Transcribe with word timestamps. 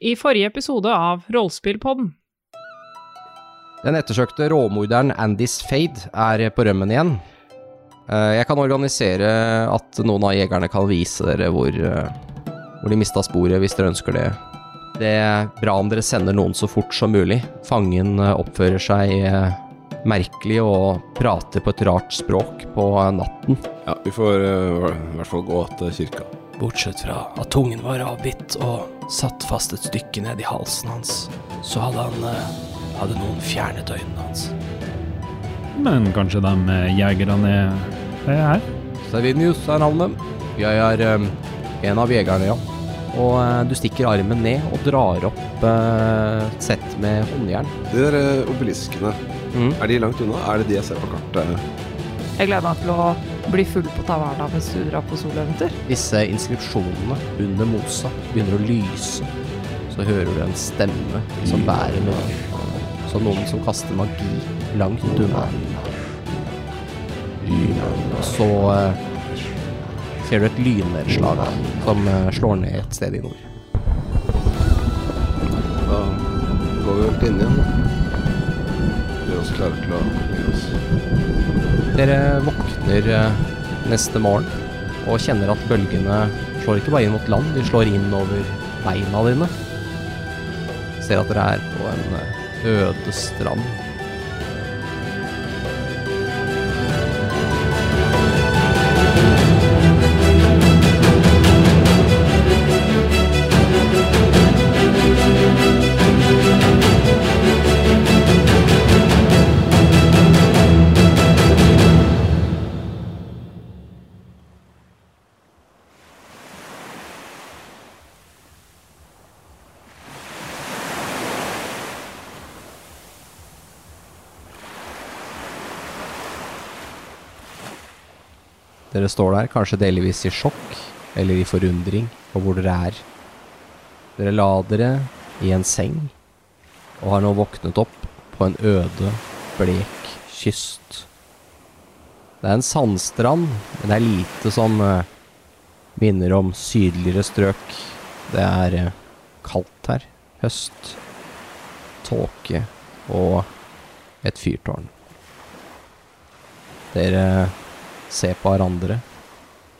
I 0.00 0.16
forrige 0.16 0.46
episode 0.46 0.92
av 0.92 1.22
Rollespillpodden. 1.32 2.10
Den 3.84 3.96
ettersøkte 3.96 4.48
råmorderen 4.50 5.12
Andys 5.16 5.60
Fade 5.64 6.08
er 6.12 6.50
på 6.52 6.66
rømmen 6.66 6.90
igjen. 6.92 7.14
Eh, 8.10 8.32
Jeg 8.40 8.46
kan 8.48 8.58
organisere 8.60 9.30
at 9.72 10.00
noen 10.04 10.24
av 10.26 10.34
jegerne 10.36 10.68
kan 10.68 10.88
vise 10.90 11.24
dere 11.24 11.48
hvor, 11.54 11.68
eh, 11.72 12.10
hvor 12.82 12.90
de 12.92 12.96
mista 13.00 13.22
sporet, 13.22 13.60
hvis 13.62 13.76
dere 13.76 13.92
ønsker 13.94 14.12
det. 14.12 14.26
Det 14.98 15.12
er 15.20 15.48
bra 15.60 15.78
om 15.78 15.88
dere 15.88 16.02
sender 16.02 16.34
noen 16.34 16.54
så 16.56 16.68
fort 16.68 16.92
som 16.92 17.12
mulig. 17.12 17.40
Fangen 17.64 18.18
eh, 18.18 18.34
oppfører 18.36 18.80
seg 18.82 19.14
merkelig 20.06 20.60
og 20.62 21.00
prater 21.16 21.60
på 21.64 21.72
et 21.72 21.86
rart 21.86 22.12
språk 22.12 22.66
på 22.74 22.84
natten. 23.16 23.56
Ja, 23.86 23.94
vi 24.04 24.10
får 24.14 24.44
i 24.44 25.16
hvert 25.16 25.26
fall 25.30 25.42
gå 25.46 25.64
til 25.78 25.90
kirka. 25.90 26.26
Bortsett 26.60 27.00
fra 27.04 27.26
at 27.36 27.50
tungen 27.52 27.82
var 27.84 28.00
avbitt 28.00 28.56
og 28.64 28.86
satt 29.12 29.44
fast 29.48 29.74
et 29.76 29.84
stykke 29.86 30.22
ned 30.24 30.40
i 30.40 30.46
halsen 30.48 30.88
hans, 30.90 31.26
så 31.66 31.82
hadde 31.84 32.06
han 32.08 32.24
eh, 32.30 32.54
hadde 32.96 33.18
noen 33.18 33.42
fjernet 33.44 33.92
øynene 33.92 34.24
hans. 34.24 34.46
Men 35.84 36.08
kanskje 36.16 36.40
de 36.44 36.54
eh, 36.72 36.88
jegerne 36.96 37.52
er, 37.52 37.76
er 38.32 38.40
her? 38.54 38.64
Savinius 39.12 39.60
er 39.68 39.82
navnet. 39.84 40.16
Jeg 40.56 40.80
er 40.80 41.02
um, 41.18 41.28
en 41.84 42.00
av 42.00 42.10
jegerne, 42.10 42.48
ja. 42.48 42.56
Og 43.16 43.34
uh, 43.36 43.60
du 43.68 43.74
stikker 43.76 44.08
armen 44.08 44.40
ned 44.44 44.64
og 44.72 44.80
drar 44.88 45.28
opp 45.28 45.64
eh, 45.68 46.46
et 46.48 46.70
sett 46.72 46.96
med 47.04 47.28
håndjern. 47.34 47.68
De 47.92 48.06
der 48.08 48.48
obeliskene, 48.48 49.12
Mm. 49.56 49.70
er 49.80 49.88
de 49.88 49.98
langt 50.02 50.18
unna? 50.20 50.36
Er 50.52 50.60
det 50.60 50.66
de 50.68 50.74
jeg 50.76 50.84
ser 50.84 50.98
på 51.00 51.08
kartet? 51.08 51.60
Jeg 52.36 52.50
gleder 52.50 52.64
meg 52.66 52.80
til 52.82 52.90
å 52.92 53.04
bli 53.48 53.62
full 53.64 53.86
på 53.96 54.02
taverna 54.04 54.44
mens 54.52 54.66
du 54.74 54.82
drar 54.90 55.04
på 55.08 55.16
soloeventyr. 55.16 55.72
Disse 55.88 56.20
inskripsjonene 56.28 57.16
under 57.40 57.68
mosa 57.70 58.10
begynner 58.34 58.58
å 58.58 58.66
lyse. 58.66 59.24
Så 59.94 60.04
hører 60.04 60.28
du 60.28 60.42
en 60.44 60.52
stemme 60.60 61.22
som 61.48 61.64
bærer 61.64 61.96
noe. 62.04 62.36
Som 63.08 63.24
noen 63.24 63.46
som 63.48 63.62
kaster 63.64 63.96
magi 63.96 64.28
langt 64.76 65.04
unna. 65.16 65.46
Og 67.46 68.24
så 68.26 68.48
eh, 68.74 69.04
ser 70.28 70.42
du 70.42 70.48
et 70.50 70.60
lynnedslag 70.60 71.40
som 71.86 72.08
eh, 72.12 72.28
slår 72.36 72.60
ned 72.66 72.80
et 72.82 72.98
sted 72.98 73.16
i 73.16 73.22
nord. 73.24 73.40
Da 75.86 76.02
går 76.84 77.00
vi 77.00 77.06
vel 77.06 77.30
inn 77.30 77.40
igjen. 77.40 77.56
da. 77.56 77.64
Gjør 79.24 79.40
oss 79.40 79.56
klare 79.56 79.80
til 79.80 79.96
å 79.96 80.04
gi 80.34 80.44
oss. 80.52 81.25
Dere 81.96 82.42
våkner 82.44 83.06
eh, 83.08 83.38
neste 83.88 84.20
morgen 84.20 84.44
og 85.08 85.22
kjenner 85.22 85.48
at 85.54 85.62
bølgene 85.64 86.18
slår 86.60 86.82
ikke 86.82 86.92
bare 86.92 87.06
inn 87.06 87.14
mot 87.14 87.30
land, 87.32 87.48
de 87.56 87.62
slår 87.64 87.88
inn 87.88 88.12
over 88.12 88.42
beina 88.84 89.22
dine. 89.24 89.48
Ser 91.00 91.22
at 91.22 91.30
dere 91.32 91.46
er 91.54 91.64
på 91.72 91.88
en 91.88 92.18
eh, 92.18 92.68
øde 92.74 93.14
strand. 93.16 93.64
Dere 128.96 129.10
står 129.12 129.34
der, 129.34 129.48
kanskje 129.52 129.76
delvis 129.76 130.22
i 130.24 130.30
sjokk 130.32 130.76
eller 131.20 131.36
i 131.36 131.44
forundring 131.44 132.06
på 132.32 132.40
hvor 132.40 132.56
dere 132.56 132.76
er. 132.88 133.00
Dere 134.16 134.32
la 134.32 134.48
dere 134.70 134.90
i 135.44 135.50
en 135.52 135.66
seng 135.68 135.98
og 137.02 137.10
har 137.12 137.20
nå 137.20 137.34
våknet 137.36 137.76
opp 137.76 138.06
på 138.38 138.46
en 138.46 138.56
øde, 138.64 139.10
blek 139.58 140.08
kyst. 140.32 141.02
Det 142.40 142.48
er 142.48 142.56
en 142.56 142.64
sandstrand, 142.64 143.44
men 143.50 143.90
det 143.90 143.98
er 143.98 144.06
lite 144.06 144.52
som 144.54 144.80
eh, 144.80 145.12
minner 146.00 146.32
om 146.38 146.54
sydligere 146.56 147.24
strøk. 147.26 147.76
Det 148.32 148.44
er 148.44 148.78
eh, 148.80 148.96
kaldt 149.44 149.92
her. 149.92 150.08
Høst, 150.40 150.96
tåke 152.08 152.64
og 153.12 153.44
et 154.24 154.40
fyrtårn. 154.40 154.88
Dere 156.96 157.26
ser 158.08 158.34
på 158.34 158.50
hverandre. 158.52 158.98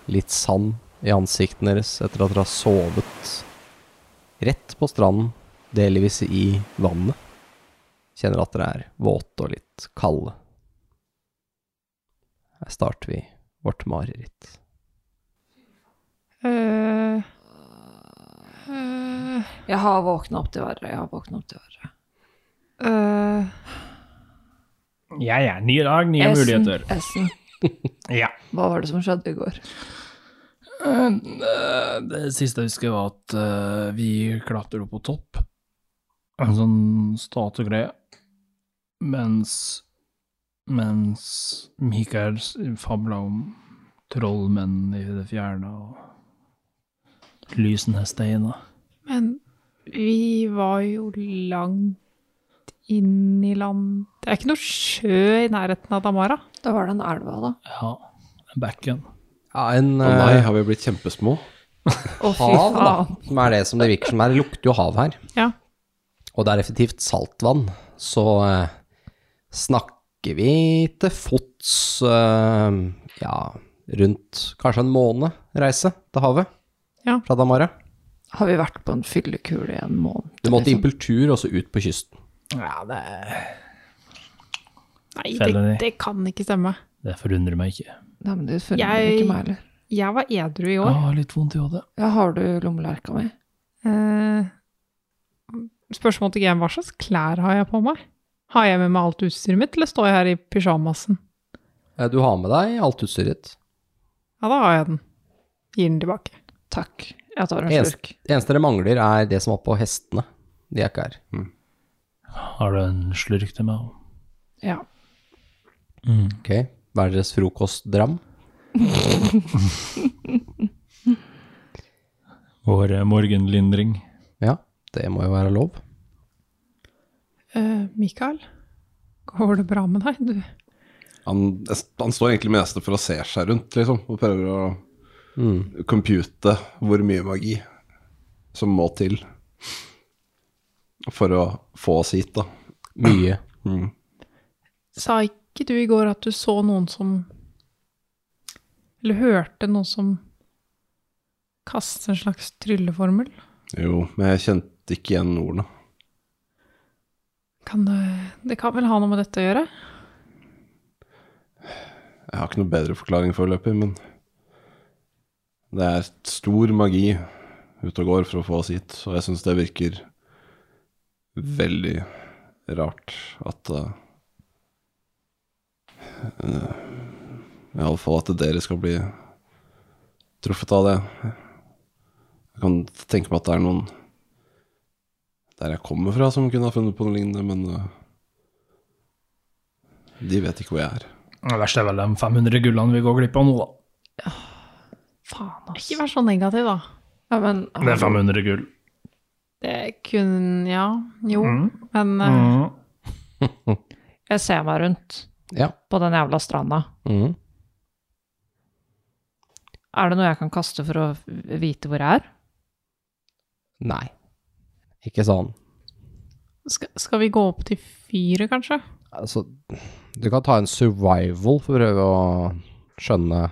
Litt 0.06 0.30
sand 0.30 0.74
i 1.06 1.10
ansiktene 1.14 1.74
deres 1.74 1.96
etter 2.00 2.24
at 2.24 2.32
dere 2.32 2.42
har 2.44 2.50
sovet. 2.50 3.30
Rett 4.38 4.76
på 4.78 4.88
stranden, 4.90 5.32
delvis 5.70 6.22
i 6.22 6.60
vannet. 6.76 7.16
Kjenner 8.16 8.42
at 8.44 8.52
dere 8.56 8.68
er 8.72 8.84
våte 8.96 9.44
og 9.46 9.52
litt 9.52 9.88
kalde. 9.98 10.32
Her 12.60 12.72
starter 12.72 13.12
vi 13.12 13.20
vårt 13.66 13.84
mareritt. 13.90 14.52
Uh, 16.46 17.20
uh, 18.70 19.42
Jeg 19.66 19.80
har 19.82 20.04
våkna 20.06 20.40
opp 20.40 20.52
til 20.54 20.64
verre. 20.64 20.88
Jeg 20.88 21.00
har 21.00 21.10
våkna 21.12 21.40
opp 21.42 21.50
til 21.50 21.60
verre. 21.60 21.92
Uh, 22.86 23.84
Ja, 25.22 25.38
ja. 25.40 25.60
Ny 25.60 25.82
dag, 25.86 26.08
nye 26.10 26.28
muligheter. 26.34 26.82
Essen, 26.92 27.28
Ja. 28.12 28.28
hva 28.52 28.68
var 28.70 28.80
det 28.84 28.90
som 28.90 29.02
skjedde 29.02 29.32
i 29.32 29.36
går? 29.38 29.60
Eh, 30.86 32.00
Det 32.06 32.22
siste 32.36 32.60
jeg 32.62 32.70
husker, 32.70 32.92
var 32.94 33.12
at 33.14 33.34
eh, 33.34 33.92
vi 33.96 34.10
klatret 34.46 34.82
opp 34.84 34.92
på 34.92 35.02
topp. 35.10 35.40
En 36.42 36.52
sånn 36.56 36.78
statuegreie. 37.20 37.90
Mens 39.00 39.82
Mens 40.66 41.24
Mikael 41.78 42.40
fabla 42.82 43.20
om 43.22 43.36
trollmenn 44.10 44.94
i 44.98 45.04
det 45.04 45.28
fjerne 45.30 45.68
og 45.70 47.54
lysende 47.60 48.02
steiner. 48.08 48.56
men 49.06 49.36
vi 49.86 50.48
var 50.50 50.80
jo 50.82 51.12
langt 51.14 52.72
inn 52.90 53.44
i 53.46 53.52
land 53.54 54.06
Det 54.24 54.32
er 54.32 54.36
ikke 54.40 54.50
noe 54.50 54.58
sjø 54.58 55.44
i 55.44 55.52
nærheten 55.54 55.94
av 55.94 56.02
Damara. 56.02 56.40
Da 56.66 56.72
var 56.74 56.88
det 56.90 56.96
en 56.96 57.04
elva, 57.06 57.36
da. 57.44 57.50
Ja, 57.78 57.92
Bekken. 58.58 59.04
Ja, 59.54 59.68
en 59.78 59.92
Å 60.02 60.08
nei, 60.08 60.32
eh, 60.40 60.42
har 60.44 60.54
vi 60.56 60.64
blitt 60.66 60.82
kjempesmå? 60.82 61.36
Å, 61.86 62.30
fy 62.34 62.48
hav, 62.50 62.74
da, 62.74 62.86
faen. 63.04 63.12
som 63.28 63.38
er 63.44 63.52
det 63.54 63.60
som 63.70 63.78
det 63.82 63.86
virker 63.92 64.10
som 64.10 64.22
er. 64.24 64.32
Det 64.34 64.40
lukter 64.40 64.70
jo 64.72 64.74
hav 64.74 64.98
her. 64.98 65.14
Ja. 65.38 65.50
Og 66.34 66.44
det 66.48 66.52
er 66.56 66.62
effektivt 66.64 67.04
saltvann, 67.04 67.68
så 68.00 68.24
eh, 68.48 68.74
snakker 69.54 70.34
vi 70.40 70.50
til 71.00 71.12
fots 71.14 71.72
eh, 72.04 72.80
ja, 73.22 73.36
rundt 74.02 74.42
kanskje 74.60 74.82
en 74.82 74.90
måned 74.92 75.30
reise 75.62 75.92
til 76.10 76.24
havet 76.26 76.50
Ja. 77.06 77.20
fra 77.28 77.36
Damara. 77.38 77.70
Har 78.36 78.50
vi 78.50 78.58
vært 78.58 78.82
på 78.84 78.96
en 78.96 79.04
fyllekule 79.06 79.76
i 79.76 79.82
en 79.84 79.94
måned? 80.02 80.32
Du 80.42 80.50
måtte 80.50 80.66
liksom? 80.72 80.80
impultur 80.82 81.30
og 81.30 81.38
så 81.38 81.52
ut 81.54 81.70
på 81.72 81.84
kysten. 81.86 82.18
Ja, 82.58 82.82
det, 82.90 82.98
Nei, 85.16 85.32
det, 85.38 85.78
det 85.80 85.92
kan 85.98 86.24
ikke 86.28 86.44
stemme. 86.46 86.74
det 87.06 87.16
forundrer 87.20 87.56
meg 87.56 87.72
ikke. 87.74 87.94
Nei, 88.26 88.34
men 88.34 88.46
det 88.46 88.60
forundrer 88.62 89.00
Jeg- 89.02 89.18
ikke 89.20 89.28
meg 89.30 89.36
heller. 89.44 89.58
Jeg 89.88 90.14
var 90.16 90.24
edru 90.34 90.66
i 90.66 90.72
Jeg 90.74 90.80
år. 90.82 90.92
har 91.04 91.14
litt 91.14 91.32
vondt 91.36 91.54
i 91.54 91.58
hodet. 91.62 91.82
Ja, 91.98 92.08
har 92.10 92.32
du 92.34 92.42
lommelerka 92.64 93.14
mi? 93.14 93.26
Eh, 93.86 94.48
spørsmål 95.94 96.32
til 96.34 96.42
GM, 96.42 96.58
hva 96.62 96.68
slags 96.72 96.90
klær 96.98 97.38
har 97.42 97.54
jeg 97.60 97.68
på 97.70 97.80
meg? 97.84 98.00
Har 98.54 98.66
jeg 98.66 98.78
med 98.82 98.90
meg 98.94 99.02
alt 99.02 99.22
utstyret 99.26 99.58
mitt, 99.60 99.76
eller 99.76 99.86
står 99.90 100.08
jeg 100.08 100.16
her 100.16 100.30
i 100.32 100.36
pysjamasen? 100.54 101.18
Eh, 101.98 102.08
Du 102.08 102.18
har 102.20 102.36
med 102.36 102.50
deg 102.50 102.80
alt 102.82 103.02
utstyret 103.06 103.26
ditt. 103.34 103.56
Ja, 104.42 104.48
da 104.50 104.58
har 104.62 104.74
jeg 104.78 104.86
den. 104.90 105.00
Gir 105.76 105.88
den 105.88 106.00
tilbake. 106.00 106.30
Takk. 106.70 107.12
Jeg 107.36 107.48
tar 107.48 107.62
en 107.62 107.70
slurk. 107.70 108.10
eneste 108.28 108.48
dere 108.52 108.60
mangler, 108.64 108.96
er 108.96 109.26
det 109.26 109.42
som 109.42 109.52
var 109.52 109.62
på 109.64 109.76
hestene. 109.78 110.24
De 110.72 110.82
er 110.82 110.88
ikke 110.90 111.04
her. 111.06 111.16
Har 112.58 112.72
du 112.72 112.78
en 112.80 113.12
slurk 113.14 113.52
til 113.54 113.64
meg? 113.68 113.90
Ja. 114.64 114.78
Ok, 116.06 116.48
Hva 116.94 117.06
er 117.08 117.10
deres 117.16 117.32
frokostdram? 117.34 118.18
Vår 122.66 122.92
eh, 122.92 123.04
morgenlindring. 123.06 123.96
Ja, 124.42 124.56
det 124.94 125.08
må 125.12 125.22
jo 125.26 125.32
være 125.34 125.52
lov. 125.54 125.76
Eh, 127.56 127.84
Mikael, 127.98 128.38
går 129.30 129.56
det 129.62 129.66
bra 129.70 129.86
med 129.90 130.02
deg? 130.06 130.18
Du, 130.20 130.34
Han, 131.26 131.40
han 131.98 132.12
står 132.14 132.34
egentlig 132.34 132.52
mest 132.54 132.78
for 132.82 132.94
å 132.96 133.00
se 133.00 133.16
seg 133.26 133.48
rundt, 133.50 133.70
liksom, 133.78 134.02
og 134.08 134.20
prøver 134.22 134.50
å 134.50 134.58
Mm. 135.36 135.82
compute 135.84 136.54
hvor 136.80 137.02
mye 137.04 137.20
magi 137.20 137.58
som 138.56 138.70
må 138.72 138.86
til 138.96 139.18
for 141.12 141.28
å 141.36 141.42
få 141.76 141.98
oss 142.00 142.14
hit, 142.16 142.30
da. 142.32 142.46
Mye. 143.04 143.34
Mm. 143.68 143.90
Sa 144.96 145.18
ikke 145.56 145.72
du 145.72 145.76
i 145.80 145.88
går 145.88 146.10
at 146.12 146.22
du 146.24 146.32
så 146.34 146.60
noen 146.62 146.86
som 146.92 147.18
Eller 149.04 149.20
hørte 149.20 149.68
noen 149.70 149.88
som 149.88 150.16
kastet 151.66 152.12
en 152.12 152.20
slags 152.20 152.52
trylleformel? 152.62 153.30
Jo, 153.74 154.04
men 154.14 154.34
jeg 154.34 154.44
kjente 154.44 154.94
ikke 154.94 155.16
igjen 155.16 155.34
ordene. 155.40 155.66
Kan 157.66 157.86
det 157.88 157.98
Det 158.46 158.58
kan 158.60 158.74
vel 158.76 158.86
ha 158.86 158.98
noe 159.00 159.10
med 159.10 159.22
dette 159.24 159.42
å 159.42 159.46
gjøre? 159.46 159.64
Jeg 162.26 162.38
har 162.38 162.50
ikke 162.50 162.60
noe 162.60 162.74
bedre 162.74 162.98
forklaring 162.98 163.34
foreløpig, 163.34 163.72
men 163.78 163.94
det 165.76 165.86
er 165.86 166.08
stor 166.26 166.72
magi 166.74 167.16
ute 167.82 168.02
og 168.02 168.10
går 168.10 168.26
for 168.26 168.40
å 168.40 168.46
få 168.46 168.60
oss 168.60 168.70
hit, 168.74 168.96
og 169.06 169.16
jeg 169.16 169.26
syns 169.26 169.44
det 169.46 169.56
virker 169.58 169.98
veldig 171.36 171.96
rart 172.78 173.14
at 173.46 173.70
uh, 173.74 173.92
Iallfall 177.76 178.20
at 178.22 178.30
dere 178.40 178.60
skal 178.64 178.78
bli 178.80 178.94
truffet 180.44 180.72
av 180.76 180.86
det. 180.86 180.96
Jeg 182.56 182.62
kan 182.62 182.76
tenke 183.10 183.30
meg 183.32 183.40
at 183.42 183.48
det 183.50 183.54
er 183.56 183.64
noen 183.66 183.82
der 185.56 185.72
jeg 185.72 185.80
kommer 185.88 186.12
fra 186.12 186.28
som 186.32 186.50
kunne 186.52 186.68
ha 186.68 186.72
funnet 186.74 186.96
på 186.98 187.06
noe 187.06 187.14
lignende, 187.16 187.40
men 187.44 187.62
uh, 187.72 187.86
de 190.20 190.40
vet 190.44 190.58
ikke 190.60 190.74
hvor 190.74 190.82
jeg 190.82 190.98
er. 190.98 191.06
Det 191.46 191.58
verste 191.62 191.80
er 191.80 191.86
vel 191.88 192.00
de 192.02 192.06
500 192.20 192.60
gullene 192.64 192.92
vi 192.96 193.00
går 193.04 193.16
glipp 193.22 193.36
av 193.40 193.46
nå, 193.48 193.54
da. 193.62 194.32
Faen, 195.26 195.52
ass. 195.72 195.78
Ikke 195.80 195.98
vær 196.02 196.12
så 196.12 196.22
negativ, 196.26 196.68
da. 196.68 196.76
Ja, 197.32 197.38
men 197.42 197.64
Det 197.72 197.92
er 197.94 198.02
500 198.04 198.44
gull. 198.46 198.66
Det 199.64 199.76
kunne 200.06 200.68
Ja, 200.70 200.86
jo, 201.26 201.42
Mm. 201.44 201.70
men 201.96 202.20
eh, 202.20 202.70
Mm. 203.40 203.76
jeg 204.30 204.40
ser 204.40 204.62
meg 204.64 204.80
rundt 204.80 205.16
Ja. 205.54 205.70
på 205.88 205.98
den 206.02 206.14
jævla 206.16 206.38
stranda. 206.42 206.80
Mm. 207.06 207.34
Er 209.96 210.10
det 210.10 210.18
noe 210.18 210.26
jeg 210.26 210.38
kan 210.40 210.50
kaste 210.52 210.84
for 210.84 210.98
å 211.00 211.06
vite 211.60 211.88
hvor 211.88 212.02
jeg 212.02 212.20
er? 212.20 212.26
Nei. 213.86 214.04
Ikke 215.06 215.24
sånn. 215.24 215.52
skal, 216.68 216.90
skal 216.98 217.22
vi 217.22 217.30
gå 217.32 217.42
opp 217.52 217.62
til 217.68 217.78
fyret, 217.78 218.50
kanskje? 218.50 218.80
Altså, 219.16 219.44
du 220.18 220.26
kan 220.32 220.42
ta 220.44 220.58
en 220.58 220.68
survival 220.68 221.60
for 221.62 221.76
å 221.76 221.78
prøve 221.78 222.08
å 222.10 222.18
skjønne 223.00 223.46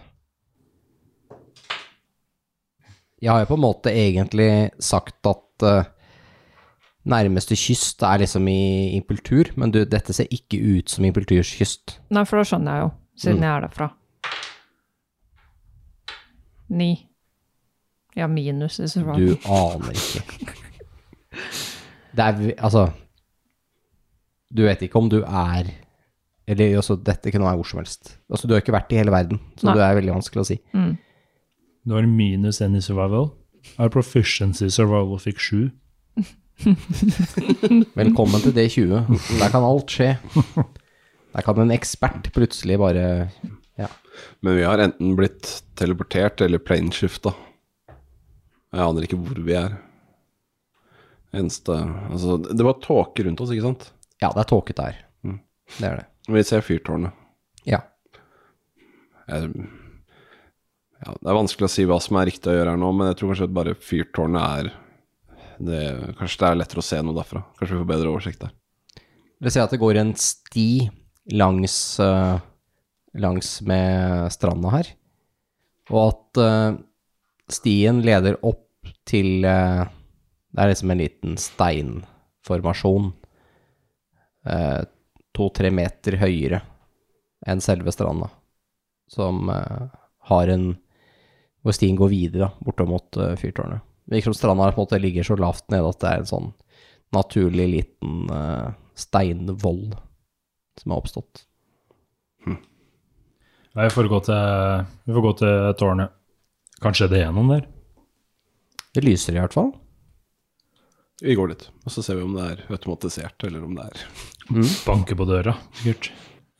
Jeg 3.24 3.32
har 3.32 3.40
jo 3.40 3.48
på 3.54 3.56
en 3.56 3.62
måte 3.64 3.92
egentlig 3.94 4.50
sagt 4.84 5.24
at 5.30 5.64
eh, 5.64 5.86
nærmeste 7.06 7.56
kyst 7.58 8.02
er 8.02 8.18
liksom 8.22 8.46
i 8.48 8.94
Impultur, 8.96 9.50
men 9.60 9.70
du, 9.74 9.82
dette 9.84 10.12
ser 10.16 10.30
ikke 10.32 10.56
ut 10.78 10.88
som 10.92 11.04
Impulturs 11.04 11.50
kyst. 11.58 11.98
Nei, 12.14 12.24
for 12.24 12.40
da 12.40 12.44
skjønner 12.48 12.78
jeg 12.78 12.86
jo, 12.86 12.90
siden 13.20 13.36
Mm. 13.38 13.42
jeg 13.44 13.56
er 13.56 13.66
derfra. 13.66 13.90
Ni. 16.68 16.90
Ja, 18.16 18.26
minus 18.30 18.78
i 18.80 18.86
wrong. 19.02 19.18
Du 19.18 19.36
aner 19.50 19.90
ikke. 19.92 20.22
Det 22.14 22.22
er 22.24 22.52
Altså 22.62 22.84
Du 24.54 24.62
vet 24.62 24.82
ikke 24.86 24.96
om 25.00 25.08
du 25.10 25.16
er 25.26 25.66
Eller 26.46 26.76
altså, 26.76 26.94
dette 26.96 27.32
kunne 27.32 27.44
være 27.48 27.56
hvor 27.58 27.66
som 27.66 27.78
helst. 27.80 28.18
Altså, 28.30 28.46
du 28.46 28.52
har 28.54 28.60
ikke 28.60 28.72
vært 28.76 28.92
i 28.92 28.96
hele 29.00 29.10
verden, 29.10 29.40
så 29.56 29.66
Nei. 29.66 29.74
det 29.74 29.82
er 29.82 29.94
veldig 29.96 30.12
vanskelig 30.12 30.42
å 30.42 30.46
si. 30.46 30.58
Mm. 30.76 30.90
Du 31.88 31.94
har 31.96 32.06
minus 32.06 32.60
en 32.60 32.76
i 32.76 32.80
survival. 32.84 33.30
Er 33.80 33.88
proficiency 33.88 34.68
survival 34.68 35.16
fikk 35.18 35.40
sju. 35.40 35.70
Velkommen 37.98 38.42
til 38.42 38.54
D20. 38.54 38.92
Der 39.40 39.50
kan 39.52 39.64
alt 39.66 39.90
skje. 39.92 40.14
Der 41.34 41.44
kan 41.44 41.58
en 41.60 41.74
ekspert 41.74 42.30
plutselig 42.34 42.78
bare 42.80 43.06
Men 44.44 44.56
vi 44.56 44.62
har 44.62 44.78
enten 44.78 45.16
blitt 45.18 45.48
teleportert 45.78 46.44
eller 46.44 46.62
planeskifta. 46.62 47.34
Jeg 48.74 48.82
aner 48.84 49.06
ikke 49.06 49.18
hvor 49.18 49.40
vi 49.46 49.56
er. 49.58 49.76
Eneste 51.34 51.74
Altså, 51.74 52.38
det 52.38 52.62
var 52.62 52.78
tåke 52.82 53.26
rundt 53.26 53.42
oss, 53.42 53.50
ikke 53.50 53.66
sant? 53.66 53.88
Ja, 54.22 54.30
det 54.30 54.44
er 54.44 54.50
tåket 54.50 54.78
der. 54.78 55.00
Mm. 55.26 55.40
Det 55.78 55.88
er 55.88 55.98
det. 55.98 56.06
Vi 56.30 56.44
ser 56.46 56.64
fyrtårnet. 56.64 57.16
Ja. 57.68 57.82
Jeg, 59.28 59.50
ja, 61.02 61.16
det 61.18 61.28
er 61.32 61.38
vanskelig 61.40 61.66
å 61.66 61.72
si 61.74 61.86
hva 61.88 61.98
som 62.02 62.20
er 62.20 62.30
riktig 62.30 62.52
å 62.52 62.54
gjøre 62.54 62.76
her 62.76 62.80
nå, 62.80 62.92
men 62.94 63.10
jeg 63.10 63.18
tror 63.18 63.32
kanskje 63.32 63.48
at 63.50 63.56
bare 63.58 63.74
fyrtårnet 63.74 64.44
er 64.44 64.72
det, 65.58 65.80
Kanskje 66.18 66.40
det 66.40 66.50
er 66.50 66.60
lettere 66.60 66.82
å 66.82 66.86
se 66.86 67.00
noe 67.02 67.16
derfra. 67.16 67.42
Kanskje 67.58 67.76
vi 67.76 67.82
får 67.82 67.90
bedre 67.92 68.12
oversikt 68.12 68.44
der. 68.44 68.52
Vi 69.44 69.50
ser 69.52 69.66
at 69.66 69.74
det 69.74 69.82
går 69.82 69.98
en 70.00 70.14
sti 70.16 70.68
langs, 71.36 72.00
eh, 72.00 72.38
langs 73.14 73.62
med 73.62 74.32
stranda 74.32 74.70
her, 74.72 74.90
og 75.90 76.00
at 76.08 76.40
eh, 76.42 76.78
stien 77.52 78.02
leder 78.04 78.38
opp 78.42 78.62
til 79.08 79.44
eh, 79.44 79.84
Det 80.54 80.62
er 80.62 80.70
liksom 80.70 80.90
en 80.92 81.00
liten 81.00 81.32
steinformasjon. 81.34 83.08
To-tre 85.34 85.70
meter 85.74 86.14
høyere 86.20 86.60
enn 87.48 87.62
selve 87.64 87.90
stranda, 87.90 88.28
som 89.10 89.50
har 89.50 90.52
en 90.52 90.76
Hvor 91.64 91.74
stien 91.74 91.96
går 91.96 92.12
videre 92.12 92.52
bortom 92.62 92.92
mot 92.92 93.18
fyrtårnet. 93.40 93.82
Virker 94.10 94.30
som 94.30 94.36
stranda 94.36 94.68
på 94.72 94.80
en 94.80 94.84
måte 94.84 95.00
ligger 95.00 95.26
så 95.26 95.36
lavt 95.40 95.64
nede 95.72 95.88
at 95.88 96.00
det 96.02 96.10
er 96.10 96.22
en 96.22 96.30
sånn 96.30 96.50
naturlig 97.14 97.66
liten 97.70 98.26
uh, 98.28 98.74
steinvoll 98.98 99.94
som 100.80 100.92
har 100.92 101.00
oppstått. 101.00 101.44
Nei, 103.74 103.86
vi 103.88 103.90
får 103.90 104.10
gå 104.10 104.20
til, 104.26 104.84
vi 105.06 105.14
får 105.16 105.24
gå 105.24 105.32
til 105.40 105.70
tårnet. 105.80 106.12
Kanskje 106.82 107.08
det 107.10 107.24
er 107.24 107.32
noen 107.34 107.50
der? 107.56 107.64
Det 108.94 109.02
lyser 109.02 109.34
i 109.34 109.40
hvert 109.42 109.56
fall. 109.56 109.72
Vi 111.22 111.34
går 111.34 111.50
dit, 111.50 111.64
og 111.86 111.94
så 111.94 112.02
ser 112.02 112.18
vi 112.18 112.26
om 112.26 112.34
det 112.36 112.44
er 112.52 112.62
automatisert, 112.74 113.46
eller 113.46 113.64
om 113.64 113.74
det 113.78 113.86
er 113.88 114.04
Banke 114.84 115.16
på 115.16 115.26
døra, 115.26 115.54
sikkert. 115.78 116.10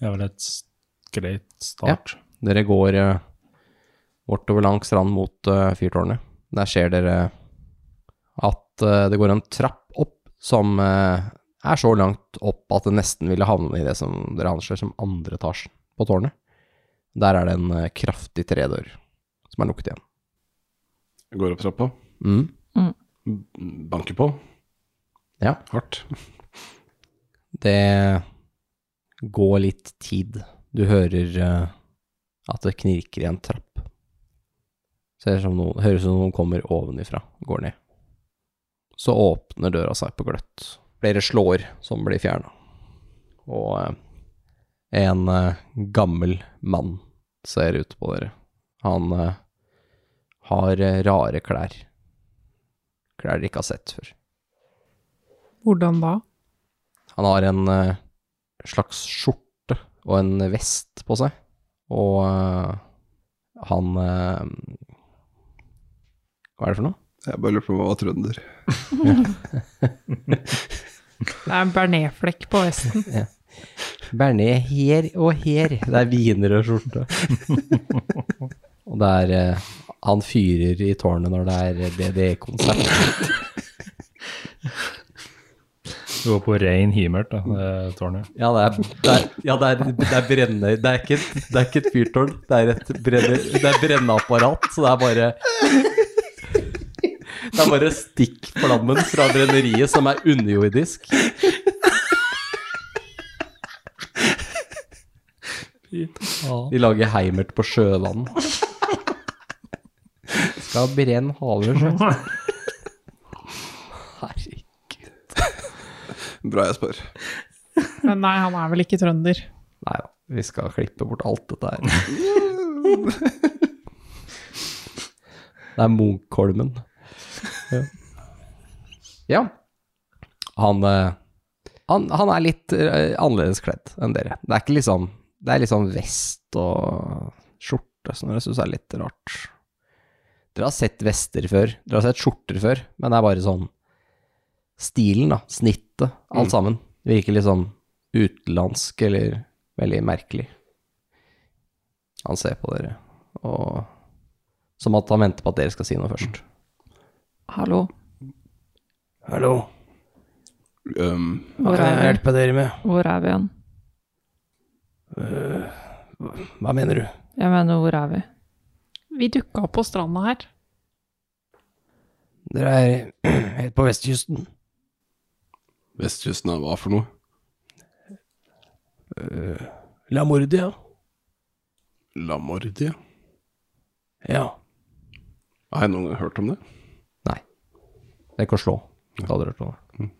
Det 0.00 0.06
er 0.06 0.14
vel 0.14 0.24
et 0.24 0.46
greit 1.14 1.48
start. 1.62 2.14
Dere 2.44 2.62
går 2.66 2.98
eh, 2.98 3.18
bortover 4.30 4.64
langs 4.64 4.88
stranden 4.88 5.14
mot 5.14 5.50
uh, 5.50 5.74
fyrtårnet. 5.78 6.22
Der 6.54 6.68
ser 6.70 6.90
dere 6.92 7.16
at 8.42 8.82
eh, 8.82 9.06
det 9.10 9.18
går 9.20 9.32
en 9.34 9.42
trapp 9.52 9.84
opp 10.00 10.16
som 10.42 10.78
eh, 10.82 11.24
er 11.64 11.80
så 11.80 11.94
langt 11.96 12.38
opp 12.44 12.70
at 12.76 12.86
det 12.88 12.96
nesten 12.98 13.30
ville 13.32 13.46
havne 13.48 13.78
i 13.80 13.84
det 13.86 13.94
som 13.98 14.34
dere 14.38 14.52
anser 14.54 14.78
som 14.80 14.92
andre 15.02 15.38
etasjen 15.38 15.72
på 15.98 16.06
tårnet. 16.08 16.34
Der 17.14 17.38
er 17.38 17.46
det 17.48 17.54
en 17.58 17.70
eh, 17.78 17.90
kraftig 17.94 18.46
tredør 18.50 18.88
som 19.54 19.62
er 19.64 19.70
lukket 19.70 19.90
igjen. 19.92 20.02
Går 21.38 21.54
opp 21.56 21.62
trappa, 21.64 21.90
Mm. 22.24 22.46
banker 23.90 24.14
på. 24.14 24.26
Ja. 25.42 25.54
Hardt. 25.72 26.04
Det 27.50 28.22
går 29.22 29.58
litt 29.60 29.92
tid. 30.02 30.38
Du 30.70 30.84
hører 30.88 31.38
at 32.50 32.66
det 32.66 32.76
knirker 32.80 33.24
i 33.24 33.28
en 33.28 33.40
trapp. 33.40 33.63
Ser 35.24 35.38
som 35.40 35.56
noen, 35.56 35.80
høres 35.80 36.02
ut 36.02 36.10
som 36.10 36.18
noen 36.20 36.34
kommer 36.36 36.64
ovenifra, 36.68 37.22
går 37.48 37.62
ned. 37.64 37.76
Så 39.00 39.14
åpner 39.16 39.72
døra 39.72 39.94
seg 39.96 40.12
på 40.18 40.26
gløtt. 40.28 40.66
Flere 41.00 41.22
slår 41.24 41.64
som 41.84 42.04
blir 42.04 42.20
fjerna. 42.20 42.50
Og 43.48 43.70
eh, 43.80 43.94
en 45.00 45.24
eh, 45.32 45.62
gammel 45.96 46.36
mann 46.60 46.98
ser 47.48 47.80
ut 47.80 47.96
på 47.98 48.12
dere. 48.12 48.30
Han 48.84 49.12
eh, 49.16 49.40
har 50.52 50.84
eh, 50.84 51.00
rare 51.08 51.40
klær. 51.40 51.72
Klær 53.20 53.40
dere 53.40 53.48
ikke 53.48 53.62
har 53.62 53.70
sett 53.72 53.96
før. 53.96 54.12
Hvordan 55.64 56.02
da? 56.04 56.14
Han 57.16 57.30
har 57.30 57.48
en 57.48 57.68
eh, 57.72 58.00
slags 58.68 59.00
skjorte 59.08 59.80
og 60.04 60.18
en 60.20 60.50
vest 60.52 61.04
på 61.08 61.16
seg, 61.16 61.32
og 61.88 62.18
eh, 62.26 62.74
han 63.64 63.96
Hva 66.58 66.68
er 66.68 66.74
det 66.74 66.78
for 66.78 66.86
noe? 66.88 66.98
Jeg 67.24 67.40
bare 67.40 67.54
lurer 67.56 67.66
på 67.66 67.76
hva 67.78 67.94
trønder. 67.98 68.36
Det 71.24 71.52
er 71.54 71.60
en 71.62 71.70
bearnésflekk 71.72 72.48
på 72.52 72.60
vesten. 72.66 73.04
Bernet 74.18 74.66
her 74.68 75.06
og 75.16 75.32
her. 75.44 75.68
Det 75.80 75.94
er 76.00 76.08
viner 76.10 76.56
og 76.58 76.66
skjorte. 76.66 77.04
og 78.90 78.98
det 79.00 79.10
er 79.22 79.32
eh, 79.38 79.68
Han 80.04 80.20
fyrer 80.26 80.82
i 80.84 80.90
tårnet 81.00 81.32
når 81.32 81.46
det 81.48 81.56
er 81.62 81.72
DD-konsert. 81.96 82.82
Du 86.24 86.30
går 86.34 86.40
på 86.46 86.54
rein 86.60 86.92
himert, 86.96 87.28
da, 87.32 87.40
det 87.44 87.96
tårnet. 87.98 88.28
Ja, 88.40 88.48
det 88.56 88.62
er, 88.64 88.70
det 89.04 89.10
er, 89.14 89.24
ja, 89.44 89.56
det 89.60 89.66
er, 89.70 89.82
det 89.98 90.12
er 90.18 90.28
brenne... 90.28 90.70
Det 90.80 90.88
er, 90.92 91.00
ikke, 91.02 91.18
et- 91.20 91.48
det 91.50 91.58
er 91.60 91.66
ikke 91.68 91.82
et 91.84 91.90
fyrtårn, 91.92 92.30
det 92.48 92.60
er 92.60 92.70
et 92.74 92.88
brenne, 93.04 93.36
det 93.52 93.64
er 93.68 93.80
brenneapparat, 93.82 94.70
så 94.72 94.78
det 94.86 94.92
er 94.92 95.02
bare 95.02 95.26
Det 97.54 97.62
er 97.62 97.70
bare 97.70 97.90
stikk 97.94 98.48
flammen 98.58 98.98
fra 99.06 99.28
brenneriet 99.30 99.90
som 99.92 100.08
er 100.10 100.18
underjordisk. 100.26 101.06
De 105.94 106.80
lager 106.82 107.10
heimert 107.14 107.52
på 107.54 107.62
sjøvann. 107.66 108.24
Skal 110.64 110.90
brenne 110.96 111.34
haler, 111.38 111.78
sjøl. 111.78 111.94
Herregud. 114.18 115.38
Bra 116.50 116.66
jeg 116.68 116.78
spør. 116.80 117.02
Men 118.04 118.20
nei, 118.24 118.34
han 118.42 118.56
er 118.58 118.72
vel 118.72 118.82
ikke 118.84 118.98
trønder. 119.00 119.38
Nei 119.86 119.96
da, 120.00 120.08
vi 120.34 120.42
skal 120.46 120.72
klippe 120.74 121.06
bort 121.08 121.22
alt 121.28 121.46
dette 121.54 121.66
her. 121.70 121.80
Det 125.74 125.82
er 125.82 125.90
Munkholmen. 125.90 126.68
Ja. 127.74 127.82
ja. 129.34 129.42
Han, 130.60 130.84
eh, 130.86 131.12
han, 131.90 132.08
han 132.14 132.30
er 132.34 132.44
litt 132.44 132.72
eh, 132.76 133.14
annerledes 133.18 133.60
kledd 133.64 133.94
enn 133.98 134.14
dere. 134.16 134.38
Det 134.42 134.54
er 134.54 134.62
ikke 134.62 134.76
liksom 134.78 135.08
Det 135.44 135.52
er 135.56 135.60
liksom 135.64 135.88
vest 135.92 136.56
og 136.60 137.32
skjorte 137.60 138.14
som 138.16 138.30
dere 138.30 138.40
syns 138.44 138.60
er 138.62 138.70
litt 138.70 138.94
rart. 139.00 139.34
Dere 140.54 140.68
har 140.70 140.74
sett 140.76 141.02
vester 141.04 141.48
før, 141.50 141.72
dere 141.84 141.98
har 142.00 142.06
sett 142.06 142.20
skjorter 142.22 142.60
før, 142.62 142.80
men 143.02 143.10
det 143.10 143.18
er 143.18 143.26
bare 143.26 143.44
sånn 143.44 143.64
Stilen, 144.80 145.30
da. 145.30 145.36
Snittet. 145.46 146.10
Alt 146.34 146.48
Mm. 146.48 146.50
sammen. 146.50 146.78
Virker 147.06 147.32
litt 147.36 147.44
sånn 147.46 147.68
utenlandsk 148.14 149.02
eller 149.06 149.44
veldig 149.78 150.00
merkelig. 150.02 150.48
Han 152.26 152.36
ser 152.40 152.56
på 152.58 152.72
dere, 152.74 152.96
og 153.44 153.84
som 154.80 154.96
at 154.98 155.08
han 155.14 155.20
venter 155.22 155.44
på 155.44 155.52
at 155.52 155.56
dere 155.60 155.70
skal 155.74 155.86
si 155.86 155.94
noe 155.98 156.08
først. 156.10 156.40
Hallo, 157.48 157.86
Hallo, 159.28 159.68
Um, 161.00 161.38
hva 161.56 161.70
hvor 161.70 161.76
kan 161.80 161.86
jeg 161.88 161.96
vi? 161.96 162.04
hjelpe 162.04 162.32
dere 162.36 162.52
med? 162.52 162.72
Hvor 162.84 163.06
er 163.08 163.20
vi 163.24 163.28
igjen? 163.30 163.44
Hva 166.60 166.74
mener 166.76 166.98
du? 166.98 167.04
Jeg 167.40 167.48
mener, 167.54 167.78
hvor 167.80 167.96
er 167.96 168.10
vi? 168.10 168.18
Vi 169.16 169.28
dukka 169.32 169.62
opp 169.64 169.72
på 169.78 169.84
stranda 169.88 170.20
her. 170.26 170.44
Dere 172.52 172.74
er 172.82 173.12
helt 173.62 173.74
på 173.78 173.86
vestkysten. 173.88 174.44
Vestkysten 175.96 176.52
er 176.52 176.60
hva 176.60 176.76
for 176.76 176.92
noe? 176.92 177.08
Lamordia? 180.12 180.68
Lamordia? 182.14 182.92
Ja. 184.28 184.50
Har 185.72 185.86
jeg 185.88 185.94
noen 185.96 186.10
gang 186.12 186.20
hørt 186.20 186.38
om 186.44 186.52
det? 186.52 186.60
Det 188.34 188.42
er 188.42 188.48
ikke 188.48 188.58
å 188.58 188.64
slå. 188.64 188.72
Hva 189.20 189.28
hadde 189.30 189.44
dere 189.44 189.52
hørt 189.54 189.60
om 189.62 189.70
det? 189.70 190.12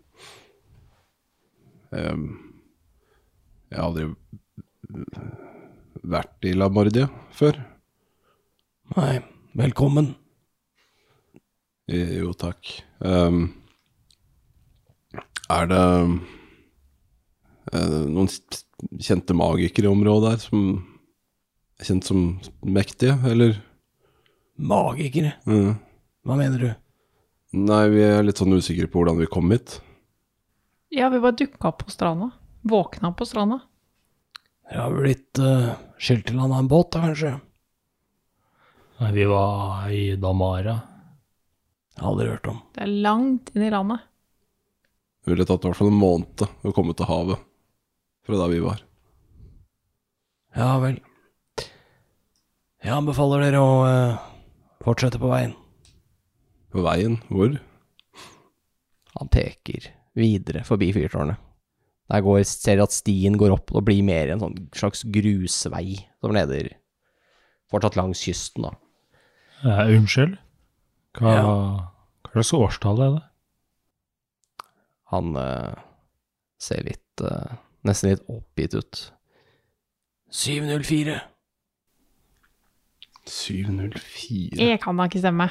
Um, 1.95 2.27
jeg 3.71 3.79
har 3.79 3.87
aldri 3.89 4.05
vært 6.15 6.47
i 6.47 6.53
Lamordia 6.55 7.09
før. 7.35 7.59
Nei, 8.95 9.19
velkommen. 9.59 10.13
Jo, 11.91 12.31
takk. 12.39 12.71
Um, 13.03 13.49
er 15.51 15.69
det 15.71 15.83
uh, 17.75 17.99
noen 18.15 18.31
kjente 19.03 19.35
magikere 19.35 19.91
i 19.91 19.93
området 19.93 20.37
her 20.37 20.41
som 20.47 20.65
er 21.83 21.91
kjent 21.91 22.07
som 22.07 22.25
mektige, 22.63 23.19
eller? 23.27 23.59
Magikere. 24.55 25.35
Mm. 25.51 25.75
Hva 26.23 26.39
mener 26.39 26.63
du? 26.63 26.71
Nei, 27.55 27.85
vi 27.93 28.01
er 28.03 28.25
litt 28.27 28.41
sånn 28.41 28.57
usikre 28.57 28.89
på 28.91 28.99
hvordan 28.99 29.21
vi 29.21 29.31
kom 29.31 29.53
hit. 29.55 29.77
Ja, 30.91 31.07
vi 31.13 31.21
bare 31.23 31.37
dukka 31.39 31.71
opp 31.71 31.85
på 31.85 31.93
stranda. 31.95 32.33
Våkna 32.67 33.13
på 33.15 33.27
stranda. 33.29 33.61
Dere 34.67 34.81
har 34.83 34.97
blitt 34.97 35.39
uh, 35.39 35.77
skylt 36.03 36.27
til 36.27 36.41
land 36.41 36.51
av 36.51 36.65
en 36.65 36.71
båt, 36.73 36.91
da, 36.97 37.05
kanskje? 37.05 37.37
Nei, 38.99 39.13
vi 39.15 39.29
var 39.31 39.87
i 39.93 40.03
Damara. 40.19 40.81
Aldri 42.03 42.29
hørt 42.33 42.51
om. 42.51 42.59
Det 42.75 42.83
er 42.89 42.95
langt 43.07 43.55
inn 43.55 43.69
i 43.69 43.71
landet. 43.71 44.03
Det 45.23 45.31
ville 45.31 45.47
tatt 45.47 45.63
i 45.63 45.71
hvert 45.71 45.79
fall 45.79 45.93
en 45.93 46.03
måned 46.03 46.47
å 46.67 46.75
komme 46.75 46.95
til 46.99 47.11
havet 47.11 47.43
fra 48.27 48.41
der 48.41 48.51
vi 48.51 48.63
var. 48.65 48.83
Ja 50.59 50.75
vel. 50.83 50.99
Jeg 52.85 52.99
anbefaler 52.99 53.47
dere 53.47 53.63
å 53.63 53.77
uh, 53.87 54.25
fortsette 54.83 55.23
på 55.23 55.31
veien. 55.31 55.55
På 56.75 56.83
veien, 56.83 57.21
hvor? 57.31 57.55
Han 59.15 59.31
peker 59.31 59.93
videre 60.19 60.65
forbi 60.67 60.89
fyrtårnet. 60.95 61.39
Der 62.11 62.21
går, 62.21 62.43
ser 62.45 62.83
at 62.83 62.93
stien 62.93 63.39
går 63.41 63.55
opp 63.55 63.71
og 63.73 63.85
blir 63.87 64.03
mer 64.05 64.33
en 64.35 64.43
sånn 64.43 64.57
slags 64.77 65.05
grusvei 65.09 65.95
som 66.21 66.35
leder 66.37 66.73
fortsatt 67.73 67.97
langs 67.97 68.21
kysten, 68.27 68.67
da. 68.67 68.75
Eh, 69.65 69.95
unnskyld? 69.97 70.35
Hva, 71.17 71.33
Ja. 71.33 71.55
hva 72.27 72.35
slags 72.35 72.53
årstall 72.59 73.01
er 73.07 73.15
det? 73.17 73.23
Han 75.15 75.37
eh, 75.39 75.75
ser 76.59 76.83
litt 76.91 77.23
eh, 77.25 77.55
Nesten 77.85 78.15
litt 78.15 78.23
oppgitt 78.33 78.73
ut. 78.81 79.01
704. 80.33 81.19
704 83.29 84.57
Det 84.57 84.79
kan 84.81 84.97
da 84.97 85.05
ikke 85.09 85.21
stemme. 85.21 85.51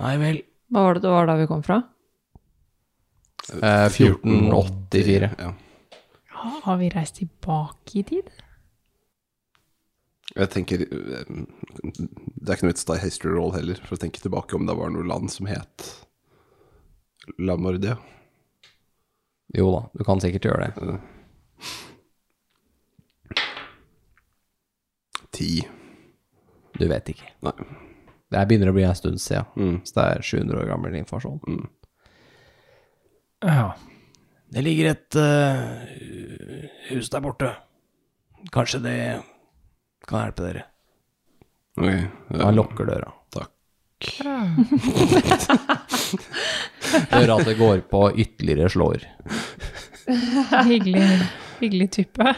Nei 0.00 0.14
vel. 0.20 0.40
Hva 0.72 0.86
var 0.86 0.96
det 0.96 1.04
det 1.04 1.12
var 1.12 1.28
da 1.30 1.36
vi 1.38 1.46
kom 1.50 1.62
fra? 1.62 1.82
Eh, 3.52 3.86
1484. 3.92 5.30
Ja. 5.38 5.52
Har 6.64 6.76
vi 6.80 6.88
reist 6.92 7.20
tilbake 7.20 7.98
i 8.00 8.02
tid? 8.08 8.30
Jeg 10.34 10.50
tenker 10.50 10.80
eh, 10.82 11.28
Det 11.28 12.48
er 12.48 12.56
ikke 12.56 12.66
noe 12.66 12.72
vits 12.72 12.86
å 12.86 12.90
ta 12.90 12.98
history 12.98 13.34
roll 13.36 13.52
heller, 13.54 13.78
for 13.84 13.96
å 13.96 14.00
tenke 14.00 14.22
tilbake 14.22 14.56
om 14.56 14.66
det 14.66 14.76
var 14.78 14.90
noe 14.92 15.06
land 15.06 15.30
som 15.32 15.46
het 15.50 15.90
Lamordia. 17.38 17.96
Jo 19.54 19.70
da, 19.72 19.82
du 19.94 20.04
kan 20.04 20.20
sikkert 20.20 20.48
gjøre 20.48 20.72
det. 20.74 20.96
Ti. 25.34 25.50
Du 26.76 26.86
vet 26.90 27.08
ikke. 27.14 27.30
Nei. 27.46 27.54
Det 28.34 28.44
begynner 28.50 28.70
å 28.72 28.74
bli 28.76 28.82
en 28.88 28.96
stund 28.98 29.20
siden, 29.22 29.46
Mm. 29.56 29.76
så 29.86 29.94
det 30.00 30.04
er 30.10 30.22
700 30.26 30.58
år 30.64 30.66
gammel 30.72 30.94
informasjon. 30.98 31.40
Mm. 31.46 31.66
Ja. 33.46 33.68
Det 34.54 34.62
ligger 34.62 34.90
et 34.92 35.16
uh, 35.18 35.62
hus 36.90 37.10
der 37.10 37.22
borte. 37.24 37.50
Kanskje 38.54 38.78
det 38.84 38.96
kan 40.06 40.20
hjelpe 40.26 40.44
dere. 40.46 40.62
Ok, 41.78 41.88
ja, 41.90 42.44
Han 42.44 42.54
lukker 42.58 42.86
døra. 42.86 43.10
Takk. 43.34 43.50
Hører 47.10 47.32
at 47.38 47.46
det 47.48 47.56
går 47.58 47.80
på 47.90 48.02
ytterligere 48.20 48.68
slår. 48.70 49.06
Hyggelig, 50.68 51.06
hyggelig 51.62 51.88
type. 51.96 52.34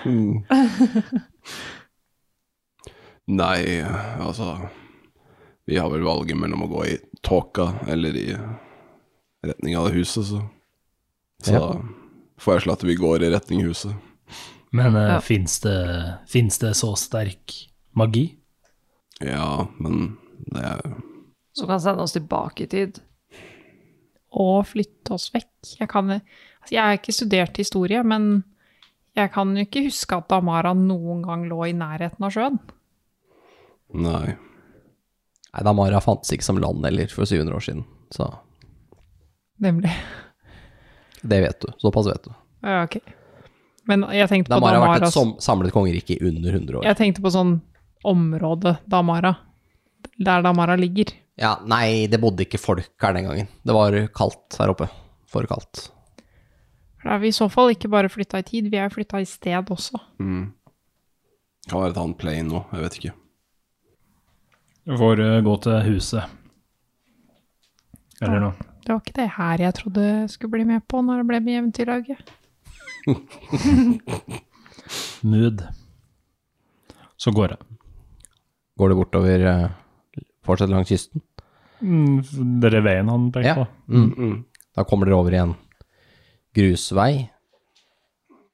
Nei, 3.27 3.61
altså 4.23 4.53
Vi 5.67 5.79
har 5.79 5.91
vel 5.91 6.05
valget 6.07 6.39
mellom 6.39 6.63
å 6.63 6.71
gå 6.71 6.85
i 6.87 6.97
tåka 7.27 7.73
eller 7.91 8.17
i 8.17 8.27
retning 9.47 9.77
av 9.79 9.89
det 9.89 9.97
huset, 9.99 10.25
så 10.25 10.43
Så 11.43 11.53
Ja. 11.53 11.59
da 11.61 11.83
foreslår 12.41 12.73
jeg 12.73 12.79
at 12.79 12.85
vi 12.85 12.95
går 12.97 13.23
i 13.23 13.31
retning 13.31 13.61
huset. 13.67 13.93
Men 14.73 14.95
uh, 14.97 15.03
Ja. 15.17 15.21
fins 15.21 15.61
det, 15.61 16.19
det 16.33 16.73
så 16.77 16.97
sterk 16.97 17.69
magi? 17.95 18.37
Ja, 19.21 19.69
men 19.79 20.17
det 20.53 20.63
er 20.65 20.81
Som 21.55 21.69
kan 21.69 21.81
sende 21.81 22.03
oss 22.03 22.13
tilbake 22.13 22.65
i 22.65 22.67
tid. 22.67 23.01
Og 24.33 24.67
flytte 24.67 25.13
oss 25.13 25.31
vekk. 25.33 25.79
Jeg, 25.81 25.89
kan, 25.89 26.11
altså 26.11 26.73
jeg 26.73 26.83
har 26.83 26.97
ikke 26.99 27.13
studert 27.13 27.57
historie, 27.57 28.03
men 28.05 28.45
jeg 29.17 29.33
kan 29.33 29.55
jo 29.57 29.65
ikke 29.65 29.85
huske 29.87 30.17
at 30.17 30.33
Amara 30.33 30.75
noen 30.75 31.23
gang 31.23 31.47
lå 31.49 31.63
i 31.69 31.73
nærheten 31.73 32.25
av 32.25 32.31
sjøen. 32.35 32.59
Nei. 33.95 34.37
Nei, 35.57 35.65
Damara 35.65 36.01
fantes 36.05 36.33
ikke 36.35 36.45
som 36.45 36.59
land 36.61 36.85
heller 36.85 37.09
for 37.09 37.25
700 37.25 37.57
år 37.57 37.65
siden, 37.65 37.85
så 38.13 38.29
Nemlig. 39.65 39.93
det 41.23 41.41
vet 41.47 41.61
du. 41.65 41.71
Såpass 41.81 42.11
vet 42.11 42.27
du. 42.29 42.35
Ja, 42.67 42.83
ok. 42.85 42.99
Men 43.89 44.05
jeg 44.13 44.29
tenkte 44.29 44.51
på 44.51 44.59
Damara 44.59 44.83
har 44.83 44.93
vært 44.99 45.09
et 45.09 45.15
som, 45.15 45.33
samlet 45.41 45.73
kongerike 45.73 46.19
i 46.19 46.21
under 46.29 46.53
100 46.53 46.81
år. 46.81 46.85
Jeg 46.85 46.99
tenkte 47.01 47.25
på 47.25 47.33
sånn 47.33 47.57
område 48.05 48.77
Damara. 48.85 49.33
Der 50.21 50.45
Damara 50.45 50.77
ligger. 50.77 51.15
Ja, 51.41 51.57
nei, 51.65 52.07
det 52.11 52.21
bodde 52.21 52.45
ikke 52.45 52.61
folk 52.61 52.93
her 53.01 53.17
den 53.17 53.29
gangen. 53.31 53.49
Det 53.65 53.77
var 53.77 53.97
kaldt 54.17 54.61
her 54.61 54.73
oppe. 54.75 54.91
For 55.27 55.49
kaldt. 55.49 55.89
Da 57.03 57.17
er 57.17 57.23
vi 57.23 57.33
i 57.33 57.35
så 57.35 57.49
fall 57.51 57.73
ikke 57.73 57.89
bare 57.91 58.11
flytta 58.13 58.43
i 58.43 58.47
tid, 58.47 58.69
vi 58.71 58.79
er 58.83 58.93
flytta 58.93 59.23
i 59.23 59.27
sted 59.29 59.73
også. 59.73 59.99
Mm. 60.21 60.51
Kan 61.67 61.81
være 61.81 61.95
et 61.95 62.03
annet 62.03 62.19
plane 62.21 62.51
nå, 62.51 62.61
jeg 62.75 62.85
vet 62.85 62.99
ikke. 63.01 63.15
Får 64.87 65.21
eh, 65.21 65.41
gå 65.43 65.55
til 65.65 65.81
huset. 65.91 66.25
Eller 68.23 68.41
noe. 68.41 68.55
Det 68.87 68.93
var 68.95 69.01
ikke 69.03 69.17
det 69.19 69.29
her 69.35 69.63
jeg 69.65 69.75
trodde 69.75 70.03
jeg 70.07 70.29
skulle 70.31 70.55
bli 70.55 70.65
med 70.69 70.85
på 70.89 71.01
når 71.03 71.19
det 71.23 71.27
ble 71.33 71.41
med 71.43 71.57
Eventyrlaget. 71.59 72.21
Mood. 75.27 75.63
Så 77.19 77.33
går 77.35 77.49
det. 77.55 77.59
Går 78.79 78.89
det 78.93 78.99
bortover 78.99 79.47
eh, 79.51 79.71
Fortsatt 80.47 80.71
langs 80.71 80.89
kysten? 80.93 81.23
Mm, 81.83 82.21
det 82.63 82.71
er 82.75 82.85
veien 82.85 83.09
han 83.11 83.31
peker 83.35 83.49
Ja. 83.49 83.55
på. 83.59 83.67
Mm. 83.91 84.11
Mm. 84.17 84.37
Da 84.77 84.85
kommer 84.85 85.07
dere 85.09 85.19
over 85.19 85.35
i 85.35 85.41
en 85.43 85.55
grusvei. 86.57 87.29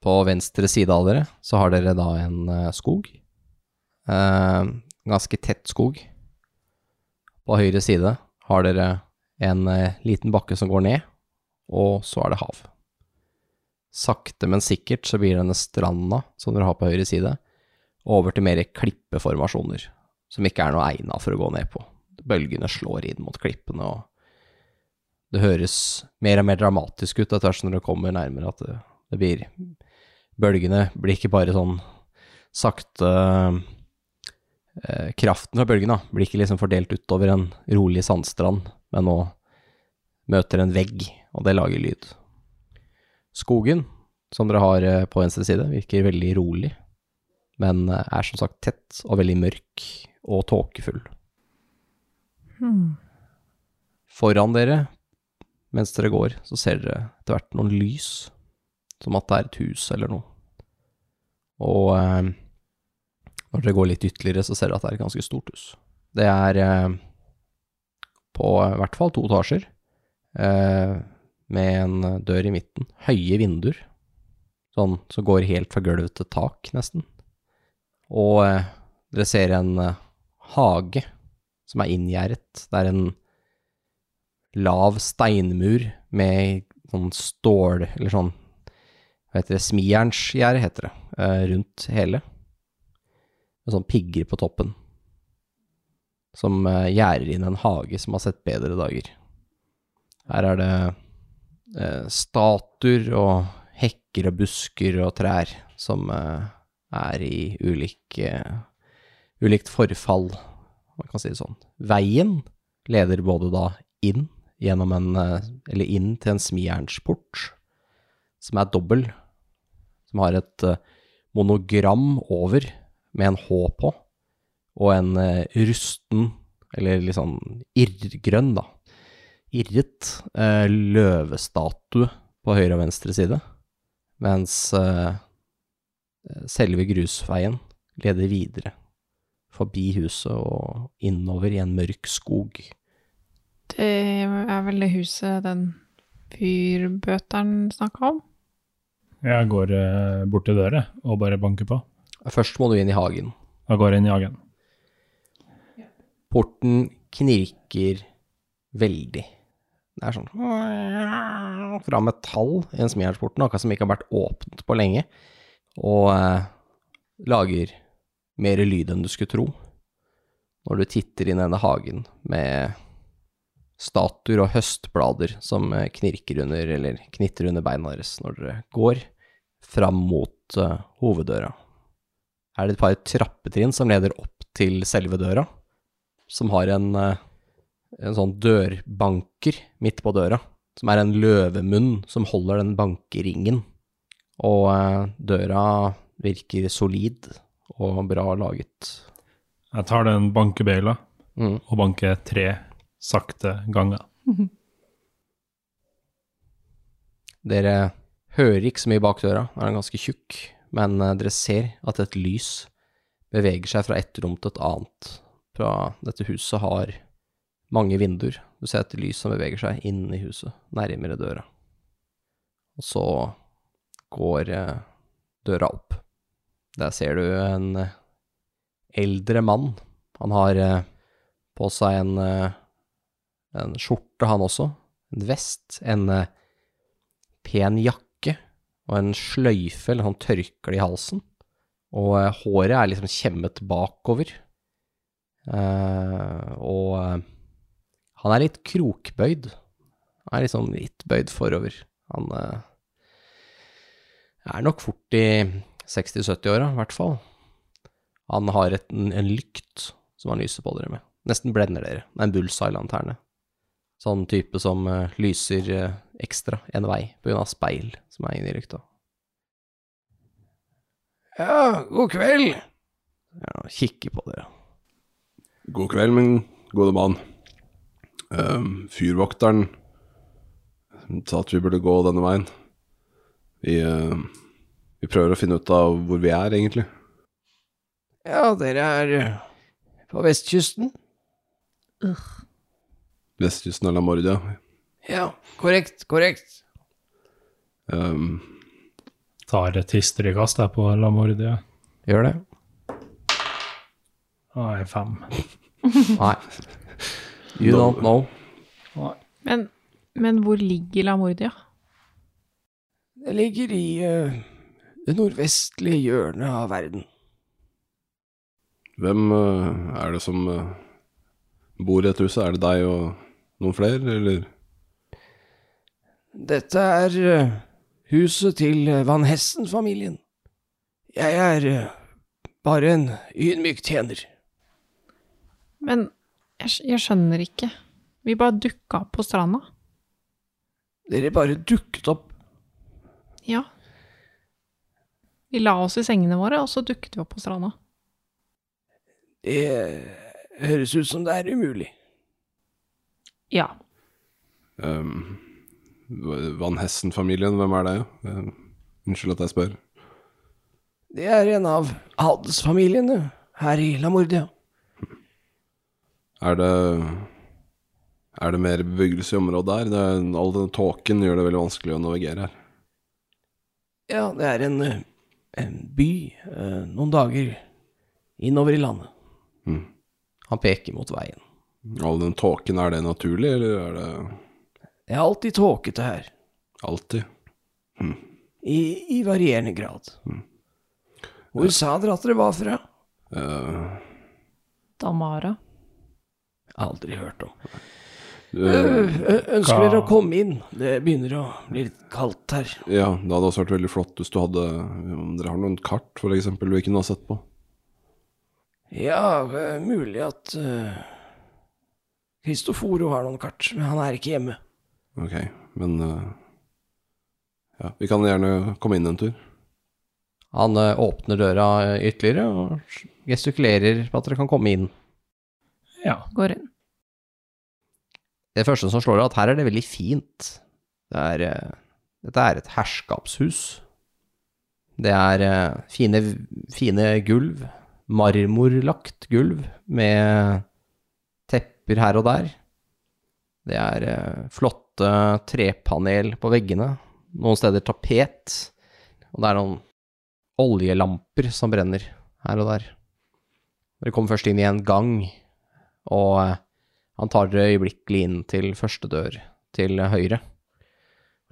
På 0.03 0.17
venstre 0.27 0.67
side 0.67 0.91
av 0.91 1.05
dere 1.07 1.27
så 1.45 1.61
har 1.61 1.71
dere 1.71 1.93
da 1.95 2.09
en 2.25 2.49
eh, 2.49 2.71
skog. 2.75 3.07
Eh, 4.09 4.63
ganske 5.07 5.37
tett 5.43 5.67
skog. 5.71 6.01
På 7.47 7.59
høyre 7.59 7.83
side 7.83 8.15
har 8.49 8.67
dere 8.67 8.89
en 9.43 9.67
eh, 9.71 9.99
liten 10.07 10.35
bakke 10.35 10.57
som 10.59 10.71
går 10.71 10.85
ned, 10.87 11.09
og 11.73 12.05
så 12.07 12.25
er 12.25 12.35
det 12.35 12.43
hav. 12.43 12.61
Sakte, 13.93 14.49
men 14.49 14.63
sikkert 14.65 15.09
så 15.09 15.19
blir 15.21 15.37
denne 15.37 15.57
stranda 15.59 16.23
som 16.41 16.55
dere 16.55 16.69
har 16.69 16.79
på 16.79 16.89
høyre 16.89 17.07
side, 17.09 17.35
over 18.03 18.35
til 18.35 18.47
mer 18.47 18.63
klippeformasjoner, 18.75 19.85
som 20.33 20.47
ikke 20.49 20.65
er 20.65 20.75
noe 20.75 20.87
egna 20.91 21.19
for 21.23 21.35
å 21.35 21.41
gå 21.43 21.51
ned 21.55 21.71
på. 21.71 21.83
Bølgene 22.23 22.71
slår 22.71 23.11
inn 23.11 23.23
mot 23.23 23.37
klippene, 23.43 23.87
og 23.87 25.35
det 25.35 25.43
høres 25.43 25.77
mer 26.23 26.43
og 26.43 26.49
mer 26.49 26.61
dramatisk 26.61 27.23
ut 27.23 27.29
etter 27.29 27.47
hvert 27.49 27.61
som 27.61 27.71
dere 27.71 27.85
kommer 27.85 28.15
nærmere, 28.15 28.53
at 28.53 28.63
det, 28.63 28.77
det 29.13 29.21
blir 29.23 29.47
Bølgene 30.43 30.87
blir 30.97 31.19
ikke 31.19 31.31
bare 31.33 31.53
sånn 31.55 31.77
sakte 32.57 33.09
Kraften 35.21 35.61
fra 35.61 35.67
bølgene 35.69 35.99
da, 35.99 36.13
blir 36.17 36.25
ikke 36.25 36.39
liksom 36.41 36.57
fordelt 36.57 36.95
utover 36.95 37.29
en 37.29 37.43
rolig 37.77 38.01
sandstrand, 38.07 38.71
men 38.95 39.05
nå 39.05 39.17
møter 40.33 40.63
en 40.63 40.73
vegg, 40.73 41.05
og 41.37 41.45
det 41.47 41.55
lager 41.57 41.83
lyd. 41.83 42.09
Skogen, 43.37 43.85
som 44.33 44.49
dere 44.49 44.63
har 44.63 44.87
eh, 44.87 45.05
på 45.09 45.23
venstre 45.23 45.45
side, 45.47 45.69
virker 45.73 46.07
veldig 46.09 46.33
rolig, 46.39 46.73
men 47.63 47.87
eh, 47.89 48.05
er 48.05 48.29
som 48.29 48.41
sagt 48.41 48.61
tett 48.65 49.03
og 49.07 49.19
veldig 49.21 49.39
mørk 49.41 49.87
og 50.23 50.45
tåkefull. 50.53 51.01
Hmm. 52.61 52.95
Foran 54.13 54.55
dere, 54.55 54.85
mens 55.73 55.95
dere 55.97 56.13
går, 56.13 56.37
så 56.47 56.59
ser 56.61 56.83
dere 56.83 57.09
etter 57.21 57.37
hvert 57.37 57.57
noen 57.59 57.73
lys, 57.73 58.31
som 59.03 59.17
at 59.19 59.29
det 59.29 59.39
er 59.39 59.49
et 59.49 59.61
hus 59.65 59.89
eller 59.95 60.13
noe. 60.13 60.25
Og 61.63 61.93
eh, 61.97 62.33
når 63.53 63.65
dere 63.65 63.77
går 63.77 63.89
litt 63.91 64.05
ytterligere, 64.09 64.45
så 64.47 64.57
ser 64.57 64.71
dere 64.71 64.81
at 64.81 64.87
det 64.87 64.93
er 64.93 64.99
et 64.99 65.05
ganske 65.05 65.25
stort 65.25 65.53
hus. 65.53 65.65
Det 66.17 66.29
er 66.29 66.59
eh, 66.61 66.91
på 68.37 68.53
i 68.65 68.77
hvert 68.81 68.97
fall 68.97 69.13
to 69.13 69.25
etasjer, 69.29 69.67
eh, 70.41 70.95
med 71.53 71.73
en 71.83 72.21
dør 72.25 72.49
i 72.49 72.55
midten. 72.55 72.89
Høye 73.05 73.41
vinduer, 73.43 73.77
sånn 74.73 74.97
som 75.13 75.29
går 75.29 75.49
helt 75.51 75.73
fra 75.73 75.85
gulv 75.85 76.09
til 76.17 76.29
tak, 76.33 76.73
nesten. 76.77 77.05
Og 78.09 78.41
eh, 78.47 78.71
dere 79.13 79.29
ser 79.29 79.53
en 79.59 79.75
hage 80.55 81.05
som 81.69 81.85
er 81.85 81.93
inngjerdet. 81.93 82.67
Det 82.73 82.81
er 82.81 82.89
en 82.89 83.05
lav 84.57 84.97
steinmur 85.01 85.85
med 86.13 86.65
sånn 86.93 87.13
stål, 87.17 87.87
eller 87.99 88.13
sånn, 88.13 88.33
hva 89.33 89.41
heter 89.41 89.57
det, 89.57 89.65
smijernsgjerde 89.65 90.61
heter 90.61 90.89
det, 90.89 90.93
rundt 91.53 91.89
hele. 91.93 92.21
Med 93.63 93.77
sånn 93.77 93.87
pigger 93.89 94.27
på 94.29 94.39
toppen. 94.41 94.73
Som 96.37 96.67
eh, 96.67 96.91
gjerder 96.95 97.35
inn 97.35 97.47
en 97.47 97.61
hage 97.61 98.01
som 98.01 98.17
har 98.17 98.25
sett 98.25 98.43
bedre 98.47 98.75
dager. 98.79 99.11
Her 100.33 100.49
er 100.53 100.61
det 100.61 100.73
eh, 101.77 102.09
statuer 102.11 103.11
og 103.19 103.51
hekker 103.79 104.31
og 104.31 104.39
busker 104.41 104.99
og 105.05 105.15
trær 105.19 105.51
som 105.81 106.11
eh, 106.13 106.51
er 106.93 107.25
i 107.25 107.57
ulik, 107.61 108.19
eh, 108.19 108.61
ulikt 109.43 109.71
forfall, 109.73 110.31
man 110.99 111.09
kan 111.11 111.23
si 111.23 111.33
det 111.33 111.41
sånn. 111.41 111.57
Veien 111.81 112.41
leder 112.91 113.23
både 113.25 113.51
da 113.53 113.67
inn 114.05 114.29
gjennom 114.63 114.93
en, 114.95 115.11
eh, 115.17 115.49
eller 115.73 115.89
inn 115.89 116.17
til 116.17 116.35
en 116.35 116.43
smijernsport, 116.43 117.49
som 118.43 118.59
er 118.59 118.71
dobbel, 118.71 119.07
som 120.11 120.23
har 120.25 120.39
et 120.39 120.67
eh, 120.69 120.81
monogram 121.35 122.21
over 122.29 122.67
med 123.19 123.33
en 123.33 123.39
H 123.39 123.59
på, 123.79 123.93
og 124.81 124.93
en 124.95 125.17
eh, 125.21 125.45
rusten, 125.69 126.31
eller 126.77 127.03
litt 127.05 127.19
sånn 127.19 127.37
irrgrønn 127.77 128.55
da, 128.57 128.65
irret 129.53 130.15
eh, 130.33 130.65
løvestatue 130.69 132.09
på 132.43 132.57
høyre 132.57 132.79
og 132.79 132.85
venstre 132.87 133.15
side, 133.17 133.39
mens 134.23 134.55
eh, 134.79 135.13
selve 136.49 136.87
grusveien 136.89 137.59
leder 138.03 138.31
videre 138.31 138.77
forbi 139.53 139.91
huset 139.99 140.33
og 140.33 140.89
innover 141.05 141.53
i 141.53 141.61
en 141.61 141.75
mørk 141.77 142.09
skog. 142.09 142.63
Det 143.73 143.89
er 144.25 144.63
vel 144.65 144.81
det 144.81 144.93
huset 144.95 145.43
den 145.45 145.67
fyrbøteren 146.33 147.67
snakka 147.75 148.15
om? 148.15 148.23
Jeg 149.23 149.51
går 149.53 149.75
bort 150.33 150.49
til 150.49 150.57
døra 150.57 150.87
og 151.05 151.21
bare 151.21 151.37
banker 151.39 151.69
på. 151.69 151.83
Først 152.31 152.59
må 152.61 152.69
du 152.71 152.79
inn 152.79 152.91
i 152.91 152.97
hagen. 152.97 153.33
Da 153.67 153.79
går 153.81 153.95
jeg 153.95 154.03
inn 154.03 154.09
i 154.09 154.13
hagen. 154.13 154.37
Porten 156.33 156.85
knirker 157.13 158.05
veldig. 158.79 159.25
Det 159.93 160.09
er 160.09 160.17
sånn 160.17 160.31
fra 161.83 162.01
metall 162.05 162.63
i 162.77 162.83
en 162.83 162.91
smijernsporten, 162.91 163.45
akkurat 163.45 163.63
som 163.63 163.73
ikke 163.73 163.87
har 163.87 163.95
vært 163.95 164.09
åpnet 164.13 164.65
på 164.67 164.77
lenge, 164.77 165.05
og 165.81 166.11
eh, 166.13 166.45
lager 167.29 167.73
mer 168.43 168.63
lyd 168.67 168.93
enn 168.93 169.05
du 169.05 169.11
skulle 169.13 169.33
tro. 169.33 169.47
Når 170.69 170.83
du 170.83 170.91
titter 170.91 171.31
inn 171.31 171.41
i 171.41 171.45
denne 171.45 171.61
hagen 171.63 172.05
med 172.29 172.77
statuer 173.83 174.45
og 174.45 174.53
høstblader 174.55 175.37
som 175.43 175.73
eh, 175.75 175.89
knirker 175.95 176.45
under, 176.45 176.77
eller 176.77 177.01
knitter 177.15 177.51
under 177.51 177.65
beina 177.67 177.95
deres 177.95 178.19
når 178.23 178.39
dere 178.39 178.57
går 178.75 179.03
fram 179.63 179.99
mot 180.11 180.61
eh, 180.61 180.79
hoveddøra. 181.03 181.53
Er 182.59 182.69
det 182.69 182.77
et 182.77 182.83
par 182.83 182.95
trappetrinn 183.09 183.73
som 183.73 183.89
leder 183.89 184.13
opp 184.19 184.45
til 184.57 184.83
selve 184.85 185.17
døra, 185.21 185.47
som 186.29 186.51
har 186.53 186.69
en, 186.75 186.95
eh, 186.97 187.17
en 188.01 188.15
sånn 188.17 188.35
dørbanker 188.41 189.57
midt 189.81 190.03
på 190.05 190.13
døra, 190.13 190.39
som 190.79 190.89
er 190.93 190.99
en 191.03 191.13
løvemunn 191.13 192.05
som 192.09 192.25
holder 192.29 192.61
den 192.63 192.75
bankeringen. 192.77 193.63
Og 194.45 194.69
eh, 194.73 195.07
døra 195.21 195.95
virker 196.23 196.69
solid 196.73 197.31
og 197.79 198.07
bra 198.09 198.35
laget. 198.37 198.93
Jeg 199.73 199.87
tar 199.89 200.05
den 200.05 200.33
bankebeila 200.33 200.99
Mm. 201.33 201.63
og 201.65 201.79
banker 201.81 202.19
tre 202.29 202.59
sakte 203.01 203.65
ganger. 203.73 204.03
Dere 207.43 207.93
hører 208.37 208.67
ikke 208.69 208.83
så 208.85 208.91
mye 208.93 209.01
bak 209.03 209.23
døra, 209.23 209.47
den 209.55 209.65
er 209.65 209.73
ganske 209.79 209.99
tjukk, 209.99 210.37
men 210.77 211.01
eh, 211.01 211.15
dere 211.21 211.33
ser 211.33 211.75
at 211.89 212.01
et 212.03 212.17
lys 212.19 212.67
beveger 213.33 213.71
seg 213.71 213.87
fra 213.87 213.99
ett 214.01 214.21
rom 214.25 214.37
til 214.39 214.53
et 214.53 214.61
annet. 214.65 215.11
Fra 215.57 215.71
dette 216.05 216.27
huset 216.29 216.61
har 216.63 216.95
mange 217.73 217.99
vinduer. 218.01 218.39
Du 218.61 218.69
ser 218.69 218.85
et 218.85 218.97
lys 219.01 219.21
som 219.21 219.33
beveger 219.33 219.61
seg 219.61 219.85
inn 219.89 220.07
i 220.13 220.21
huset, 220.25 220.53
nærmere 220.77 221.19
døra. 221.21 221.45
Og 222.81 222.87
så 222.89 223.07
går 224.13 224.53
eh, 224.53 224.77
døra 225.49 225.73
opp. 225.73 225.97
Der 226.81 226.93
ser 226.95 227.19
du 227.21 227.25
en 227.25 227.77
eh, 227.81 227.97
eldre 229.03 229.45
mann. 229.45 229.73
Han 230.21 230.33
har 230.37 230.59
på 231.57 231.69
seg 231.73 231.97
en, 231.99 232.19
en 232.21 233.73
skjorte, 233.81 234.29
han 234.29 234.45
også. 234.45 234.69
En 235.17 235.25
vest. 235.27 235.81
En 235.83 236.05
pen 237.43 237.81
jakke 237.81 238.12
og 238.91 238.97
en 238.99 239.13
sløyfe 239.17 239.93
eller 239.93 240.09
sånn 240.09 240.19
tørkle 240.23 240.77
i 240.79 240.83
halsen. 240.83 241.23
Og 241.93 242.17
eh, 242.19 242.41
håret 242.43 242.77
er 242.79 242.91
liksom 242.91 243.11
kjemmet 243.11 243.63
bakover. 243.69 244.33
Eh, 245.51 246.53
og 246.63 246.91
eh, 246.99 247.25
han 248.23 248.35
er 248.35 248.45
litt 248.45 248.61
krokbøyd. 248.67 249.51
Han 250.29 250.39
er 250.39 250.47
liksom 250.47 250.71
litt 250.75 251.07
bøyd 251.11 251.33
forover. 251.35 251.77
Han 252.15 252.31
eh, 252.39 252.63
er 254.53 254.65
nok 254.67 254.83
fort 254.83 255.19
i 255.19 255.27
60-70-åra, 255.87 256.73
i 256.73 256.79
hvert 256.81 256.95
fall. 256.95 257.17
Han 258.33 258.49
har 258.55 258.75
et, 258.75 258.89
en, 258.95 259.29
lykt 259.29 259.93
som 260.21 260.33
han 260.33 260.41
lyser 260.41 260.65
på 260.65 260.75
dere 260.79 260.95
med. 260.95 261.05
Nesten 261.29 261.55
blender 261.55 261.85
dere. 261.85 262.07
Det 262.15 262.25
en 262.25 262.35
bullseye-lanterne. 262.35 263.19
Sånn 264.03 264.25
type 264.27 264.59
som 264.59 264.87
eh, 264.91 265.13
lyser 265.23 265.69
eh, 265.71 265.99
ekstra 266.23 266.59
en 266.75 266.89
vei 266.91 267.05
på 267.23 267.31
grunn 267.31 267.43
av 267.45 267.51
speil 267.51 267.93
som 268.11 268.27
er 268.27 268.41
inni 268.41 268.55
lykta. 268.57 268.81
Ja, 271.39 271.85
god 271.89 272.11
kveld. 272.13 272.57
Ja, 273.43 273.63
kikker 273.71 274.13
på 274.13 274.25
dere. 274.27 274.49
God 275.73 275.93
kveld, 275.95 276.13
min 276.17 276.35
gode 276.75 276.93
mann. 276.97 277.15
Ehm, 278.35 278.89
fyrvokteren 278.93 279.69
sa 281.29 281.41
at 281.41 281.55
vi 281.55 281.61
burde 281.63 281.81
gå 281.85 281.95
denne 282.05 282.25
veien. 282.25 282.45
Vi, 283.63 283.79
uh, 283.87 284.19
vi 285.01 285.09
prøver 285.11 285.35
å 285.35 285.39
finne 285.39 285.61
ut 285.61 285.71
av 285.73 285.95
hvor 286.09 286.21
vi 286.23 286.33
er, 286.35 286.57
egentlig. 286.57 286.85
Ja, 288.27 288.53
dere 288.59 288.87
er 288.99 289.13
på 290.11 290.25
vestkysten? 290.27 290.91
Vestkysten 293.43 293.91
av 293.91 293.97
Lamordia. 293.99 294.39
Ja, 295.11 295.33
korrekt, 295.59 296.07
korrekt. 296.11 296.63
Um, 297.93 298.41
Tar 299.51 299.77
et 299.77 299.91
historiekast 299.93 300.61
der 300.61 300.71
på 300.73 300.87
Lamordia. 300.97 301.59
Gjør 302.09 302.29
det? 302.29 302.37
Nei, 304.57 304.85
fem. 304.89 305.17
Nei. 306.21 306.37
You 307.61 307.75
don't 307.77 308.01
know. 308.01 308.25
Men, 309.45 309.67
men 310.15 310.41
hvor 310.45 310.61
ligger 310.61 311.11
Lamordia? 311.11 311.51
Det 313.23 313.35
ligger 313.37 313.75
i 313.75 313.87
uh, 314.03 314.39
det 315.07 315.17
nordvestlige 315.19 316.01
hjørnet 316.01 316.49
av 316.49 316.71
verden. 316.71 317.05
hvem 319.03 319.33
uh, 319.33 319.99
er 319.99 320.15
det 320.15 320.23
som 320.23 320.47
uh, 320.49 320.73
bor 321.79 322.03
i 322.03 322.09
dette 322.09 322.25
huset? 322.27 322.43
Er 322.45 322.57
det 322.57 322.63
deg 322.63 322.87
og 322.87 323.32
noen 323.63 323.77
flere, 323.77 324.17
eller? 324.19 324.45
Dette 326.33 326.81
er 326.81 327.17
eh, 327.21 327.53
huset 328.13 328.57
til 328.61 328.89
eh, 328.89 329.05
Van 329.07 329.27
Hessen-familien. 329.29 330.17
Jeg 331.13 331.37
er 331.37 331.67
eh, 331.69 331.91
bare 332.65 332.95
en 332.95 333.07
ydmyk 333.37 333.83
tjener. 333.85 334.25
Men 335.83 336.09
jeg, 336.63 336.79
jeg 336.95 337.05
skjønner 337.05 337.45
ikke. 337.45 337.69
Vi 338.25 338.39
bare 338.39 338.57
dukka 338.57 339.03
opp 339.05 339.13
på 339.19 339.27
stranda. 339.27 339.61
Dere 341.11 341.33
bare 341.35 341.59
dukket 341.59 342.09
opp. 342.09 342.29
Ja. 343.45 343.65
Vi 345.53 345.61
la 345.61 345.77
oss 345.85 345.99
i 346.01 346.07
sengene 346.07 346.39
våre, 346.41 346.63
og 346.63 346.71
så 346.71 346.81
dukket 346.87 347.19
vi 347.19 347.25
opp 347.25 347.35
på 347.35 347.43
stranda. 347.43 347.75
Det 349.43 349.59
høres 350.63 350.95
ut 350.95 351.09
som 351.11 351.27
det 351.27 351.35
er 351.35 351.51
umulig. 351.53 351.91
Ja. 353.53 353.69
Um, 354.77 355.39
Van 356.61 356.79
Hessen-familien, 356.81 357.57
hvem 357.61 357.75
er 357.79 357.87
det? 357.89 357.97
Eh, 358.29 358.47
unnskyld 359.09 359.35
at 359.37 359.45
jeg 359.45 359.53
spør. 359.53 359.77
Det 361.13 361.29
er 361.29 361.51
en 361.59 361.69
av 361.69 361.91
adelsfamiliene 362.21 363.19
her 363.61 363.81
i 363.81 363.91
Lamordia. 364.01 364.47
Er 366.43 366.57
det 366.59 366.73
Er 368.41 368.51
det 368.51 368.61
mer 368.65 368.81
bebyggelse 368.83 369.37
i 369.37 369.39
området? 369.39 369.91
Det 369.93 369.99
er, 370.01 370.23
all 370.41 370.53
den 370.57 370.71
tåken 370.73 371.21
gjør 371.21 371.37
det 371.37 371.45
veldig 371.45 371.61
vanskelig 371.67 371.95
å 371.95 372.01
navigere 372.01 372.47
her. 372.47 372.55
Ja, 374.09 374.23
det 374.33 374.47
er 374.49 374.65
en, 374.67 374.79
en 375.61 375.75
by 375.97 376.13
eh, 376.33 376.81
noen 376.89 377.13
dager 377.13 377.53
innover 378.41 378.73
i 378.73 378.81
landet. 378.81 379.13
Han 380.49 380.61
peker 380.61 380.97
mot 380.97 381.09
veien. 381.13 381.39
All 382.03 382.21
den 382.23 382.35
tåken, 382.39 382.79
er 382.79 382.93
det 382.95 383.01
naturlig, 383.03 383.49
eller 383.57 383.79
er 383.83 383.97
det 383.97 384.09
Jeg 385.11 385.17
er 385.17 385.23
alltid 385.25 385.55
tåkete 385.59 386.03
her, 386.07 386.29
alltid? 386.87 387.25
i, 388.63 388.79
i 389.19 389.23
varierende 389.27 389.73
grad. 389.75 390.07
Hvor 391.53 391.69
sa 391.75 391.97
dere 392.01 392.15
at 392.15 392.23
dere 392.25 392.39
var 392.39 392.53
fra? 392.55 392.77
Uh... 393.35 393.99
Damara. 395.03 395.57
Aldri 396.79 397.19
hørt 397.19 397.43
om. 397.43 397.51
eh, 398.55 399.19
Ønsker 399.59 399.83
dere 399.83 400.01
å 400.03 400.07
komme 400.09 400.39
inn? 400.39 400.53
Det 400.71 401.01
begynner 401.05 401.35
å 401.41 401.45
bli 401.69 401.87
litt 401.89 401.99
kaldt 402.13 402.55
her. 402.55 402.71
ja, 402.87 403.11
det 403.19 403.33
hadde 403.35 403.49
også 403.51 403.65
vært 403.65 403.75
veldig 403.77 403.91
flott 403.93 404.23
hvis 404.23 404.31
du 404.33 404.39
hadde 404.41 404.65
Om 405.19 405.35
dere 405.41 405.53
har 405.53 405.61
noen 405.61 405.77
kart, 405.83 406.11
for 406.21 406.35
eksempel, 406.37 406.71
vi 406.73 406.85
kunne 406.87 407.03
ha 407.03 407.09
sett 407.11 407.27
på. 407.29 407.41
Ja, 408.93 409.43
mulig 409.83 410.21
at 410.25 410.55
uh, 410.57 410.97
Kristoforo 412.43 413.13
har 413.13 413.23
noen 413.23 413.39
kart, 413.39 413.71
men 413.77 413.87
han 413.87 414.01
er 414.03 414.19
ikke 414.19 414.35
hjemme. 414.35 414.57
Ok, 415.21 415.35
men 415.79 415.99
uh, 416.03 416.31
Ja, 417.83 417.93
vi 417.99 418.09
kan 418.11 418.25
gjerne 418.27 418.75
komme 418.83 418.99
inn 418.99 419.07
en 419.07 419.19
tur. 419.21 419.33
Han 420.57 420.77
uh, 420.77 420.99
åpner 421.01 421.39
døra 421.39 421.69
eh, 421.87 422.09
ytterligere 422.11 422.49
og 422.51 422.99
gestikulerer 423.31 424.03
på 424.11 424.19
at 424.19 424.27
dere 424.27 424.41
kan 424.41 424.51
komme 424.51 424.75
inn. 424.75 424.89
Ja. 426.03 426.19
Går 426.35 426.57
inn. 426.57 426.67
Det 428.53 428.67
første 428.69 428.91
som 428.93 429.01
slår 429.01 429.21
deg, 429.21 429.23
er 429.25 429.31
at 429.31 429.39
her 429.39 429.53
er 429.53 429.59
det 429.61 429.69
veldig 429.71 429.85
fint. 429.87 430.51
Det 431.13 431.23
er, 431.23 431.47
uh, 431.47 432.03
dette 432.27 432.49
er 432.49 432.59
et 432.59 432.75
herskapshus. 432.75 433.63
Det 435.03 435.15
er 435.15 435.43
fine, 435.91 436.21
fine 436.71 437.07
gulv, 437.27 437.63
marmorlagt 438.13 439.31
gulv 439.33 439.65
med 439.89 440.67
tepper 441.93 442.01
her 442.01 442.19
og 442.19 442.25
der. 442.25 442.51
Det 443.69 443.77
er 443.79 444.05
eh, 444.09 444.49
flotte 444.51 445.11
trepanel 445.47 446.35
på 446.41 446.51
veggene, 446.51 446.97
noen 447.39 447.59
steder 447.59 447.85
tapet, 447.85 448.73
og 449.33 449.43
det 449.43 449.49
er 449.51 449.59
noen 449.59 449.77
oljelamper 450.63 451.51
som 451.53 451.71
brenner 451.73 452.03
her 452.47 452.63
og 452.63 452.69
der. 452.73 452.89
Dere 454.03 454.13
kommer 454.13 454.33
først 454.35 454.49
inn 454.51 454.59
i 454.59 454.67
en 454.67 454.83
gang, 454.83 455.29
og 456.11 456.41
eh, 456.43 456.57
han 457.21 457.31
tar 457.31 457.53
dere 457.53 457.77
øyeblikkelig 457.77 458.25
inn 458.25 458.41
til 458.49 458.73
første 458.75 459.09
dør 459.09 459.37
til 459.77 460.01
høyre. 460.01 460.41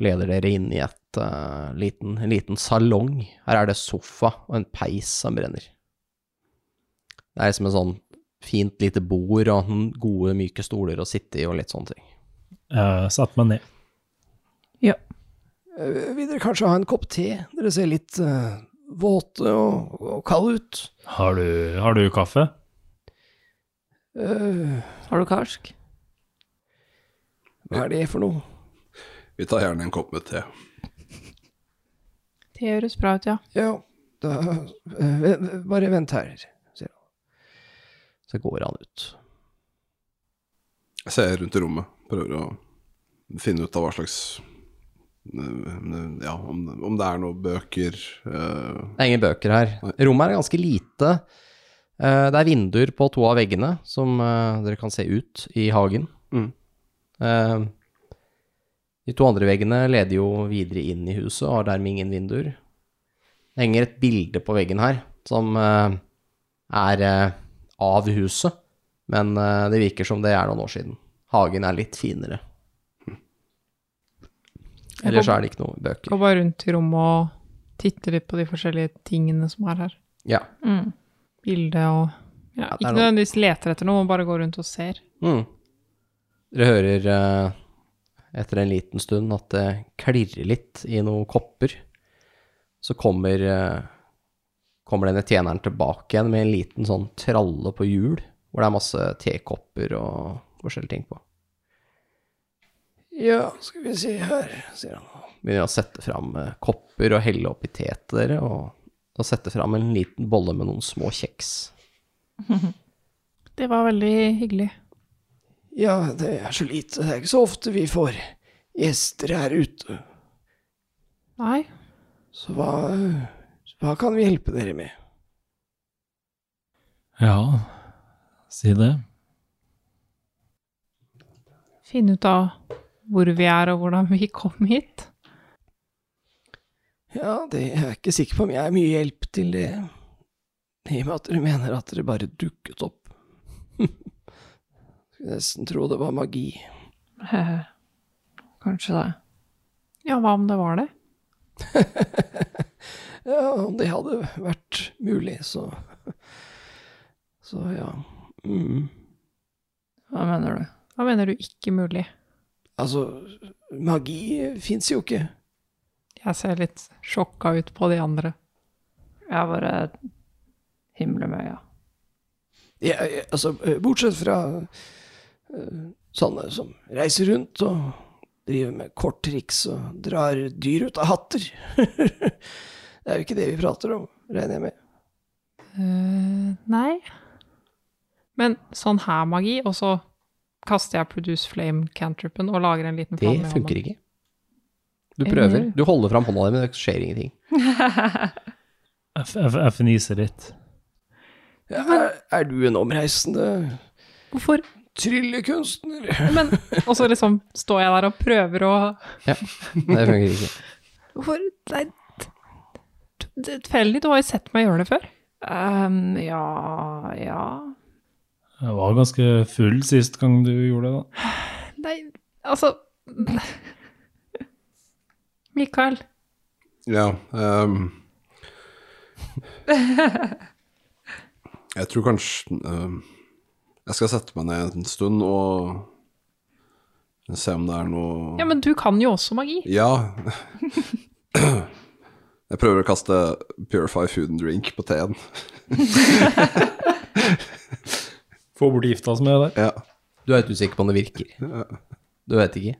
Leder 0.00 0.32
dere 0.32 0.50
inn 0.50 0.70
i 0.72 0.80
et, 0.80 0.96
uh, 1.20 1.76
liten, 1.76 2.14
en 2.16 2.32
liten 2.32 2.56
salong. 2.56 3.20
Her 3.44 3.58
er 3.60 3.68
det 3.68 3.76
sofa 3.76 4.30
og 4.48 4.54
en 4.56 4.64
peis 4.64 5.10
som 5.12 5.36
brenner. 5.36 5.60
Det 7.20 7.36
er 7.36 7.52
liksom 7.52 7.68
en 7.68 7.74
sånn 7.74 7.92
fint 8.44 8.80
lite 8.80 9.02
bord 9.04 9.48
og 9.52 9.68
noen 9.68 9.90
gode, 10.00 10.34
myke 10.38 10.64
stoler 10.64 11.00
å 11.00 11.08
sitte 11.08 11.42
i 11.42 11.46
og 11.48 11.58
litt 11.58 11.72
sånne 11.72 11.92
ting. 11.92 12.06
Uh, 12.70 13.06
satte 13.12 13.36
meg 13.40 13.54
ned. 13.54 13.68
Eh, 15.80 16.14
vil 16.16 16.28
dere 16.28 16.42
kanskje 16.42 16.68
ha 16.68 16.76
en 16.76 16.88
kopp 16.88 17.06
te? 17.08 17.28
Dere 17.56 17.70
ser 17.72 17.88
litt 17.88 18.18
uh, 18.20 18.58
våte 19.00 19.48
og, 19.48 19.94
og 20.00 20.22
kalde 20.28 20.58
ut. 20.58 20.80
Har 21.16 21.38
du, 21.38 21.46
har 21.80 21.96
du 21.96 22.04
kaffe? 22.12 22.48
Uh, 24.18 24.80
Har 25.08 25.22
du 25.22 25.28
karsk? 25.28 25.72
hva 27.70 27.84
er 27.84 27.92
det 27.92 28.06
for 28.10 28.18
noe? 28.18 28.40
Vi 29.38 29.46
tar 29.46 29.62
gjerne 29.62 29.86
en 29.86 29.92
kopp 29.94 30.10
med 30.12 30.24
te. 30.26 30.42
Det 32.58 32.66
høres 32.66 32.98
bra 32.98 33.14
ut, 33.16 33.28
ja. 33.30 33.36
Ja, 33.54 33.68
da 34.20 34.34
Bare 35.70 35.92
vent 35.94 36.12
her. 36.12 36.42
Så 38.30 38.38
går 38.38 38.62
han 38.62 38.78
ut. 38.78 39.04
Jeg 41.00 41.14
ser 41.16 41.36
rundt 41.40 41.56
i 41.56 41.60
rommet, 41.62 41.88
prøver 42.10 42.36
å 42.38 42.44
finne 43.40 43.66
ut 43.66 43.76
av 43.78 43.86
hva 43.86 43.92
slags 43.96 44.16
Ja, 45.30 46.32
om, 46.34 46.62
om 46.82 46.96
det 46.98 47.06
er 47.06 47.18
noen 47.20 47.42
bøker 47.44 47.96
uh... 48.24 48.94
Det 48.96 49.02
er 49.02 49.10
ingen 49.10 49.22
bøker 49.22 49.52
her. 49.54 49.74
Rommet 50.08 50.30
er 50.30 50.38
ganske 50.38 50.60
lite. 50.60 51.10
Uh, 52.00 52.28
Det 52.32 52.38
er 52.40 52.48
vinduer 52.48 52.92
på 52.96 53.10
to 53.12 53.26
av 53.28 53.36
veggene 53.38 53.74
som 53.86 54.16
uh, 54.22 54.62
dere 54.64 54.80
kan 54.80 54.92
se 54.94 55.04
ut 55.04 55.44
i 55.58 55.68
hagen. 55.74 56.08
Mm. 56.32 56.48
De 59.04 59.12
to 59.16 59.26
andre 59.26 59.44
veggene 59.50 59.82
leder 59.90 60.16
jo 60.16 60.46
videre 60.48 60.86
inn 60.94 61.02
i 61.10 61.18
huset 61.18 61.44
og 61.48 61.58
har 61.58 61.66
dermed 61.72 61.92
ingen 61.92 62.14
vinduer. 62.14 62.52
Det 63.52 63.66
henger 63.66 63.84
et 63.84 63.98
bilde 64.00 64.40
på 64.40 64.54
veggen 64.56 64.80
her 64.80 65.02
som 65.28 65.52
er 65.58 67.02
av 67.80 68.08
huset, 68.12 68.54
men 69.10 69.34
eh, 69.36 69.66
det 69.72 69.82
virker 69.82 70.08
som 70.08 70.22
det 70.22 70.34
er 70.36 70.48
noen 70.50 70.64
år 70.64 70.72
siden. 70.76 70.96
Hagen 71.34 71.66
er 71.66 71.76
litt 71.78 71.98
finere. 71.98 72.40
Ellers 75.06 75.28
er 75.32 75.40
det 75.40 75.52
ikke 75.52 75.62
noe 75.62 75.80
bøker. 75.80 76.12
Går 76.12 76.20
bare 76.20 76.40
rundt 76.40 76.66
i 76.66 76.74
rommet 76.76 77.00
og 77.00 77.78
titter 77.80 78.16
litt 78.18 78.26
på 78.28 78.36
de 78.36 78.44
forskjellige 78.48 78.92
tingene 79.08 79.48
som 79.48 79.68
er 79.72 79.86
her. 79.86 79.94
Ja. 80.28 80.42
Mm. 80.66 80.90
Bilde 81.44 81.84
og 81.88 82.02
ja, 82.58 82.66
Ja, 82.66 82.76
Ikke 82.76 82.92
nødvendigvis 82.92 83.36
leter 83.38 83.72
etter 83.72 83.88
noe, 83.88 84.02
man 84.02 84.10
bare 84.10 84.26
går 84.28 84.42
rundt 84.42 84.58
og 84.60 84.66
ser. 84.68 84.98
Mm. 85.24 85.44
Dere 86.50 86.66
hører 86.68 87.06
eh, 87.14 87.60
etter 88.42 88.60
en 88.60 88.72
liten 88.72 89.02
stund 89.02 89.32
at 89.32 89.46
det 89.54 89.68
klirrer 90.02 90.48
litt 90.50 90.82
i 90.84 91.00
noen 91.06 91.24
kopper. 91.30 91.72
Så 92.84 92.96
kommer, 92.98 93.40
eh, 93.40 93.78
kommer 94.90 95.10
denne 95.10 95.22
tjeneren 95.26 95.62
tilbake 95.62 96.16
igjen 96.16 96.30
med 96.32 96.44
en 96.44 96.52
liten 96.52 96.88
sånn 96.88 97.08
tralle 97.18 97.72
på 97.76 97.86
hjul, 97.86 98.20
hvor 98.50 98.62
det 98.62 98.68
er 98.68 98.74
masse 98.74 99.08
tekopper 99.22 99.94
og 99.98 100.40
forskjellige 100.64 100.94
ting 100.96 101.06
på. 101.08 101.20
Ja, 103.20 103.50
skal 103.60 103.84
vi 103.84 103.94
se 104.00 104.16
her, 104.18 104.52
sier 104.76 104.98
han. 104.98 105.30
Begynner 105.40 105.66
å 105.66 105.72
sette 105.72 106.02
fram 106.04 106.34
eh, 106.36 106.52
kopper 106.62 107.16
og 107.16 107.24
helle 107.24 107.48
oppi 107.50 107.70
te 107.72 107.88
til 107.88 108.18
dere, 108.20 108.38
og, 108.44 108.92
og 109.16 109.26
sette 109.26 109.52
fram 109.52 109.76
en 109.76 109.90
liten 109.96 110.28
bolle 110.30 110.54
med 110.56 110.68
noen 110.68 110.84
små 110.84 111.12
kjeks. 111.14 111.70
Det 113.60 113.66
var 113.68 113.84
veldig 113.90 114.14
hyggelig. 114.40 114.70
Ja, 115.76 116.14
det 116.16 116.30
er 116.40 116.54
så 116.54 116.64
lite. 116.64 117.02
Det 117.02 117.10
er 117.12 117.18
ikke 117.20 117.30
så 117.34 117.42
ofte 117.44 117.72
vi 117.74 117.82
får 117.90 118.16
gjester 118.80 119.34
her 119.36 119.52
ute. 119.52 119.98
Nei, 121.40 121.64
Så 122.32 122.54
hva, 122.56 122.70
hva 123.80 123.94
kan 124.00 124.16
vi 124.16 124.26
hjelpe 124.26 124.52
dere 124.54 124.74
med? 124.76 124.90
Ja, 127.20 127.36
si 128.48 128.74
det. 128.76 128.94
finne 131.90 132.14
ut 132.14 132.26
av 132.28 132.50
hvor 133.10 133.30
vi 133.34 133.46
er 133.50 133.72
og 133.72 133.82
hvordan 133.82 134.10
vi 134.12 134.28
kom 134.30 134.68
hit. 134.70 135.08
Ja, 137.16 137.48
det 137.50 137.64
er 137.72 137.88
jeg 137.88 137.96
ikke 137.98 138.14
sikker 138.14 138.38
på 138.38 138.46
om 138.46 138.52
jeg 138.54 138.62
er 138.62 138.74
mye 138.74 138.92
hjelp 138.92 139.26
til 139.34 139.50
det. 139.56 139.70
I 140.90 141.00
og 141.02 141.08
med 141.08 141.16
at 141.16 141.26
dere 141.26 141.42
mener 141.42 141.74
at 141.74 141.90
dere 141.90 142.06
bare 142.06 142.30
dukket 142.30 142.84
opp. 142.86 143.10
Skulle 145.14 145.34
nesten 145.34 145.66
tro 145.68 145.88
det 145.90 145.98
var 146.00 146.14
magi. 146.14 146.52
Kanskje 148.62 148.94
det. 148.94 149.08
Ja, 150.06 150.20
hva 150.22 150.36
om 150.38 150.46
det 150.48 150.58
var 150.60 150.78
det? 150.80 150.88
Ja, 153.24 153.52
om 153.52 153.76
det 153.76 153.90
hadde 153.90 154.22
vært 154.40 154.92
mulig, 154.98 155.38
så 155.44 155.68
Så 157.44 157.60
ja. 157.74 157.90
Mm. 158.46 158.88
Hva 160.10 160.24
mener 160.28 160.56
du? 160.56 160.68
Hva 160.96 161.06
mener 161.08 161.30
du 161.30 161.34
ikke 161.34 161.72
mulig? 161.74 162.04
Altså, 162.80 163.04
magi 163.76 164.54
fins 164.62 164.90
jo 164.92 165.02
ikke. 165.02 165.24
Jeg 166.20 166.36
ser 166.36 166.60
litt 166.60 166.86
sjokka 167.04 167.54
ut 167.58 167.72
på 167.76 167.88
de 167.92 167.98
andre. 168.00 168.32
Jeg 169.30 169.50
bare 169.50 169.72
himler 171.00 171.30
med 171.30 171.48
øya. 171.48 171.58
Ja, 172.80 172.96
ja, 173.04 173.24
altså, 173.32 173.52
bortsett 173.84 174.16
fra 174.16 174.38
uh, 174.56 175.82
sånne 176.16 176.46
som 176.52 176.72
reiser 176.88 177.28
rundt 177.32 177.60
og 177.66 177.90
driver 178.48 178.76
med 178.78 178.94
korttriks 178.98 179.66
og 179.70 180.00
drar 180.04 180.46
dyr 180.56 180.88
ut 180.88 181.00
av 181.00 181.10
hatter. 181.12 181.46
det 183.04 183.12
er 183.12 183.18
jo 183.18 183.26
ikke 183.26 183.38
det 183.38 183.48
vi 183.50 183.58
prater 183.60 183.96
om, 183.96 184.06
regner 184.30 184.56
jeg 184.56 184.64
med. 184.66 184.78
Uh, 185.78 186.52
nei. 186.70 187.00
Men 188.40 188.56
sånn 188.76 189.00
her 189.04 189.26
magi, 189.28 189.58
og 189.64 189.74
så 189.76 189.96
kaster 190.68 191.00
jeg 191.00 191.10
produce 191.12 191.48
flame 191.48 191.88
cantripen 191.96 192.50
og 192.52 192.62
lager 192.64 192.90
en 192.90 192.98
liten 193.00 193.18
Det 193.18 193.24
flamme 193.24 193.52
funker 193.52 193.80
ikke. 193.80 193.96
Du 195.20 195.26
prøver. 195.28 195.70
Du 195.76 195.84
holder 195.84 196.12
fram 196.12 196.26
hånda 196.28 196.46
di, 196.46 196.54
men 196.54 196.64
det 196.64 196.78
skjer 196.78 197.04
ingenting. 197.04 197.32
Jeg, 199.20 199.72
fniser 199.76 200.20
litt. 200.20 200.52
Ja, 201.70 201.82
er, 201.82 202.12
er 202.32 202.44
du 202.48 202.62
en 202.66 202.78
omreisende 202.78 203.46
Hvorfor? 204.30 204.62
tryllekunstner? 204.98 206.06
Men 206.34 206.50
Og 206.86 206.94
så 206.96 207.08
liksom 207.10 207.40
står 207.56 207.82
jeg 207.82 207.92
der 207.94 208.08
og 208.08 208.20
prøver 208.20 208.64
å 208.66 208.72
Ja, 209.26 209.34
Det 209.34 210.06
funker 210.08 210.26
ikke. 210.30 210.50
Hvorfor 211.14 211.44
Nei, 211.74 211.84
tilfeldig. 213.38 214.02
Du 214.02 214.08
har 214.12 214.20
jo 214.20 214.26
sett 214.28 214.50
meg 214.54 214.66
gjøre 214.66 214.82
det 214.82 214.88
før. 214.90 215.08
Um, 215.40 216.16
ja 216.20 216.44
Ja. 217.16 217.42
Jeg 218.60 218.74
var 218.76 218.92
ganske 218.92 219.26
full 219.48 219.78
sist 219.88 220.18
gang 220.20 220.42
du 220.44 220.50
gjorde 220.52 220.90
det, 220.90 220.98
da. 220.98 221.30
Nei, 221.80 221.94
altså 222.44 222.74
Mikael. 225.56 225.96
Ja. 226.86 227.06
Um, 227.32 228.02
jeg 231.76 231.88
tror 231.88 232.02
kanskje 232.02 232.56
um, 232.64 233.02
Jeg 233.86 233.94
skal 233.96 234.10
sette 234.12 234.32
meg 234.36 234.48
ned 234.48 234.76
en 234.76 234.88
stund 234.88 235.22
og 235.22 235.86
se 237.36 237.54
om 237.54 237.66
det 237.68 237.76
er 237.76 237.90
noe 237.92 238.38
Ja, 238.40 238.46
men 238.48 238.60
du 238.64 238.72
kan 238.74 239.00
jo 239.00 239.12
også 239.14 239.36
magi. 239.38 239.60
Ja. 239.70 240.10
Jeg 242.50 242.58
prøver 242.58 242.82
å 242.82 242.86
kaste 242.88 243.16
Purify 243.70 244.06
Food 244.10 244.32
and 244.34 244.40
Drink 244.42 244.72
på 244.74 244.82
teen. 244.88 245.14
Få 248.58 248.70
bort 248.74 248.84
gifta 248.88 249.14
som 249.16 249.28
er 249.30 249.38
der. 249.46 249.52
Ja. 249.68 249.70
Du 250.26 250.32
er 250.34 250.42
helt 250.42 250.50
usikker 250.52 250.74
på 250.76 250.82
om 250.84 250.90
det 250.90 250.98
virker. 250.98 251.30
Du 252.28 252.34
vet 252.38 252.56
ikke. 252.60 252.74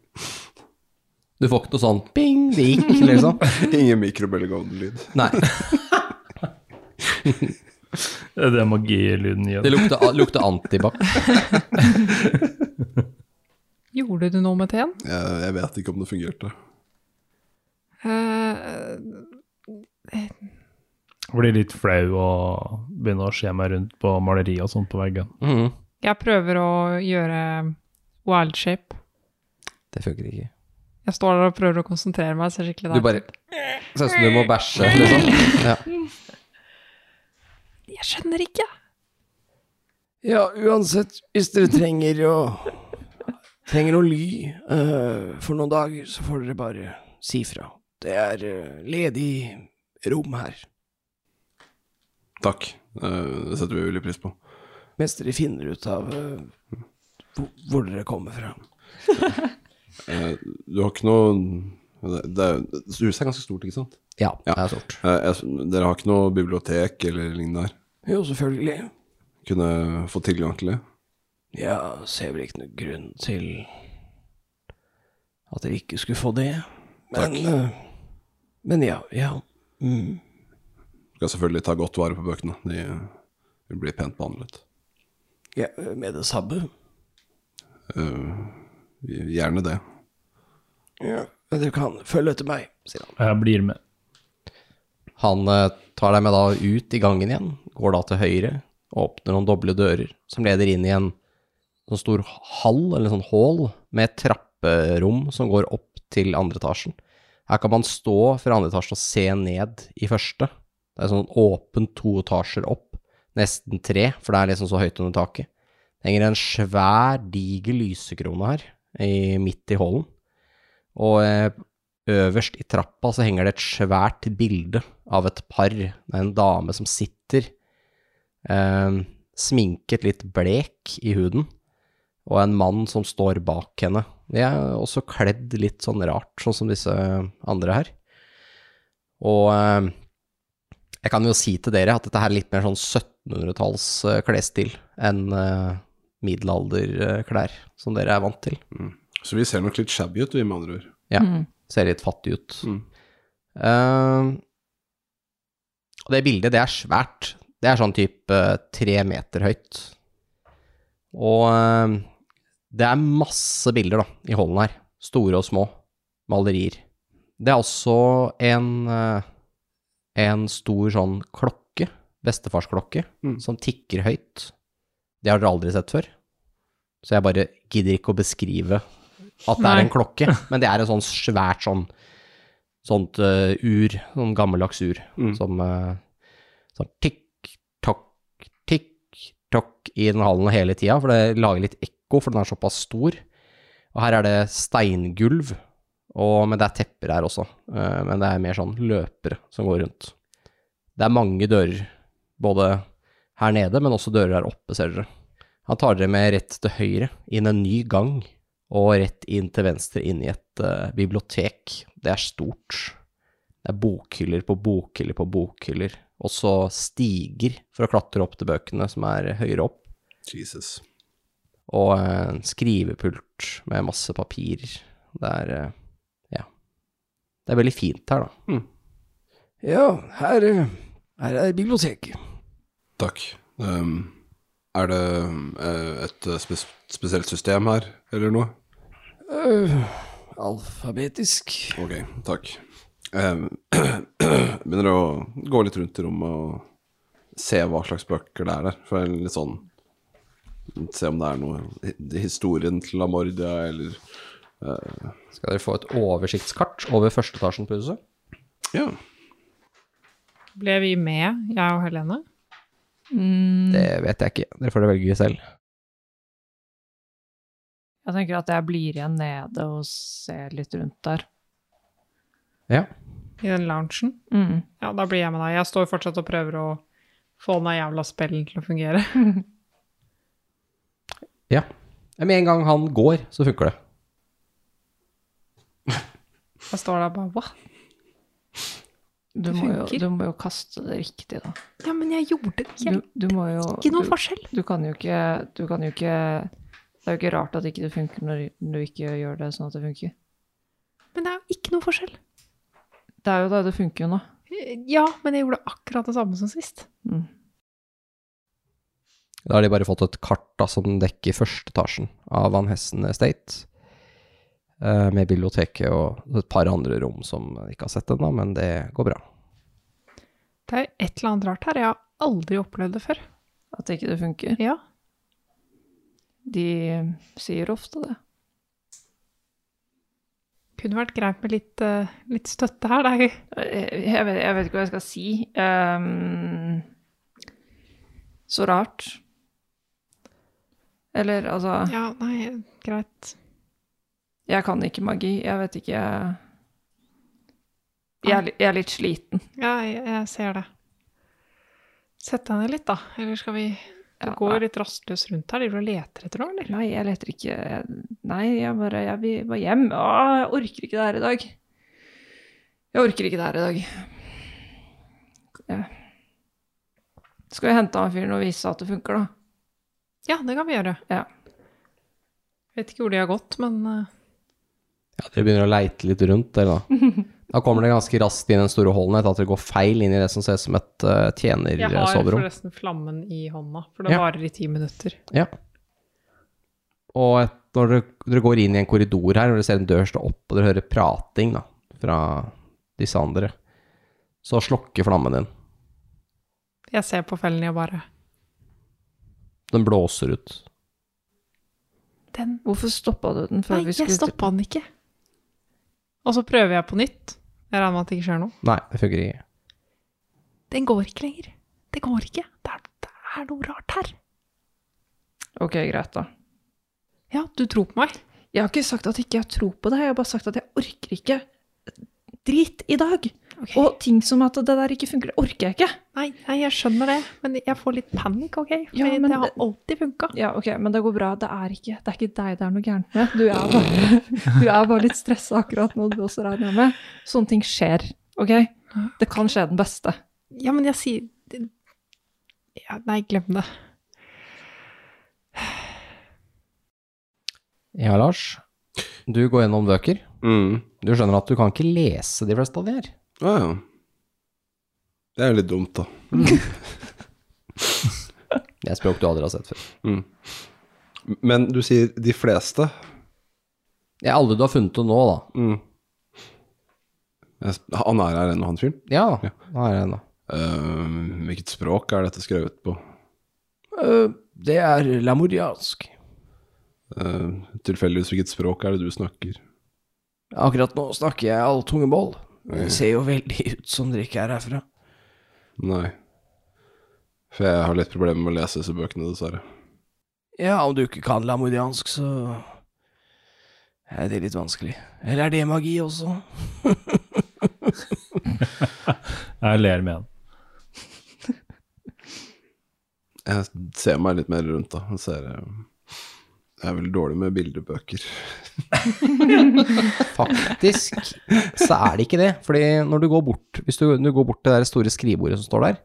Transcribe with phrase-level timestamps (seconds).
[1.40, 3.38] Du får ikke noe sånn bing, det gikk, liksom.
[3.78, 5.06] Ingen mikrobølgeovnlyd.
[5.18, 5.30] Nei.
[8.40, 10.94] Det er magilyden i Det lukter, lukter antibac.
[13.98, 14.92] Gjorde du noe med teen?
[15.02, 16.52] Jeg, jeg vet ikke om det fungerte.
[18.06, 19.10] Eh, Jeg
[21.31, 25.29] blir litt flau og begynner å se meg rundt på maleri og sånt på veggen.
[25.42, 25.68] Mm.
[26.03, 26.70] jeg prøver å
[27.05, 27.42] gjøre
[28.29, 28.99] wild shape.
[29.90, 30.49] Det funker ikke.
[31.09, 32.53] Jeg står der og prøver å konsentrere meg.
[32.55, 33.23] Ser skikkelig Du bare.
[33.96, 35.31] Ser ut som du må bæsje, liksom.
[35.64, 35.79] Ja.
[37.90, 38.64] Jeg skjønner ikke.
[40.25, 42.37] Ja, uansett, hvis dere trenger å
[43.70, 47.68] Trenger noe ly uh, for noen dager, så får dere bare si fra.
[48.03, 49.35] Det er uh, ledig
[50.06, 50.56] rom her.
[52.42, 52.70] Takk.
[53.02, 54.32] Eh, Det setter vi veldig pris på.
[55.00, 56.40] Mens dere finner ut av eh,
[57.68, 58.54] hvor, dere kommer fra.
[60.08, 60.36] Eh,
[60.70, 61.32] Du har ikke noe
[62.24, 63.96] det, er- Huset er ganske stort, ikke sant?
[64.20, 64.94] ja, det er stort.
[65.02, 67.74] Dere har ikke noe bibliotek eller lignende her?
[68.08, 68.78] Jo, selvfølgelig.
[69.50, 69.68] Kunne
[70.08, 70.78] få tilgang til det?
[71.58, 71.76] Ja,
[72.08, 73.44] ser vel ikke noen grunn til
[75.50, 76.48] at dere ikke skulle få det.
[77.10, 77.74] Men, Takk.
[78.70, 79.32] men ja, ja.
[79.81, 80.19] Mm.
[81.16, 82.57] Skal selvfølgelig ta godt vare på bøkene.
[82.64, 82.85] De
[83.71, 84.62] vil bli pent behandlet.
[85.57, 86.62] ja med det samme.
[87.97, 88.47] Uh,
[89.03, 89.79] gjerne det.
[91.01, 93.16] Ja, men dere kan følge etter meg, sier han.
[93.19, 93.81] Jeg blir med.
[95.21, 98.53] Han eh, tar deg med da ut i gangen igjen, går da til høyre,
[98.95, 101.11] og åpner noen doble dører som leder inn i en
[101.90, 102.25] sånn stor
[102.61, 106.95] hall, eller sånn hall, med et trapperom som går opp til andre etasjen.
[107.50, 110.46] Her kan man stå fra andre etasje og se ned i første.
[110.46, 112.94] Det er sånn åpent to etasjer opp,
[113.38, 115.50] nesten tre, for det er liksom så høyt under taket.
[116.00, 118.62] Det henger en svær, diger lysekrone her,
[119.02, 120.06] i, midt i hallen.
[121.00, 121.50] Og eh,
[122.10, 125.74] øverst i trappa så henger det et svært bilde av et par.
[125.74, 127.50] Det er en dame som sitter,
[128.46, 129.02] eh,
[129.40, 131.48] sminket litt blek i huden,
[132.30, 134.04] og en mann som står bak henne.
[134.31, 136.93] De er også kledd litt sånn rart, sånn som disse
[137.51, 137.88] andre her.
[139.27, 139.88] Og eh,
[141.03, 144.21] jeg kan jo si til dere at dette her er litt mer sånn 1700-talls eh,
[144.27, 145.73] klesstil enn eh,
[146.27, 148.57] middelalderklær, som dere er vant til.
[149.25, 150.87] Så vi ser nok litt shabby ut, vi med andre ord.
[151.12, 151.47] Ja, Mm.
[151.73, 152.57] ser litt fattig ut.
[152.69, 152.81] Mm.
[153.61, 154.29] Uh,
[156.07, 157.35] og det bildet, det er svært.
[157.61, 158.37] Det er sånn type
[158.73, 159.81] tre meter høyt.
[161.16, 161.97] Og eh,
[162.70, 164.74] Det er masse bilder da, i holden her.
[165.02, 165.64] Store og små.
[166.30, 166.76] Malerier.
[167.40, 167.94] Det er også
[168.46, 169.22] en, eh,
[170.22, 171.88] en stor sånn klokke,
[172.22, 173.40] bestefarsklokke, Mm.
[173.40, 174.50] som tikker høyt.
[175.22, 176.06] Det har dere aldri sett før.
[177.04, 178.83] Så jeg bare gidder ikke å beskrive
[179.48, 181.88] at det er en klokke, men det er en sånn svært sånn
[182.87, 185.35] sånt uh, ur, sånn gammeldags ur, Mm.
[185.37, 185.96] som uh,
[186.76, 192.42] sånn tikk-tokk, tikk-tokk i den hallen hele tida, for det lager litt ekko, for den
[192.42, 193.14] er såpass stor.
[193.94, 195.55] Og her er det steingulv,
[196.18, 197.46] og, men det er tepper her også.
[197.70, 200.11] eh, men det er mer sånn løpere som går rundt.
[200.99, 201.87] Det er mange dører,
[202.40, 202.73] både
[203.40, 205.07] her nede, men også dører her oppe, ser dere.
[205.70, 208.18] Han tar dere med rett til høyre, inn en ny gang,
[208.75, 211.83] og rett inn til venstre, inn i et uh, bibliotek.
[211.94, 212.79] Det er stort.
[213.61, 215.94] Det er bokhyller på bokhyller på bokhyller.
[216.20, 219.81] Og så stiger for å klatre opp til bøkene som er høyere opp.
[220.31, 220.79] Jesus.
[221.76, 224.64] Og eh, en skrivepult med masse papir.
[225.20, 225.76] Det er eh,
[226.35, 226.46] Ja.
[227.46, 228.61] Det er veldig fint her, da.
[229.66, 229.87] Ja,
[230.20, 230.64] her, eh,
[231.20, 232.16] her er biblioteket.
[233.00, 233.20] Takk.
[233.61, 234.12] Um,
[234.76, 235.02] er det
[236.06, 238.46] et spes spesielt system her, eller noe?
[239.30, 239.74] Uh,
[240.40, 241.52] alfabetisk.
[241.83, 242.52] Ok, takk.
[243.12, 243.48] Um,
[244.64, 245.02] begynner å
[245.50, 248.78] gå litt rundt i rommet og se hva slags bøker det er der.
[248.87, 249.56] For jeg er litt sånn
[250.94, 253.94] Se om det er noe i historien til Lamordia, eller
[255.33, 258.00] Skal dere få et oversiktskart over første etasjen på huset?
[258.76, 258.87] Ja.
[260.61, 262.20] Ble vi med, jeg og Helene?
[263.11, 264.48] Mm, Det vet jeg ikke.
[264.61, 265.40] Dere får det velge selv.
[268.11, 271.24] jeg tenker at jeg blir igjen nede og ser litt rundt der.
[272.70, 272.85] Ja.
[273.42, 274.16] I den loungen?
[274.35, 274.56] Mm.
[274.83, 275.54] Ja, da blir jeg med deg.
[275.56, 276.66] Jeg står fortsatt og prøver å
[277.40, 279.04] få den jævla spellen til å fungere.
[281.50, 281.64] ja.
[282.20, 283.76] Med en gang han går, så funker det.
[286.70, 287.42] Jeg står der bare Hva?
[289.30, 291.52] Du, må jo, du må jo kaste det riktig, da.
[291.86, 292.66] Ja, men jeg gjorde det.
[292.76, 294.42] Du, Jeg, du må jo ikke noe du, forskjell.
[294.50, 295.20] du kan jo ikke
[295.56, 296.14] Du kan jo ikke
[296.50, 299.52] Det er jo ikke rart at ikke det funker når når du ikke gjør det
[299.56, 300.12] sånn at det funker.
[301.14, 302.12] Men det er jo ikke noe forskjell.
[303.24, 304.20] Det er jo det det funker jo nå.
[304.90, 306.84] Ja, men jeg gjorde akkurat det samme som sist.
[307.08, 307.24] Mm.
[309.44, 313.07] Da har de bare fått et kart da, som dekker første etasjen av Van Hessen
[313.09, 313.64] Estate.
[314.83, 318.55] eh, Med biblioteket og et par andre rom som jeg ikke har sett ennå, men
[318.55, 319.18] det går bra.
[320.68, 321.81] Det er et eller annet rart her.
[321.81, 323.18] Jeg har aldri opplevd det før.
[323.79, 324.57] At ikke det funker.
[324.61, 324.76] Ja.
[326.44, 326.66] De
[327.38, 328.16] sier ofte det.
[330.81, 333.05] Kunne vært greit med litt, eh, litt støtte her.
[333.05, 335.26] Er Jeg, jeg, vet, jeg vet ikke hva jeg skal si.
[335.57, 336.81] Um,
[338.48, 339.20] så rart.
[341.16, 343.35] Eller altså Ja, nei, greit.
[344.51, 345.37] Jeg kan ikke magi.
[345.44, 346.01] Jeg vet ikke
[348.27, 349.40] Jeg er, jeg er litt sliten.
[349.59, 350.64] Ja, jeg, jeg ser det.
[352.20, 352.99] Sett deg ned litt, da.
[353.18, 355.62] Eller skal vi Du Ja, går litt rastløs rundt her.
[355.64, 356.68] Driver du og leter etter noe, eller?
[356.75, 357.57] Nei, jeg leter ikke
[358.31, 359.87] Nei, jeg bare Jeg vil bare hjem.
[359.96, 360.05] Å,
[360.42, 361.49] jeg orker ikke det her i dag.
[362.90, 363.83] Jeg orker ikke det her i dag.
[365.70, 365.85] Jeg.
[367.51, 369.39] Skal vi hente han fyren og vise at det funker, da?
[370.28, 370.96] Ja, det kan vi gjøre.
[371.11, 371.24] Ja.
[372.76, 374.16] Vet ikke hvor de har gått, men eh,
[375.20, 377.06] Ja, Dere begynner å leite litt rundt, dere da.
[377.50, 380.12] Da kommer det ganske raskt inn den store hallen etter at dere går feil inn
[380.14, 382.44] i det som ser ut som et uh, jeg har soverom.
[382.44, 384.20] forresten flammen i hånda, for det Ja.
[384.22, 385.16] varer i ti minutter.
[385.35, 385.48] Ja.
[387.18, 389.88] Og et, når dere, dere går inn i en korridor her, og dere ser en
[389.90, 391.64] dør stå opp, og dere hører prating da,
[391.98, 392.20] fra
[393.02, 393.50] disse andre,
[394.46, 395.50] så slokker flammen din.
[396.94, 398.04] Jeg ser på fellen og bare
[399.70, 400.56] Den blåser ut.
[402.37, 404.83] Den Hvorfor stoppa du den før Nei, vi jeg Nei, jeg stoppa den ikke.
[406.26, 407.37] Og så prøver jeg på nytt.
[407.70, 408.52] Jeg regner med at det ikke skjer noe.
[408.66, 409.44] Nei, det funker ikke.
[410.70, 411.52] Den går ikke lenger.
[411.90, 412.44] Det går ikke.
[412.66, 414.11] Det er, det er noe rart her.
[415.61, 416.26] Ok, greit, da.
[417.34, 418.14] Ja, du tror på meg.
[418.51, 420.59] Jeg har ikke sagt at ikke jeg tror på deg, jeg har bare sagt at
[420.59, 421.38] jeg orker ikke
[422.47, 423.28] drit i dag.
[423.61, 423.72] Ok.
[423.76, 425.88] Og ting som at det der ikke funker, det orker jeg ikke.
[426.16, 428.70] Nei, nei, jeg skjønner det, men jeg får litt panikk, OK?
[428.88, 430.30] For Ja, men det har alltid funka.
[430.38, 431.28] Ja, ok, men det går bra.
[431.42, 433.34] Det er ikke, det er ikke deg det er noe gærent med.
[433.36, 434.20] Du er bare,
[434.62, 437.04] du er bare litt stressa akkurat nå, du også regner jeg med.
[437.28, 438.06] Sånne ting skjer,
[438.40, 438.54] ok?
[439.20, 440.16] Det kan skje den beste.
[440.58, 441.68] Ja, men jeg sier det-
[442.88, 443.66] ja, Nei, glem det.
[448.00, 448.58] Ja, Lars.
[449.26, 450.20] Du går gjennom bøker.
[450.42, 450.80] Mm.
[451.04, 453.08] Du skjønner at du kan ikke lese de fleste av de her.
[453.41, 453.68] Å ja.
[455.36, 456.05] Det er jo litt dumt, da.
[458.80, 459.82] Det er språk du aldri har sett før.
[460.09, 460.22] Mm.
[461.47, 462.86] Men du sier de fleste.
[464.24, 465.36] Ja, alle du har funnet til nå, da.
[465.61, 465.76] Mm.
[467.61, 469.01] Jeg- Han er her ennå, han fyren.
[469.12, 469.51] Ja, Ja.
[469.72, 470.20] da er her ennå.
[470.51, 472.97] Uh, hvilket språk er dette skrevet på?
[474.01, 476.09] Uh, det er lamoriansk.
[477.16, 479.55] Uh, tilfeldigvis hvilket språk er det du snakker?
[480.57, 482.34] Akkurat nå snakker jeg alltungemål.
[482.71, 484.81] Det ser jo veldig ut som dere ikke er herfra.
[485.83, 486.09] Nei.
[487.51, 489.62] For jeg har litt problemer med å lese disse bøkene, dessverre.
[490.61, 492.27] Ja, om du ikke kan lamoriansk, så
[494.11, 494.95] er det litt vanskelig.
[495.25, 496.37] Eller er det magi også?
[499.61, 500.27] Jeg ler med han.
[503.51, 503.64] Jeg
[503.99, 505.03] ser meg litt mer rundt, da.
[505.11, 505.64] Jeg, ser, eh,
[506.81, 508.22] jeg er veldig dårlig med bildebøker.
[510.39, 511.18] Faktisk
[511.76, 512.51] så er det ikke det.
[512.64, 515.66] Fordi når du går bort Hvis du, du går bort til det store skrivebordet som
[515.68, 515.99] står der,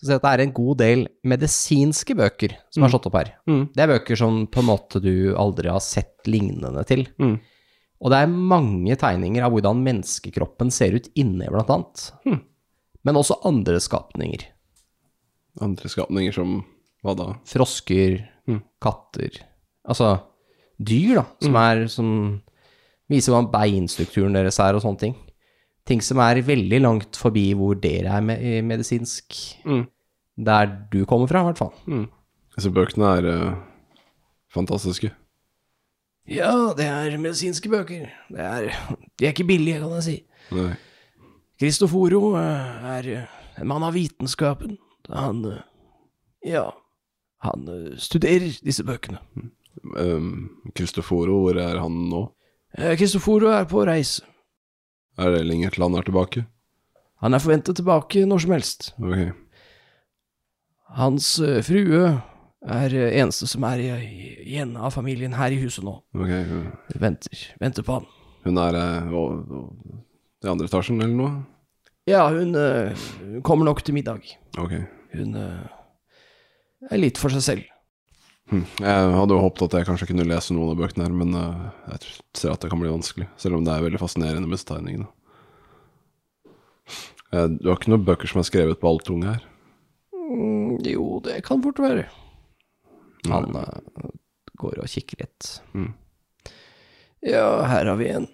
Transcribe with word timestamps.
så 0.00 0.06
ser 0.08 0.16
du 0.16 0.18
at 0.18 0.24
det 0.26 0.32
er 0.32 0.42
en 0.46 0.54
god 0.56 0.80
del 0.80 1.04
medisinske 1.30 2.16
bøker 2.18 2.56
som 2.72 2.84
er 2.86 2.92
slått 2.92 3.06
opp 3.10 3.18
her. 3.20 3.32
Mm. 3.50 3.62
Det 3.76 3.84
er 3.84 3.92
bøker 3.92 4.18
som 4.18 4.42
på 4.50 4.62
en 4.62 4.68
måte 4.70 5.02
du 5.04 5.12
aldri 5.38 5.70
har 5.70 5.82
sett 5.84 6.26
lignende 6.30 6.82
til. 6.88 7.06
Mm. 7.20 7.36
Og 8.00 8.12
det 8.12 8.18
er 8.24 8.32
mange 8.32 8.96
tegninger 8.96 9.44
av 9.44 9.52
hvordan 9.54 9.82
menneskekroppen 9.84 10.72
ser 10.72 10.96
ut 10.96 11.10
inne, 11.20 11.50
blant 11.52 11.70
annet. 11.74 12.06
Mm. 12.24 12.40
Men 13.04 13.18
også 13.20 13.36
andre 13.48 13.76
skapninger. 13.80 14.46
Andre 15.60 15.90
skapninger 15.92 16.34
som 16.34 16.60
Hva 17.04 17.14
da? 17.16 17.30
Frosker, 17.48 18.18
Mm. 18.48 18.58
katter 18.82 19.36
Altså 19.88 20.16
dyr, 20.80 21.20
da, 21.20 21.24
som 21.44 21.58
er 21.60 21.86
som 21.92 22.12
Viser 23.10 23.34
hvordan 23.34 23.48
beinstrukturen 23.50 24.36
deres 24.36 24.60
er 24.62 24.76
og 24.78 24.84
sånne 24.84 25.00
ting. 25.00 25.14
Ting 25.88 25.98
som 26.04 26.20
er 26.22 26.38
veldig 26.46 26.78
langt 26.78 27.18
forbi 27.18 27.48
hvor 27.58 27.74
dere 27.74 28.12
er 28.14 28.22
med, 28.22 28.44
medisinsk. 28.68 29.34
Mm. 29.66 29.88
Der 30.46 30.70
du 30.92 31.00
kommer 31.10 31.26
fra, 31.26 31.42
i 31.42 31.48
hvert 31.48 31.58
fall. 31.58 31.72
Mm. 31.90 32.04
Disse 32.54 32.70
bøkene 32.70 33.08
er 33.18 33.26
uh, 33.26 33.56
fantastiske. 34.54 35.10
Ja, 36.30 36.52
det 36.78 36.86
er 36.86 37.18
medisinske 37.18 37.72
bøker. 37.72 38.06
Det 38.30 38.46
er, 38.46 38.70
de 39.18 39.26
er 39.26 39.34
ikke 39.34 39.48
billige, 39.48 39.80
kan 39.82 39.96
jeg 39.98 40.06
si. 40.06 40.16
Nei. 40.54 40.70
Cristoforo 41.60 42.36
eh, 42.38 42.84
er 42.94 43.08
eh, 43.10 43.32
en 43.60 43.68
mann 43.68 43.84
av 43.84 43.96
vitenskapen. 43.98 44.78
Han 45.10 45.42
eh, 45.50 45.64
Ja, 46.46 46.70
han 47.44 47.66
eh, 47.68 47.98
studerer 48.00 48.54
disse 48.64 48.86
bøkene. 48.86 49.18
Um, 49.96 50.50
Cristoforo, 50.76 51.40
hvor 51.44 51.58
er 51.60 51.78
han 51.80 51.96
nå? 52.10 52.24
Kristoforo 52.98 53.50
er 53.54 53.64
på 53.70 53.84
reise. 53.88 54.22
Er 55.20 55.34
det 55.34 55.44
lenger 55.46 55.74
til 55.74 55.84
han 55.84 55.96
er 55.98 56.06
tilbake? 56.06 56.44
Han 57.20 57.36
er 57.36 57.42
forventet 57.42 57.76
tilbake 57.76 58.24
når 58.28 58.44
som 58.44 58.54
helst. 58.54 58.90
Ok. 59.02 59.32
Hans 60.96 61.32
eh, 61.44 61.60
frue 61.62 62.04
er 62.60 62.94
eh, 62.96 63.16
eneste 63.20 63.48
som 63.50 63.64
er 63.68 63.82
igjen 63.82 64.72
av 64.76 64.94
familien 64.94 65.36
her 65.36 65.52
i 65.54 65.60
huset 65.60 65.84
nå. 65.86 65.98
ok. 66.16 66.32
Venter, 67.00 67.44
venter 67.60 67.86
på 67.86 67.98
han. 67.98 68.08
Hun 68.46 68.60
er 68.62 68.78
eh, 68.80 69.12
i 70.40 70.48
andre 70.48 70.70
etasjen 70.70 71.02
eller 71.02 71.16
noe? 71.16 71.42
Ja, 72.08 72.24
hun, 72.32 72.54
eh, 72.56 72.96
hun 73.20 73.44
kommer 73.46 73.68
nok 73.68 73.84
til 73.84 73.94
middag. 73.94 74.24
Ok. 74.58 74.78
Hun 75.12 75.36
eh, 75.36 76.88
er 76.90 77.02
litt 77.02 77.20
for 77.20 77.32
seg 77.36 77.44
selv. 77.44 77.68
Hm. 78.50 78.64
Jeg 78.82 79.10
hadde 79.14 79.34
jo 79.36 79.42
håpet 79.44 79.62
at 79.68 79.74
jeg 79.78 79.86
kanskje 79.86 80.08
kunne 80.10 80.26
lese 80.26 80.54
noen 80.56 80.72
av 80.72 80.80
bøkene 80.80 81.06
her, 81.06 81.14
men 81.14 81.36
eh, 81.38 81.66
jeg 81.92 82.14
ser 82.34 82.50
at 82.50 82.64
det 82.64 82.70
kan 82.72 82.80
bli 82.82 82.90
vanskelig. 82.90 83.28
Selv 83.38 83.60
om 83.60 83.66
det 83.66 83.74
er 83.74 83.84
veldig 83.84 84.00
fascinerende 84.02 84.50
med 84.50 84.62
tegningene. 84.66 85.06
Eh, 87.30 87.46
du 87.46 87.68
har 87.70 87.78
ikke 87.78 87.92
noen 87.92 88.06
bøker 88.08 88.30
som 88.30 88.42
er 88.42 88.48
skrevet 88.48 88.80
på 88.80 88.90
alltunge 88.90 89.36
her? 89.36 89.44
Mm, 90.16 90.80
jo, 90.82 91.04
det 91.22 91.38
kan 91.46 91.62
fort 91.62 91.78
være. 91.82 92.08
Han 93.30 93.54
eh, 93.60 94.08
går 94.58 94.82
og 94.82 94.90
kikker 94.90 95.22
litt. 95.22 95.50
Ja, 97.22 97.44
her 97.70 97.86
har 97.86 98.00
vi 98.00 98.08
en. 98.16 98.26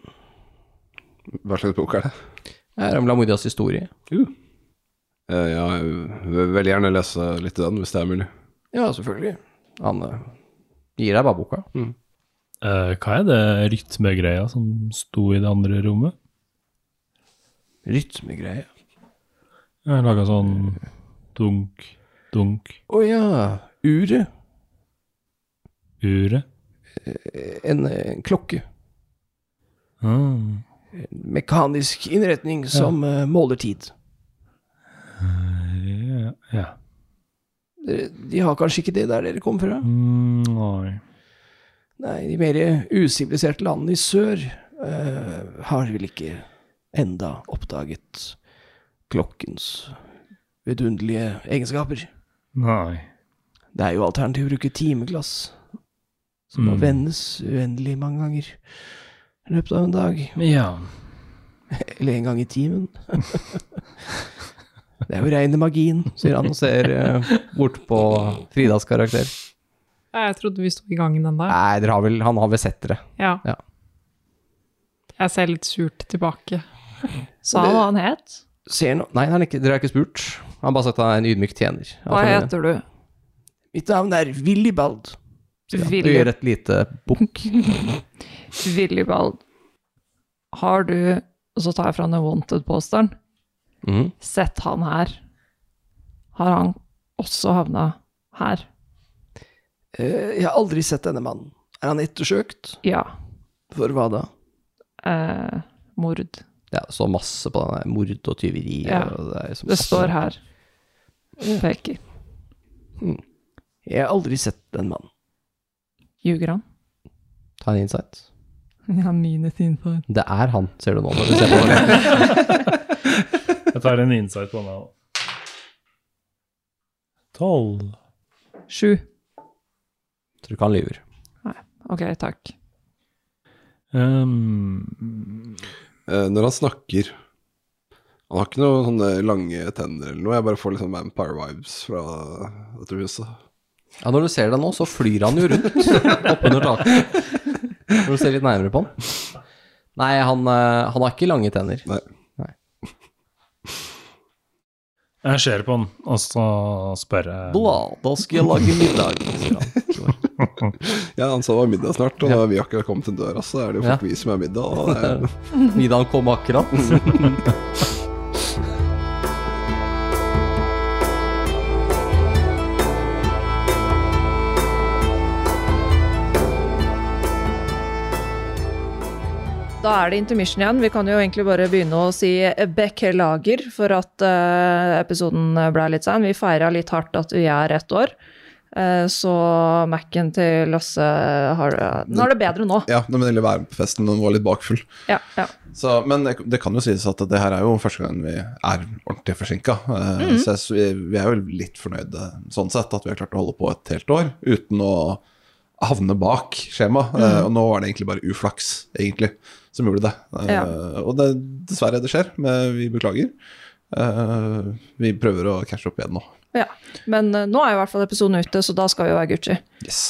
Hva 1.45 1.59
slags 1.61 1.77
bok 1.77 1.99
er 1.99 2.07
det? 2.07 2.15
Her 2.81 2.97
er 2.97 3.05
Lamorias 3.05 3.45
historie. 3.45 3.89
Uh. 4.13 4.29
ja, 5.29 5.65
jeg 5.77 5.93
vil 6.31 6.55
veldig 6.55 6.73
gjerne 6.73 6.93
lese 6.95 7.29
litt 7.43 7.59
i 7.59 7.65
den, 7.65 7.83
hvis 7.83 7.93
det 7.93 8.01
er 8.01 8.11
mulig. 8.15 8.29
Ja, 8.77 8.89
selvfølgelig. 8.95 9.35
Han 9.85 10.03
eh, 10.07 10.21
gir 11.01 11.17
deg 11.17 11.27
bare 11.27 11.39
boka. 11.39 11.63
Eh, 11.77 12.93
hva 12.97 13.19
er 13.19 13.27
det 13.29 13.41
rytmegreia 13.75 14.47
som 14.49 14.89
sto 14.97 15.29
i 15.37 15.41
det 15.43 15.51
andre 15.51 15.83
rommet? 15.85 16.17
Rytmegreie. 17.87 18.65
Jeg 19.87 20.03
laga 20.03 20.25
sånn 20.27 20.55
dunk, 21.39 21.85
dunk, 22.35 22.73
Å 22.91 23.03
ja, 23.07 23.27
uret. 23.87 24.33
ure. 26.03 26.41
En, 27.63 27.85
en 27.87 28.25
klokke. 28.27 28.65
Ah. 30.03 30.35
Mekanisk 31.11 32.09
innretning 32.11 32.65
som 32.73 33.05
ja. 33.05 33.27
måler 33.31 33.61
tid. 33.61 33.93
Ja, 35.21 36.33
ja. 36.53 36.67
De 37.87 38.41
har 38.43 38.57
kanskje 38.59 38.83
ikke 38.83 38.95
det 38.97 39.07
der 39.09 39.23
dere 39.29 39.41
kommer 39.45 39.63
fra? 39.63 39.77
Mm, 39.79 40.43
nei. 40.57 40.95
Nei, 42.03 42.17
de 42.29 42.37
mer 42.41 42.59
usiviliserte 42.93 43.65
landene 43.65 43.95
i 43.95 44.01
sør 44.01 44.43
uh, 44.83 45.63
har 45.71 45.87
vel 45.95 46.05
ikke 46.09 46.35
enda 46.97 47.37
oppdaget 47.49 48.35
klokkens 49.13 49.87
vidunderlige 50.67 51.31
egenskaper. 51.47 52.03
Nei. 52.59 52.99
Det 53.77 53.87
er 53.87 53.95
jo 53.97 54.05
alternativ 54.09 54.49
å 54.49 54.51
bruke 54.55 54.73
timeglass, 54.75 55.33
som 56.53 56.65
må 56.67 56.75
Mm. 56.77 56.81
vendes 56.83 57.21
uendelig 57.45 57.97
mange 58.01 58.19
ganger 58.25 58.47
i 59.47 59.55
løpet 59.55 59.73
av 59.77 59.85
en 59.85 59.91
dag, 59.95 60.21
Ja. 60.43 60.69
eller 62.01 62.13
en 62.13 62.25
gang 62.25 62.41
i 62.41 62.45
timen. 62.45 62.89
det 65.05 65.19
er 65.19 65.25
jo 65.25 65.33
reine 65.35 65.61
magien. 65.61 66.01
Sier 66.17 66.39
han 66.39 66.49
og 66.49 66.57
ser 66.57 66.89
eh, 66.95 67.35
bort 67.57 67.83
på 67.89 68.01
Fridas 68.55 68.89
karakter. 68.89 69.29
Jeg 70.17 70.37
trodde 70.39 70.65
vi 70.65 70.73
sto 70.73 70.87
i 70.89 70.97
gangen 70.97 71.27
ennå. 71.29 71.45
Nei, 71.45 71.77
dere 71.85 71.97
har 71.99 72.05
vel, 72.07 72.17
han 72.25 72.41
har 72.41 72.49
vel 72.53 72.61
sett 72.61 72.81
dere. 72.87 72.97
Ja. 73.21 73.35
Ja. 73.45 73.59
Jeg 75.17 75.33
ser 75.33 75.53
litt 75.53 75.69
surt 75.69 76.07
tilbake. 76.09 76.63
Sa 77.45 77.65
han 77.65 77.75
hva 77.77 77.85
han 77.91 78.01
het? 78.01 78.41
Ser 78.73 78.97
no 78.99 79.07
Nei, 79.15 79.27
han 79.31 79.45
ikke, 79.45 79.61
dere 79.63 79.77
har 79.77 79.83
ikke 79.83 79.93
spurt. 79.93 80.25
Han 80.59 80.71
har 80.71 80.77
bare 80.79 80.89
sagt 80.89 80.99
at 80.99 81.05
han 81.05 81.15
er 81.15 81.23
en 81.23 81.31
ydmyk 81.35 81.55
tjener. 81.57 81.93
Hva 82.09 82.25
heter 82.25 82.65
du? 82.65 82.73
Mitt 83.77 83.93
navn 83.93 84.17
er 84.17 84.33
Willibald. 84.33 85.13
Du 85.73 85.77
Willy, 85.91 86.15
gjør 86.15 86.31
et 86.31 86.45
lite 86.47 86.81
bukk. 87.11 87.43
Willibald. 88.77 89.41
Har 90.57 90.87
du 90.87 90.97
Og 91.57 91.65
så 91.65 91.73
tar 91.73 91.89
jeg 91.91 91.97
fra 91.97 92.07
den 92.09 92.21
wanted-posteren. 92.21 93.09
Mhm. 93.87 94.11
Sett 94.21 94.59
han 94.67 94.83
her. 94.83 95.13
Har 96.37 96.51
han 96.53 96.75
også 97.23 97.55
havna 97.57 97.87
her? 98.39 98.65
Eh, 99.99 100.35
jeg 100.41 100.45
har 100.49 100.59
aldri 100.59 100.83
sett 100.85 101.07
denne 101.07 101.23
mannen. 101.25 101.53
Er 101.81 101.93
han 101.93 102.03
ettersøkt? 102.03 102.77
Ja. 102.87 103.05
For 103.77 103.93
hva 103.95 104.09
da? 104.13 104.23
Eh, 105.07 105.63
mord. 105.97 106.43
Ja, 106.75 106.83
det 106.83 106.95
står 106.97 107.09
masse 107.15 107.51
på 107.53 107.63
den 107.63 107.75
der 107.79 107.91
mord 107.95 108.29
og 108.33 108.39
tyveri. 108.43 108.83
Ja. 108.89 109.05
Og 109.15 109.31
det, 109.31 109.43
er 109.43 109.53
liksom 109.55 109.71
Det 109.71 109.79
står 109.81 110.13
her. 110.13 110.39
Peker. 111.63 111.99
Jeg 113.87 114.01
har 114.03 114.11
aldri 114.11 114.39
sett 114.41 114.61
den 114.75 114.91
mannen. 114.91 115.13
Ljuger 116.27 116.57
han? 116.57 116.65
Ta 117.63 117.73
en 117.73 117.85
insight. 117.85 118.25
Ja, 118.87 119.13
minus 119.13 119.61
insight. 119.63 120.05
Det 120.09 120.25
er 120.27 120.51
han, 120.53 120.69
ser 120.83 120.97
du 120.97 121.05
nå. 121.05 121.13
Når 121.15 121.31
du 121.31 121.39
ser 121.39 121.53
på 121.53 121.61
det. 121.71 122.83
Jeg 123.77 123.85
tar 123.85 124.01
en 124.01 124.15
insight 124.17 124.49
på 124.53 124.63
meg 124.65 124.75
òg. 124.81 124.93
Tolv. 127.37 127.83
Sju. 128.73 128.95
Tror 130.41 130.57
ikke 130.57 130.65
han 130.65 130.77
lyver. 130.79 131.03
Ok, 131.93 132.03
takk. 132.19 132.55
Um, 133.95 135.55
Eh, 136.07 136.29
når 136.31 136.47
han 136.47 136.55
snakker 136.55 137.09
Han 138.31 138.39
har 138.39 138.47
ikke 138.47 138.61
noen 138.63 138.85
sånne 138.87 139.09
lange 139.27 139.63
tenner 139.75 140.13
eller 140.13 140.23
noe. 140.23 140.35
Jeg 140.37 140.47
bare 140.49 140.59
får 140.61 140.75
litt 140.75 140.83
sånn 140.83 140.95
Vampire 140.95 141.35
vibes 141.35 141.75
fra 141.87 142.03
dette 142.81 142.99
huset. 142.99 143.27
Ja, 144.01 144.11
når 144.11 144.27
du 144.27 144.31
ser 144.31 144.51
det 144.53 144.59
nå, 144.61 144.71
så 144.75 144.87
flyr 144.87 145.25
han 145.27 145.39
jo 145.39 145.47
rundt 145.51 145.67
oppunder 146.33 146.65
taket. 146.67 147.19
Når 147.87 148.11
du 148.11 148.19
ser 148.21 148.35
litt 148.35 148.47
nærmere 148.47 148.73
på 148.75 148.83
han. 148.83 149.45
Nei, 150.03 150.11
han, 150.27 150.43
eh, 150.51 150.81
han 150.95 151.05
har 151.07 151.15
ikke 151.15 151.31
lange 151.31 151.53
tenner. 151.55 151.83
Nei. 151.91 152.01
Jeg 155.27 155.41
ser 155.43 155.63
på 155.67 155.75
han, 155.75 155.87
og 156.07 156.19
så 156.23 156.43
spør 157.01 157.27
jeg 157.33 157.53
Bla, 157.57 157.77
da 158.05 158.13
skal 158.21 158.39
jeg 158.39 158.47
lage 158.47 158.77
middag, 158.79 159.23
sier 159.43 159.59
han. 159.59 159.67
Ja, 161.17 161.31
han 161.33 161.43
sa 161.43 161.55
det 161.55 161.59
var 161.63 161.71
middag 161.73 161.95
snart, 161.97 162.23
og 162.23 162.31
når 162.31 162.47
vi 162.51 162.59
akkurat 162.61 162.87
kom 162.87 163.01
til 163.03 163.17
døra, 163.19 163.43
så 163.43 163.65
er 163.65 163.73
det 163.75 163.81
jo 163.81 163.87
fort 163.89 164.03
Ja. 164.05 164.09
vi 164.11 164.15
som 164.21 164.35
er 164.35 164.43
middag. 164.45 164.67
Og 164.69 164.91
det 164.93 164.99
er, 165.09 165.25
Middagen 165.81 166.11
kom 166.13 166.29
akkurat. 166.29 166.69
Da 179.87 179.93
er 180.03 180.11
det 180.11 180.19
intermission 180.19 180.65
igjen. 180.65 180.81
Vi 180.83 180.89
kan 180.91 181.07
jo 181.07 181.15
egentlig 181.15 181.45
bare 181.47 181.69
begynne 181.71 181.99
å 182.09 182.15
si 182.15 182.33
beklager 182.75 183.61
for 183.71 183.93
at 183.95 184.25
uh, 184.25 184.97
episoden 184.99 185.55
ble 185.71 185.85
litt 185.95 186.09
sein. 186.09 186.27
Vi 186.27 186.35
feira 186.35 186.73
litt 186.75 186.91
hardt 186.91 187.15
at 187.15 187.35
vi 187.37 187.45
er 187.47 187.75
ett 187.77 187.95
år. 187.95 188.11
Eh, 188.77 189.07
så 189.09 189.33
Mac-en 189.89 190.33
til 190.37 190.69
Lasse 190.69 191.05
har, 191.57 191.77
Nå 192.11 192.25
er 192.25 192.33
det 192.35 192.39
bedre 192.43 192.67
nå. 192.69 192.83
ja, 192.91 192.99
men 193.09 193.23
det 193.23 193.41
være 193.41 193.63
med 193.63 193.71
på 193.71 193.79
festen, 193.79 194.09
den 194.11 194.19
var 194.21 194.35
litt 194.35 194.45
bakfull. 194.45 194.83
Ja, 195.09 195.17
ja. 195.39 195.47
Så, 195.73 196.01
men 196.05 196.27
det, 196.27 196.35
det 196.45 196.61
kan 196.61 196.77
jo 196.77 196.83
sies 196.85 197.07
at 197.09 197.23
det 197.31 197.41
her 197.41 197.55
er 197.57 197.65
jo 197.65 197.79
første 197.81 198.05
gangen 198.05 198.27
vi 198.27 198.35
er 198.37 198.85
ordentlig 199.07 199.37
forsinka. 199.39 199.79
Mm 199.87 200.27
-hmm. 200.27 200.43
Så 200.45 200.75
vi, 200.75 200.91
vi 200.93 201.17
er 201.17 201.31
jo 201.31 201.47
litt 201.47 201.79
fornøyde 201.79 202.33
sånn 202.51 202.71
sett, 202.75 202.93
at 202.93 203.07
vi 203.07 203.15
har 203.15 203.23
klart 203.23 203.39
å 203.39 203.45
holde 203.45 203.57
på 203.57 203.71
et 203.71 203.95
helt 203.95 204.11
år 204.11 204.33
uten 204.43 204.83
å 204.83 205.23
havne 205.85 206.17
bak 206.17 206.57
skjema. 206.57 207.07
Eh, 207.17 207.41
og 207.45 207.53
nå 207.53 207.65
var 207.71 207.81
det 207.81 207.91
egentlig 207.91 208.11
bare 208.11 208.25
uflaks, 208.25 208.89
egentlig, 208.99 209.33
som 209.77 209.89
gjorde 209.89 210.09
det. 210.09 210.15
Ja. 210.51 210.65
Uh, 210.65 210.99
Og 211.05 211.15
det, 211.21 211.31
dessverre, 211.69 212.01
det 212.03 212.11
skjer. 212.13 212.33
Men 212.41 212.75
vi 212.77 212.91
beklager. 212.93 213.31
Uh, 213.97 214.75
vi 214.99 215.13
prøver 215.21 215.47
å 215.47 215.57
cashe 215.69 215.91
opp 215.93 216.01
igjen 216.01 216.17
nå. 216.17 216.23
ja. 216.59 216.67
Men 217.07 217.31
uh, 217.37 217.45
nå 217.47 217.63
er 217.63 217.75
jo 217.75 217.79
i 217.79 217.83
hvert 217.85 217.93
fall 217.93 218.07
episoden 218.07 218.41
ute, 218.41 218.63
så 218.65 218.75
da 218.75 218.89
skal 218.91 219.07
vi 219.07 219.13
jo 219.15 219.19
være 219.21 219.35
Gucci. 219.35 219.59
Yes. 219.87 220.05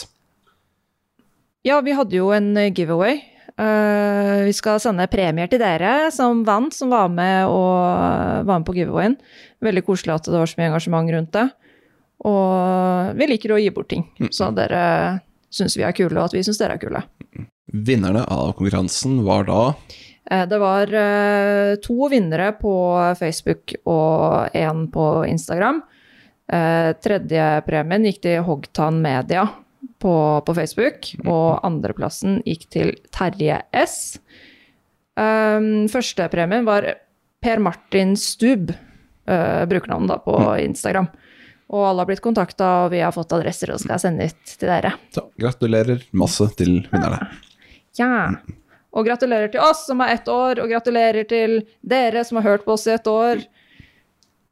Ja, 1.66 1.80
vi 1.82 1.96
hadde 1.98 2.14
jo 2.14 2.30
en 2.30 2.52
eh, 2.56 2.70
giveaway. 2.70 3.18
Eh, 3.58 4.44
vi 4.46 4.52
skal 4.54 4.78
sende 4.82 5.08
premier 5.10 5.48
til 5.50 5.58
dere 5.58 6.12
som 6.14 6.44
vant, 6.46 6.74
som 6.76 6.92
var 6.92 7.08
med, 7.10 7.48
og, 7.50 8.44
var 8.46 8.60
med 8.60 8.66
på 8.68 8.76
giveawayen. 8.76 9.16
Veldig 9.64 9.82
koselig 9.88 10.14
at 10.14 10.28
det 10.30 10.38
var 10.38 10.50
så 10.50 10.60
mye 10.60 10.68
engasjement 10.70 11.10
rundt 11.10 11.32
det. 11.34 11.46
Og 12.30 13.18
vi 13.18 13.28
liker 13.32 13.56
å 13.56 13.58
gi 13.60 13.72
bort 13.74 13.90
ting, 13.90 14.06
så 14.30 14.52
dere 14.54 14.84
syns 15.52 15.74
vi 15.76 15.84
er 15.88 15.96
kule, 15.96 16.14
og 16.20 16.28
at 16.28 16.36
vi 16.36 16.44
syns 16.46 16.60
dere 16.62 16.78
er 16.78 16.82
kule. 16.84 17.02
Vinnerne 17.72 18.24
av 18.30 18.52
konkurransen 18.58 19.24
var 19.26 19.48
da 19.48 19.60
Eh, 20.30 20.46
Det 20.48 20.58
var 20.58 20.94
eh, 20.94 21.76
to 21.82 22.08
vinnere 22.10 22.52
på 22.60 22.74
Facebook 23.18 23.74
og 23.86 24.50
én 24.54 24.86
på 24.92 25.26
Instagram. 25.28 25.82
Tredjepremien 26.46 26.94
Tredje 27.02 27.44
premien 27.66 28.04
gikk 28.06 28.20
til 28.22 28.44
Hogtan 28.46 29.00
Media 29.02 29.48
på, 29.98 30.12
på 30.46 30.54
Facebook, 30.54 31.08
og 31.26 31.64
andreplassen 31.66 32.36
gikk 32.46 32.68
til 32.70 32.92
Terje 33.10 33.56
S. 33.74 34.20
Um, 35.18 35.88
Førstepremien 35.90 36.62
var 36.68 36.86
Per 37.42 37.58
Martin 37.58 38.14
Stub, 38.14 38.70
brukernavnet 39.26 40.22
på 40.22 40.36
Instagram. 40.62 41.08
Og 41.74 41.82
alle 41.88 42.04
har 42.04 42.10
blitt 42.12 42.22
kontakta, 42.22 42.70
og 42.84 42.94
vi 42.94 43.02
har 43.02 43.10
fått 43.16 43.34
adresser 43.34 43.74
og 43.74 43.82
skal 43.82 43.98
sende 43.98 44.30
ut 44.30 44.54
til 44.54 44.70
dere. 44.70 44.94
så, 45.10 45.26
Gratulerer 45.42 46.06
masse 46.14 46.46
til 46.54 46.84
vinnerne. 46.92 47.18
Ja. 47.26 47.55
Og 48.96 49.04
gratulerer 49.04 49.50
til 49.52 49.60
oss 49.60 49.84
som 49.88 50.00
er 50.04 50.14
ett 50.14 50.28
år, 50.32 50.62
og 50.62 50.72
gratulerer 50.72 51.28
til 51.28 51.60
dere 51.84 52.24
som 52.24 52.40
har 52.40 52.46
hørt 52.50 52.64
på 52.64 52.76
oss 52.76 52.86
i 52.88 52.94
ett 52.94 53.08
år. 53.10 53.44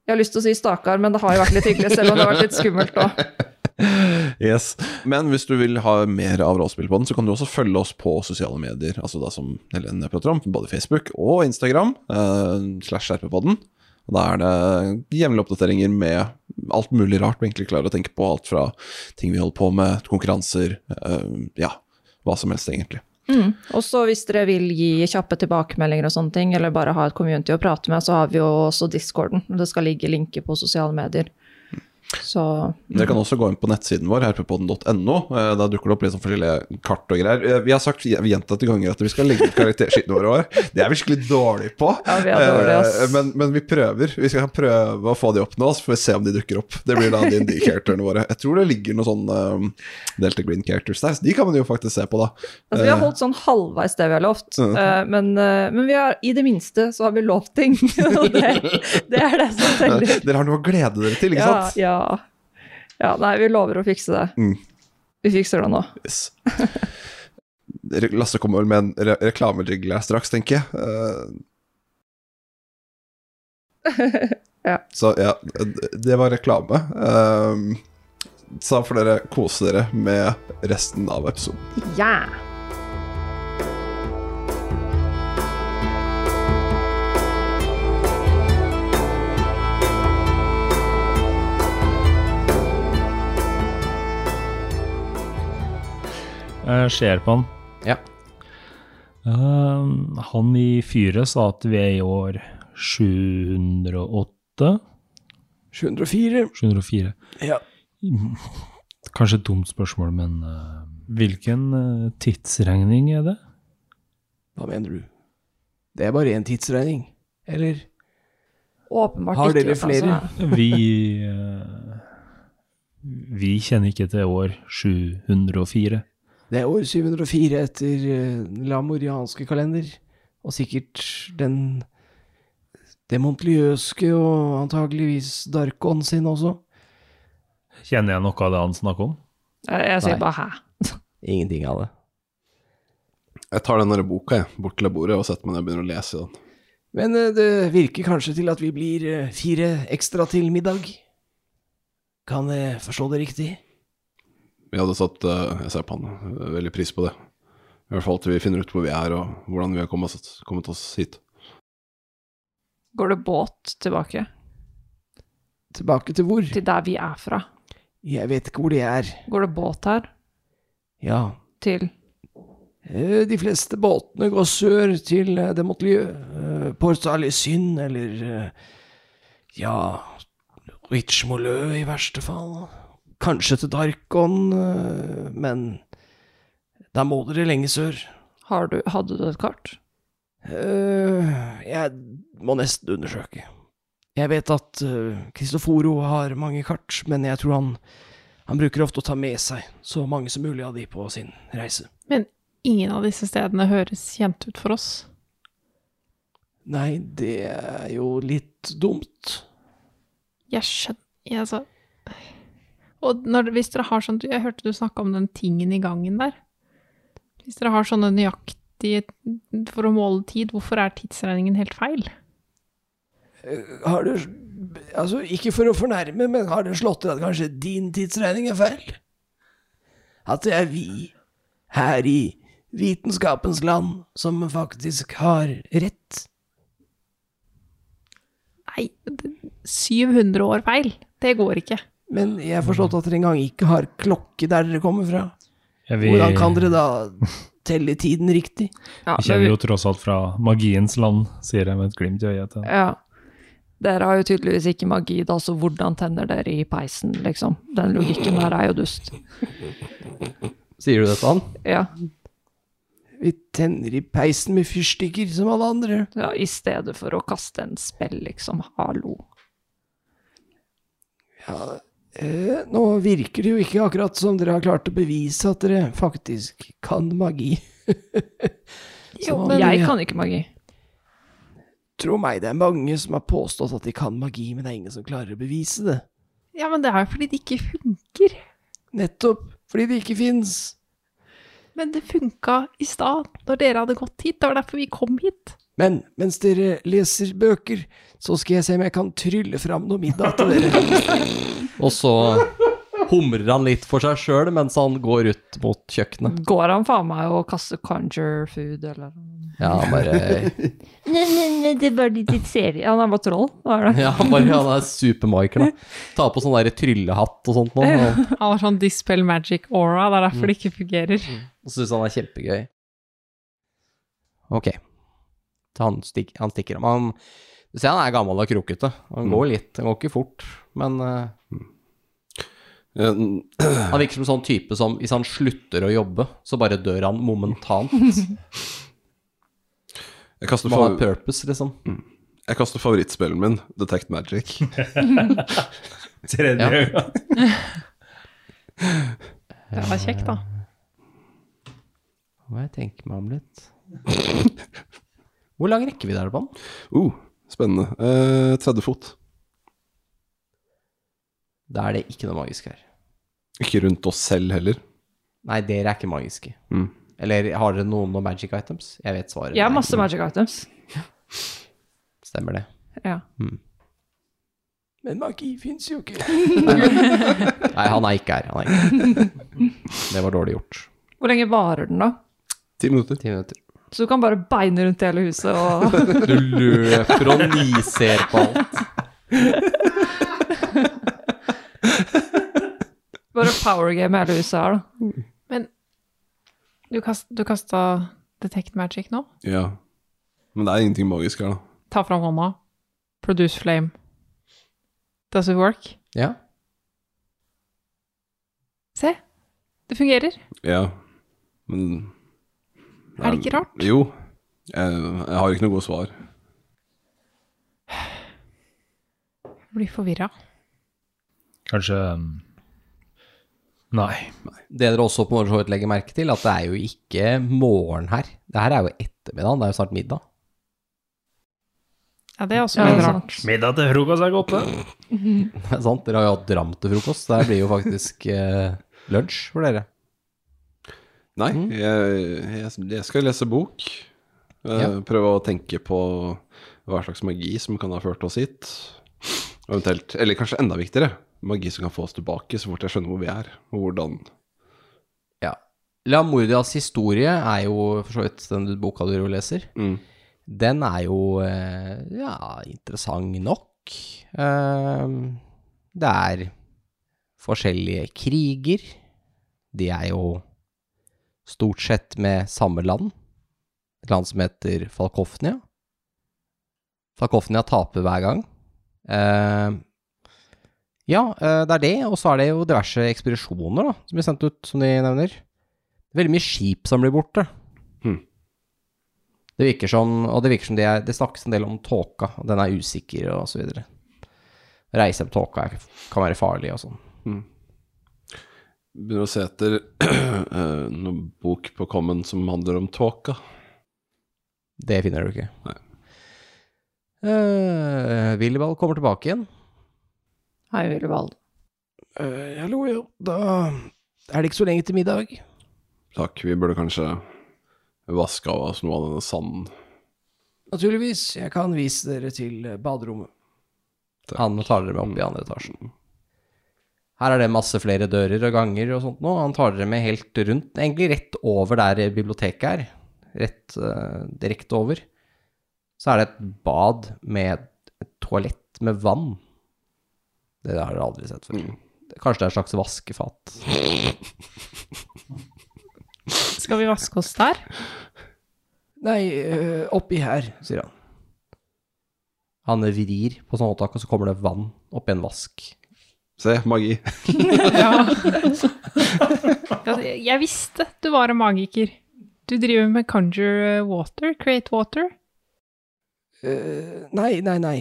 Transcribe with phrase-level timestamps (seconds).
[0.05, 2.13] Jeg har lyst til å si stakkar, men det har jo vært litt hyggelig, selv
[2.13, 3.21] om det har vært litt skummelt òg.
[4.39, 4.77] Yes.
[5.03, 8.13] Men hvis du vil ha mer av Rollespillpodden, så kan du også følge oss på
[8.27, 8.99] sosiale medier.
[9.03, 11.95] Altså da som Helene prater om, både Facebook og Instagram.
[12.07, 13.59] Eh, slash RP-podden.
[14.05, 18.13] Og Da er det jevnlige oppdateringer med alt mulig rart vi egentlig klarer å tenke
[18.15, 18.27] på.
[18.29, 18.69] Alt fra
[19.19, 21.27] ting vi holder på med, konkurranser, eh,
[21.59, 21.73] ja,
[22.25, 23.01] hva som helst egentlig.
[23.29, 23.55] Mm.
[23.73, 27.17] Og så hvis dere vil gi kjappe tilbakemeldinger og sånne ting, eller bare ha et
[27.17, 29.45] community å prate med, så har vi jo også discorden.
[29.49, 31.31] Det skal ligge linker på sosiale medier.
[32.23, 32.43] Så
[32.89, 35.17] Dere kan også gå inn på nettsiden vår, herpepodden.no.
[35.31, 37.45] Eh, Da dukker det opp litt sånn forskjellige kart og greier.
[37.45, 40.45] Eh, Vi har sagt gjentatte ganger at vi skal legge ut karakterskitene våre år.
[40.75, 41.91] Det er vi skikkelig dårlig på.
[42.07, 43.01] Ja, vi er dårlige, ass.
[43.05, 44.15] Eh, Men, men vi prøver.
[44.17, 46.59] Vi skal prøve å få de opp nå, så får vi se om de dukker
[46.63, 46.79] opp.
[46.85, 48.27] Det blir da D&D-characterene våre.
[48.29, 49.71] Jeg tror det ligger noen sånne um,
[50.21, 52.31] Delta Green characters der, så de kan man jo faktisk se på, da.
[52.71, 55.09] altså, vi har holdt sånn halvveis det vi har lovt, Mm.
[55.11, 57.75] men, men vi har, i det minste så har vi lovt ting.
[58.21, 58.53] Og det,
[59.11, 60.13] det er det som teller.
[60.25, 61.77] Dere har noe å glede dere til, ikke sant?
[61.81, 61.89] ja.
[61.89, 61.95] ja,
[63.21, 64.29] nei, vi lover å fikse det.
[64.39, 64.55] Mm.
[65.25, 65.83] Vi fikser det nå.
[66.05, 66.19] Yes.
[68.13, 70.65] Lasse kommer vel med en re reklamejingle straks, tenker jeg.
[70.75, 71.25] Uh...
[74.65, 74.79] Ja.
[74.89, 75.35] Så ja,
[75.93, 76.75] det var reklame.
[76.97, 77.57] Uh...
[78.61, 80.33] så får dere kose dere med
[80.63, 81.61] resten av episoden.
[81.99, 82.25] Ja!
[96.65, 97.43] Jeg ser på han.
[97.85, 97.99] Ja.
[99.29, 99.89] Eh,
[100.31, 102.39] han i fyret sa at vi er i år
[102.73, 104.71] 708.
[105.75, 106.47] 704.
[106.57, 107.13] 704.
[107.45, 107.59] Ja.
[109.15, 110.79] Kanskje et dumt spørsmål, men eh,
[111.21, 113.37] hvilken eh, tidsregning er det?
[114.57, 115.03] Hva mener du?
[115.95, 117.05] Det er bare én tidsregning.
[117.47, 117.85] Eller?
[118.89, 119.61] Åpenbart Har ikke.
[119.61, 119.87] dere altså.
[119.87, 120.13] flere?
[120.57, 120.71] Vi
[121.29, 122.01] eh,
[123.37, 126.01] Vi kjenner ikke til år 704.
[126.55, 128.03] Det er år 704 etter
[128.71, 129.89] la morianske kalender,
[130.47, 131.03] og sikkert
[131.35, 131.57] den
[133.11, 136.55] demontliøske og antageligvis Darkon sin også.
[137.85, 139.17] Kjenner jeg noe av det han snakker om?
[139.67, 140.47] Jeg, jeg sier bare hæ.
[141.35, 141.91] Ingenting av det.
[143.51, 145.91] Jeg tar den boka jeg, bort til bordet og setter meg ned og begynner å
[145.91, 146.41] lese den.
[146.95, 150.87] Men eh, det virker kanskje til at vi blir eh, fire ekstra til middag.
[152.31, 153.49] Kan jeg forstå det riktig?
[154.75, 157.13] Vi hadde satt eh, jeg ser på han, eh, veldig pris på det.
[157.15, 160.71] I hvert fall til vi finner ut hvor vi er og hvordan vi har kommet
[160.73, 161.21] oss, hit.
[162.99, 164.25] Går det båt tilbake?
[165.79, 166.43] Tilbake til hvor?
[166.43, 167.39] Til der vi er fra?
[168.03, 169.15] Jeg vet ikke hvor de er.
[169.31, 170.11] Går det båt her
[171.05, 171.21] Ja,
[171.63, 171.87] til
[172.91, 176.09] eh, de fleste båtene går sør til det Montlieu.
[176.11, 178.51] eh, Port Alysyn eller
[179.55, 179.77] ja,
[180.91, 182.65] Richmolø i verste fall.
[183.25, 185.65] Kanskje til Darkon, eh, men
[186.93, 187.97] da må dere lenge sør.
[188.51, 189.79] har du, Hadde du et kart?
[190.45, 191.25] Uh,
[191.65, 191.93] jeg
[192.37, 193.47] må nesten undersøke.
[194.15, 197.71] Jeg vet at uh, Cristoforo har mange kart, men jeg tror han,
[198.45, 201.33] han bruker ofte å ta med seg så mange som mulig av de på sin
[201.57, 201.89] reise.
[202.13, 202.29] Men
[202.63, 205.07] ingen av disse stedene høres kjent ut for oss.
[206.69, 209.41] Nei, det er jo litt dumt.
[210.53, 211.65] Jeg skjønner jeg, altså.
[213.05, 216.17] Og når, hvis dere har sånn Jeg hørte du snakke om den tingen i gangen
[216.23, 216.33] der.
[217.45, 219.05] Hvis dere har sånne nøyaktige
[219.71, 222.07] for å måle tid, hvorfor er tidsregningen helt feil?
[223.45, 224.17] Eh, Har du
[224.95, 228.57] Altså, ikke for å fornærme, men har det slått til at kanskje din tidsregning er
[228.57, 228.95] feil?
[230.31, 231.11] At det er vi
[231.75, 232.37] her i
[232.75, 236.21] vitenskapens land som faktisk har rett?
[238.73, 238.87] Nei,
[239.69, 240.95] 700 år feil.
[241.21, 241.81] Det går ikke.
[242.13, 245.25] Men jeg har forstått at dere engang ikke har klokke der dere kommer fra.
[245.89, 246.85] Ja, vi, Hvordan kan dere da
[247.65, 248.71] telle tiden riktig?
[249.07, 252.31] Ja, vi kjenner jo tross alt fra magiens land, sier jeg med et glimt i
[252.33, 252.53] øyet.
[252.55, 252.93] til ja.
[253.85, 257.57] Dere har jo tydeligvis ikke magi, da, så hvordan tenner dere i peisen, liksom?
[257.77, 259.11] Den logikken der er jo dust.
[260.81, 261.43] Sier du det til han?
[261.69, 261.87] Ja,
[263.25, 265.99] Vi tenner i peisen med fyrstikker som alle andre.
[266.17, 268.63] ja I stedet for å kaste en spell, liksom.
[268.77, 269.19] Hallo.
[271.47, 271.79] Ja,
[272.21, 275.89] eh, nå virker det jo ikke akkurat som dere har klart å bevise at dere
[275.97, 277.57] faktisk kan magi.
[279.25, 280.41] Jo, men- Jeg kan ikke magi.
[282.03, 284.79] Tro meg, det er mange som har påstått at de kan magi, men det er
[284.81, 286.01] ingen som klarer å bevise det.
[286.59, 288.35] Ja, men det er jo fordi det ikke funker.
[288.99, 290.57] Nettopp fordi det ikke fins.
[291.79, 294.41] Men det funka i stad, når dere hadde gått hit.
[294.43, 295.55] Det var derfor vi kom hit.
[295.79, 297.87] Men mens dere leser bøker,
[298.25, 301.19] så skal jeg se om jeg kan trylle fram noe middag til dere.
[301.85, 302.13] Og så
[303.11, 306.39] humrer han litt for seg sjøl mens han går ut mot kjøkkenet.
[306.49, 309.13] Går han faen meg og kaster conjure food, eller
[309.61, 310.15] Ja, han bare
[311.05, 312.87] Nei, nei, nei, det er bare litt serie.
[312.89, 314.03] Han er bare troll, hva er det?
[314.07, 315.89] Ja, han bare Han er super-Michael, da.
[316.17, 317.85] Ta på sånn der tryllehatt og sånt nå.
[317.85, 321.29] Og, Han har sånn dispel magic aura, det er derfor det ikke fungerer.
[321.67, 322.63] og syns han er kjempegøy.
[324.55, 324.73] Ok.
[325.77, 326.89] Så han, stik, han stikker om.
[326.89, 327.13] Han,
[327.75, 328.93] du ser han er gammel og krokete.
[329.17, 330.45] Han går litt, han går ikke fort.
[330.79, 331.25] Men eh,
[332.95, 333.15] Eh,
[333.91, 337.09] han virker som en sånn type som hvis han slutter å jobbe, så bare dør
[337.09, 337.91] han momentant.
[340.45, 341.71] Jeg kaster, Man har purpose, liksom.
[342.45, 344.51] jeg kaster favorittspillen min, Detect Magic.
[346.29, 346.69] Tredje Ja.
[346.69, 347.05] øyne.
[349.73, 350.35] Det var kjekt, da.
[352.53, 353.65] Må jeg tenke meg om litt.
[355.57, 356.51] Hvor lang rekkevidde er det på den?
[356.93, 357.89] Uh, spennende.
[357.99, 359.13] Eh, 30 fot.
[361.75, 362.81] Da er det ikke noe magisk her.
[363.63, 364.79] Ikke rundt oss selv heller.
[365.49, 366.55] Nei, dere er ikke magiske.
[366.73, 366.89] Mm.
[367.25, 368.97] Eller har dere noen noen magic items?
[369.05, 369.57] Jeg vet svaret.
[369.57, 370.65] Jeg har masse magic items.
[372.31, 372.65] Stemmer det.
[373.05, 373.21] Ja.
[375.05, 376.17] Men magi fins jo ikke.
[377.77, 378.51] Nei, han er ikke her.
[378.51, 379.29] Han er ikke.
[380.15, 380.81] Det var dårlig gjort.
[381.19, 382.11] Hvor lenge varer den, da?
[382.81, 383.19] Ti minutter.
[383.21, 383.61] 10 minutter.
[383.95, 385.93] Så du kan bare beine rundt hele huset og
[386.31, 388.81] Du løper og niser på alt.
[393.35, 395.61] Bare powergame hele huset her, da.
[396.95, 397.79] Du, kast, du kasta
[398.43, 399.25] detect magic nå?
[399.43, 399.69] Ja.
[400.55, 401.57] Men det er ingenting magisk her, da.
[401.91, 402.53] Ta fram hånda.
[403.23, 403.91] Produce flame.
[405.33, 405.97] Does it work?
[406.15, 406.35] Ja.
[408.99, 409.15] Se.
[409.91, 410.39] Det fungerer.
[410.63, 410.91] Ja.
[411.67, 412.13] Men
[413.21, 413.85] Er det ikke rart?
[413.85, 414.01] Jo.
[414.73, 416.13] Jeg, jeg har ikke noe godt svar.
[419.45, 420.29] Jeg blir forvirra.
[421.71, 422.27] Kanskje um,
[423.95, 424.15] Nei.
[424.69, 428.09] Det dere også på så vidt legger merke til, at det er jo ikke morgen
[428.11, 428.27] her.
[428.51, 430.25] Det her er jo ettermiddag, det er jo snart middag.
[432.35, 433.37] Ja, det er også Ja, det er rart.
[433.47, 434.63] Middag til frokost er godt, det.
[435.69, 436.03] Det er sant?
[436.07, 437.29] Dere har jo hatt dram til frokost.
[437.31, 438.75] Det blir jo faktisk eh,
[439.15, 439.85] lunsj for dere.
[441.37, 441.71] Nei, Mm.
[441.75, 442.19] jeg,
[442.63, 443.83] jeg, jeg skal lese bok.
[444.65, 444.89] Eh, Ja.
[445.05, 445.99] Prøve å tenke på
[446.87, 448.69] hva slags magi som kan ha ført oss hit.
[449.69, 451.11] Eventuelt, eller kanskje enda viktigere,
[451.43, 454.19] magi som kan få oss tilbake så fort jeg skjønner hvor vi er, og hvordan
[455.43, 455.55] Ja.
[456.07, 459.65] Lamordias historie er jo for så vidt den boka du leser.
[459.75, 459.99] mm.
[460.47, 463.91] Den er jo eh, ja, interessant nok.
[464.37, 465.09] Eh,
[465.97, 466.51] det er
[467.41, 468.85] forskjellige kriger.
[469.75, 470.43] De er jo
[471.49, 473.13] stort sett med samme land.
[474.05, 475.59] Et land som heter Falkofnia.
[477.19, 478.45] Falkofnia taper hver gang.
[479.09, 479.81] Uh,
[481.09, 484.27] ja, uh, det er det, og så er det jo diverse ekspedisjoner da, som blir
[484.27, 485.37] sendt ut, som de nevner.
[486.17, 487.47] Veldig mye skip som blir borte.
[488.05, 488.23] Hmm.
[489.55, 492.33] Det virker som, og det virker som det, er, det snakkes en del om tåka,
[492.41, 493.87] og den er usikker og så videre.
[494.95, 495.69] Reise på tåka
[496.11, 496.99] kan være farlig og sånn.
[498.95, 503.35] Begynner å se etter eh, noen bok på Common som handler om tåka.
[504.79, 505.49] Det finner du ikke.
[505.67, 505.79] Nei.
[507.25, 509.47] Uh, Willibald kommer tilbake igjen.
[510.75, 511.33] Hei, Willibald.
[512.21, 513.01] Uh, hallo, ja.
[513.19, 513.39] Da
[514.31, 515.33] er det ikke så lenge til middag.
[516.15, 517.09] Takk, vi burde kanskje
[518.15, 519.67] vaske av oss noe av denne sanden.
[520.75, 521.25] Naturligvis.
[521.41, 523.33] Jeg kan vise dere til baderommet.
[524.29, 524.39] Takk.
[524.39, 525.95] Han tar dere med opp i andre etasjen.
[527.23, 529.35] Her er det masse flere dører og ganger og sånt nå.
[529.39, 532.81] Han tar dere med helt rundt, egentlig rett over der biblioteket er.
[533.45, 535.03] Rett uh, direkte over.
[536.01, 537.69] Så er det et bad med
[538.03, 539.29] et toalett med vann.
[540.65, 541.63] Det har dere aldri sett før.
[542.21, 543.43] Kanskje det er et slags vaskefat.
[546.65, 547.59] Skal vi vaske oss der?
[549.05, 550.93] Nei, eh, oppi her, sier han.
[552.65, 555.67] Han vrir på sånn håndtak, og så kommer det vann oppi en vask.
[556.45, 556.99] Se, magi.
[557.73, 558.05] Ja.
[560.05, 561.89] Jeg visste du var en magiker.
[562.45, 565.09] Du driver med conjure water, create water.
[566.45, 567.79] Uh, nei, nei, nei.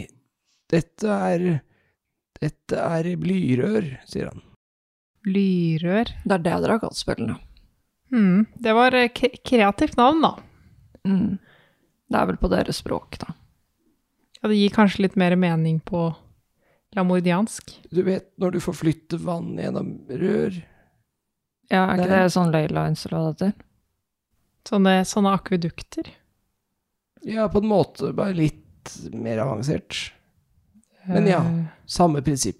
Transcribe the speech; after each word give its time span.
Dette 0.72 1.12
er 1.12 1.60
Dette 2.40 2.80
er 2.80 3.10
blyrør, 3.20 3.90
sier 4.08 4.32
han. 4.32 4.40
Blyrør 5.24 6.12
Det 6.24 6.36
er 6.38 6.44
det 6.44 6.56
dere 6.64 6.78
har 6.78 6.82
kalt 6.84 7.00
spillene. 7.00 7.38
Mm, 8.14 8.46
det 8.64 8.74
var 8.76 8.96
eh, 8.96 9.12
k 9.12 9.34
kreativt 9.44 10.00
navn, 10.00 10.24
da. 10.24 10.34
Mm. 11.08 11.40
Det 12.08 12.20
er 12.20 12.32
vel 12.32 12.40
på 12.40 12.52
deres 12.52 12.80
språk, 12.80 13.20
da. 13.20 13.36
Ja, 14.40 14.48
det 14.52 14.60
gir 14.60 14.76
kanskje 14.76 15.08
litt 15.08 15.20
mer 15.20 15.36
mening 15.40 15.80
på 15.84 16.14
lamordiansk. 16.98 17.74
Du 17.92 18.02
vet 18.06 18.30
når 18.42 18.56
du 18.56 18.60
får 18.64 18.78
flytte 18.80 19.20
vann 19.22 19.56
gjennom 19.60 19.96
rør 20.10 20.58
Ja, 21.72 21.86
er 21.88 21.96
ikke 21.98 22.10
Nei. 22.10 22.18
det 22.20 22.34
sånn 22.36 22.52
Leylines 22.54 23.06
eller 23.08 23.18
hva 23.18 23.30
det 23.32 23.34
heter? 23.34 23.70
Sånne, 24.68 24.94
sånne 25.08 25.32
akvedukter. 25.36 26.10
Ja, 27.28 27.48
på 27.52 27.60
en 27.64 27.68
måte, 27.72 28.12
bare 28.16 28.36
litt 28.36 28.94
mer 29.16 29.42
avansert. 29.44 30.12
Men 31.08 31.28
ja. 31.28 31.40
Eh, 31.44 31.64
Samme 31.90 32.22
prinsipp. 32.24 32.60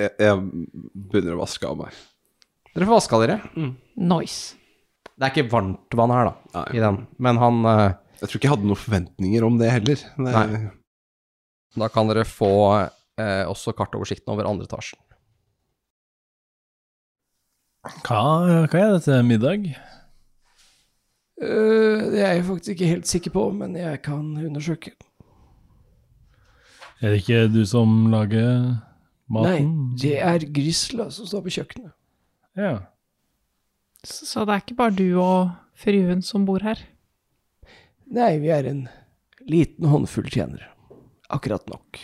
Jeg, 0.00 0.10
jeg 0.18 0.38
begynner 0.92 1.36
å 1.36 1.42
vaske 1.44 1.68
av 1.68 1.78
meg. 1.84 1.98
Dere 2.74 2.88
får 2.88 2.96
vaska 2.96 3.20
dere. 3.22 3.36
Nice. 4.00 4.56
Det 5.14 5.28
er 5.28 5.34
ikke 5.34 5.52
varmt 5.52 5.94
vann 5.94 6.10
her, 6.10 6.30
da, 6.30 6.34
Nei. 6.56 6.64
i 6.74 6.82
den. 6.82 6.96
Men 7.22 7.38
han 7.38 7.60
uh, 7.68 7.92
Jeg 8.18 8.26
tror 8.26 8.38
ikke 8.38 8.48
jeg 8.48 8.54
hadde 8.56 8.70
noen 8.70 8.80
forventninger 8.80 9.46
om 9.46 9.60
det 9.60 9.70
heller. 9.70 10.00
Det, 10.16 10.32
Nei. 10.34 10.62
Da 11.78 11.90
kan 11.92 12.10
dere 12.10 12.24
få 12.26 12.50
eh, 13.20 13.44
også 13.48 13.74
kartoversikten 13.76 14.32
over 14.32 14.48
andre 14.48 14.68
etasjen. 14.68 15.00
Hva, 18.04 18.22
hva 18.70 18.80
er 18.80 18.94
det 18.94 19.02
til 19.04 19.26
middag? 19.28 19.66
Uh, 21.34 22.12
det 22.14 22.22
er 22.22 22.36
jeg 22.38 22.46
faktisk 22.46 22.72
ikke 22.76 22.92
helt 22.92 23.10
sikker 23.10 23.34
på, 23.34 23.48
men 23.52 23.74
jeg 23.76 24.00
kan 24.06 24.22
undersøke. 24.38 24.94
Er 27.02 27.12
det 27.12 27.24
ikke 27.24 27.48
du 27.52 27.64
som 27.68 28.06
lager 28.12 28.78
maten? 29.28 29.68
Nei, 29.74 29.98
det 30.00 30.14
er 30.22 30.46
Grisla 30.54 31.10
som 31.12 31.28
står 31.28 31.44
på 31.44 31.54
kjøkkenet. 31.58 31.92
Ja. 32.56 32.86
så, 34.06 34.24
så 34.30 34.44
det 34.46 34.54
er 34.54 34.62
ikke 34.62 34.78
bare 34.78 34.94
du 34.94 35.08
og 35.18 35.50
fruen 35.76 36.22
som 36.22 36.46
bor 36.46 36.62
her? 36.64 36.80
Nei, 38.14 38.36
vi 38.40 38.52
er 38.54 38.68
en 38.70 38.84
liten 39.50 39.90
håndfull 39.90 40.30
tjenere. 40.30 40.70
Akkurat 41.34 41.66
nok. 41.68 41.98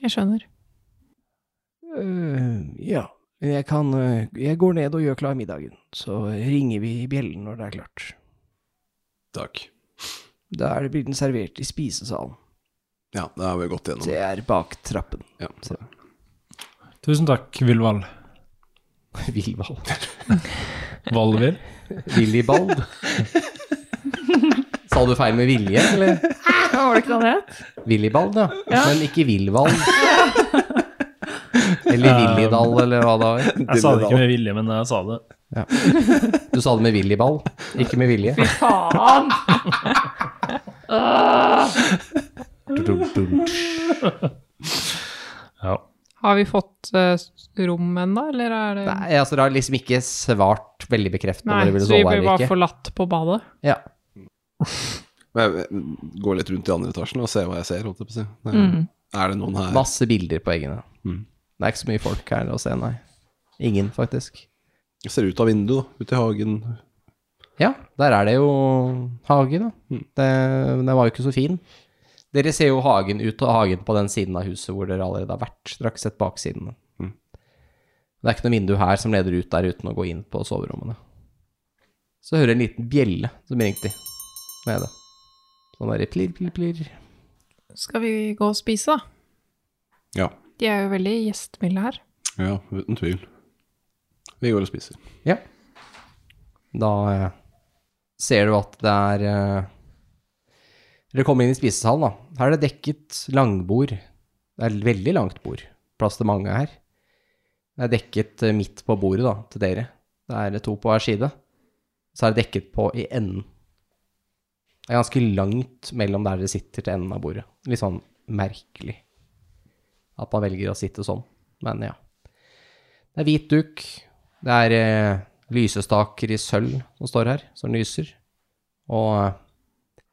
Jeg 0.00 0.14
skjønner. 0.14 0.46
Uh, 1.90 2.70
ja, 2.78 3.08
jeg 3.42 3.64
kan 3.66 3.88
eh, 3.98 4.28
Jeg 4.38 4.60
går 4.60 4.76
ned 4.78 4.94
og 4.94 5.02
gjør 5.02 5.16
klar 5.18 5.34
middagen, 5.34 5.74
så 5.92 6.22
ringer 6.30 6.82
vi 6.84 6.92
i 7.02 7.08
bjellen 7.10 7.44
når 7.48 7.58
det 7.58 7.66
er 7.66 7.76
klart. 7.80 8.04
Takk. 9.36 9.64
Da 10.50 10.74
er 10.74 10.86
det 10.86 10.92
blitt 10.94 11.08
den 11.10 11.18
servert 11.18 11.60
i 11.62 11.66
spisesalen. 11.66 12.36
Ja, 13.14 13.26
det 13.34 13.42
har 13.42 13.58
vi 13.58 13.68
gått 13.70 13.90
gjennom. 13.90 14.06
Det 14.06 14.18
er 14.22 14.42
bak 14.46 14.76
trappen. 14.86 15.24
Ja, 15.42 15.50
så. 15.66 15.76
Tusen 17.02 17.26
takk, 17.26 17.50
Vilvald. 17.66 18.04
Villvald. 19.34 19.90
Valvir? 21.16 21.58
Willibald. 22.16 22.76
Sa 24.90 25.02
du 25.06 25.14
feil 25.18 25.36
med 25.38 25.48
vilje, 25.50 25.82
eller? 25.94 26.20
Ja, 26.80 26.86
var 26.88 26.96
det 26.96 27.00
ikke 27.02 27.10
det 27.12 27.16
han 27.20 27.34
het? 27.36 27.58
Willibald, 27.84 28.36
ja. 28.40 28.46
Ja. 28.72 28.84
Men 28.88 29.02
ikke 29.04 29.24
Villvald. 29.28 29.74
Eller 31.90 32.14
Willidal, 32.16 32.72
eller 32.82 33.02
hva 33.04 33.14
det 33.18 33.26
var. 33.26 33.40
Jeg 33.42 33.82
sa 33.82 33.90
det 33.98 34.06
ikke 34.06 34.20
med 34.20 34.30
vilje, 34.30 34.52
men 34.56 34.70
jeg 34.72 34.86
sa 34.88 35.00
det. 35.08 35.18
Du 36.54 36.60
sa 36.62 36.74
det 36.78 36.84
med 36.86 36.94
Williball, 36.96 37.40
ikke 37.82 37.98
med 38.00 38.08
vilje. 38.14 38.32
Faen! 38.60 39.30
Ja. 45.60 45.74
Har 46.22 46.34
vi 46.36 46.44
fått 46.48 46.90
uh, 46.94 47.16
rom 47.66 47.98
ennå, 47.98 48.26
eller 48.28 48.52
er 48.54 48.78
det 48.78 48.84
Nei, 48.86 49.14
altså 49.18 49.36
det 49.36 49.44
har 49.44 49.52
liksom 49.52 49.76
ikke 49.80 50.00
svart 50.04 50.86
veldig 50.92 51.12
bekreftende 51.16 51.56
om 51.56 51.62
Nei, 51.64 51.74
ville 51.74 51.88
så 51.88 51.96
vi 51.96 52.04
ble 52.06 52.20
bare 52.24 52.48
forlatt 52.48 52.92
på 52.96 53.06
badet? 53.10 53.40
Ja. 53.64 53.78
Men 55.34 55.44
jeg 55.54 55.66
jeg 55.70 56.22
går 56.24 56.36
litt 56.40 56.50
rundt 56.50 56.68
i 56.68 56.72
andre 56.74 56.90
etasjen 56.94 57.20
og 57.22 57.28
ser 57.30 57.46
hva 57.46 57.56
jeg 57.60 57.68
ser. 57.70 57.82
Holdt 57.86 58.00
jeg 58.02 58.08
på 58.08 58.14
å 58.14 58.18
si. 58.18 58.24
Det- 58.44 58.54
Mm. 58.54 58.88
Er 59.14 59.28
det 59.28 59.38
noen 59.38 59.56
her? 59.56 59.72
Masse 59.74 60.06
bilder 60.06 60.38
på 60.38 60.50
veggene. 60.52 60.82
Mm. 61.04 61.26
Det 61.58 61.66
er 61.66 61.72
ikke 61.72 61.84
så 61.84 61.88
mye 61.90 62.00
folk 62.00 62.28
her 62.30 62.46
å 62.46 62.58
se, 62.60 62.74
nei. 62.76 62.92
Ingen, 63.60 63.90
faktisk. 63.90 64.46
Jeg 65.04 65.10
ser 65.12 65.24
ut 65.24 65.40
av 65.40 65.46
vinduet, 65.46 65.84
da, 65.98 66.04
ute 66.04 66.12
i 66.12 66.16
hagen. 66.20 66.78
Ja, 67.58 67.74
der 67.98 68.12
er 68.12 68.24
det 68.24 68.34
jo 68.34 69.10
hage, 69.28 69.58
da. 69.58 69.70
Mm. 69.90 70.04
Det, 70.16 70.28
den 70.86 70.86
var 70.96 71.08
jo 71.08 71.10
ikke 71.10 71.26
så 71.26 71.32
fin. 71.34 71.58
Dere 72.32 72.52
ser 72.52 72.68
jo 72.68 72.80
hagen 72.80 73.20
ut 73.20 73.42
av 73.42 73.48
hagen 73.50 73.82
på 73.84 73.94
den 73.94 74.06
siden 74.08 74.36
av 74.36 74.44
huset 74.46 74.72
hvor 74.74 74.86
dere 74.86 75.02
allerede 75.02 75.30
har 75.34 75.38
vært. 75.42 75.76
Dere 75.78 75.88
har 75.88 75.94
ikke 75.96 76.04
sett 76.06 76.18
baksiden. 76.18 76.74
Mm. 77.00 77.12
Det 78.22 78.28
er 78.30 78.34
ikke 78.36 78.46
noe 78.48 78.54
vindu 78.60 78.76
her 78.78 78.96
som 78.96 79.10
leder 79.12 79.32
ut 79.34 79.50
der 79.50 79.66
uten 79.72 79.90
å 79.90 79.94
gå 79.96 80.06
inn 80.08 80.22
på 80.24 80.44
soverommene. 80.46 80.94
Så 82.22 82.36
hører 82.38 82.54
jeg 82.54 82.56
en 82.56 82.62
liten 82.68 82.88
bjelle 82.88 83.30
som 83.48 83.58
ringte 83.58 83.90
nede. 84.68 84.86
Sånn 85.80 85.88
bare 85.88 86.04
plir, 86.12 86.28
plir, 86.36 86.50
plir. 86.52 86.80
Skal 87.72 88.02
vi 88.02 88.12
gå 88.36 88.50
og 88.50 88.56
spise, 88.58 88.92
da? 88.92 90.18
Ja. 90.18 90.26
De 90.60 90.66
er 90.68 90.82
jo 90.82 90.90
veldig 90.92 91.12
gjestmilde 91.24 91.84
her. 91.86 91.96
ja, 92.36 92.56
uten 92.68 92.98
tvil. 93.00 93.22
Vi 94.44 94.50
går 94.52 94.66
og 94.66 94.68
spiser. 94.68 94.98
Ja. 95.24 95.38
Da 96.76 96.90
eh, 97.14 97.30
ser 98.20 98.50
du 98.50 98.58
at 98.58 98.76
det 98.84 98.92
er 98.92 99.24
eh, 99.30 99.70
Dere 101.14 101.24
kommer 101.26 101.48
inn 101.48 101.54
i 101.54 101.58
spisesalen, 101.58 102.04
da. 102.04 102.10
Her 102.42 102.50
er 102.50 102.58
det 102.58 102.66
dekket 102.68 103.22
langbord. 103.32 103.96
Det 103.96 104.66
er 104.66 104.76
et 104.76 104.84
veldig 104.84 105.14
langt 105.16 105.40
bord. 105.42 105.64
Plass 105.96 106.20
til 106.20 106.28
mange 106.28 106.52
her. 106.52 106.76
Det 107.80 107.86
er 107.88 107.94
dekket 107.96 108.44
eh, 108.44 108.52
midt 108.52 108.84
på 108.84 108.98
bordet, 109.00 109.24
da, 109.24 109.32
til 109.48 109.64
dere. 109.64 109.86
Det 110.28 110.44
er 110.44 110.60
to 110.60 110.76
på 110.76 110.92
hver 110.92 111.08
side. 111.08 111.32
Så 112.12 112.28
er 112.28 112.36
det 112.36 112.44
dekket 112.44 112.68
på 112.76 112.92
i 112.92 113.08
enden. 113.08 113.48
Det 114.90 114.96
er 114.96 115.04
ganske 115.04 115.20
langt 115.38 115.92
mellom 115.94 116.24
der 116.26 116.40
dere 116.40 116.50
sitter 116.50 116.82
til 116.82 116.90
enden 116.96 117.12
av 117.14 117.20
bordet. 117.22 117.44
Litt 117.70 117.78
sånn 117.78 118.00
merkelig 118.26 118.96
at 120.18 120.32
man 120.34 120.42
velger 120.42 120.72
å 120.72 120.74
sitte 120.74 121.04
sånn, 121.06 121.20
men 121.62 121.84
ja. 121.86 121.92
Det 123.14 123.22
er 123.22 123.28
hvit 123.28 123.46
duk. 123.52 123.84
Det 124.42 124.56
er 124.64 124.74
eh, 124.74 125.20
lysestaker 125.54 126.34
i 126.34 126.40
sølv 126.42 126.74
som 126.98 127.06
står 127.06 127.30
her, 127.30 127.46
som 127.54 127.70
lyser. 127.70 128.10
Og 128.90 129.14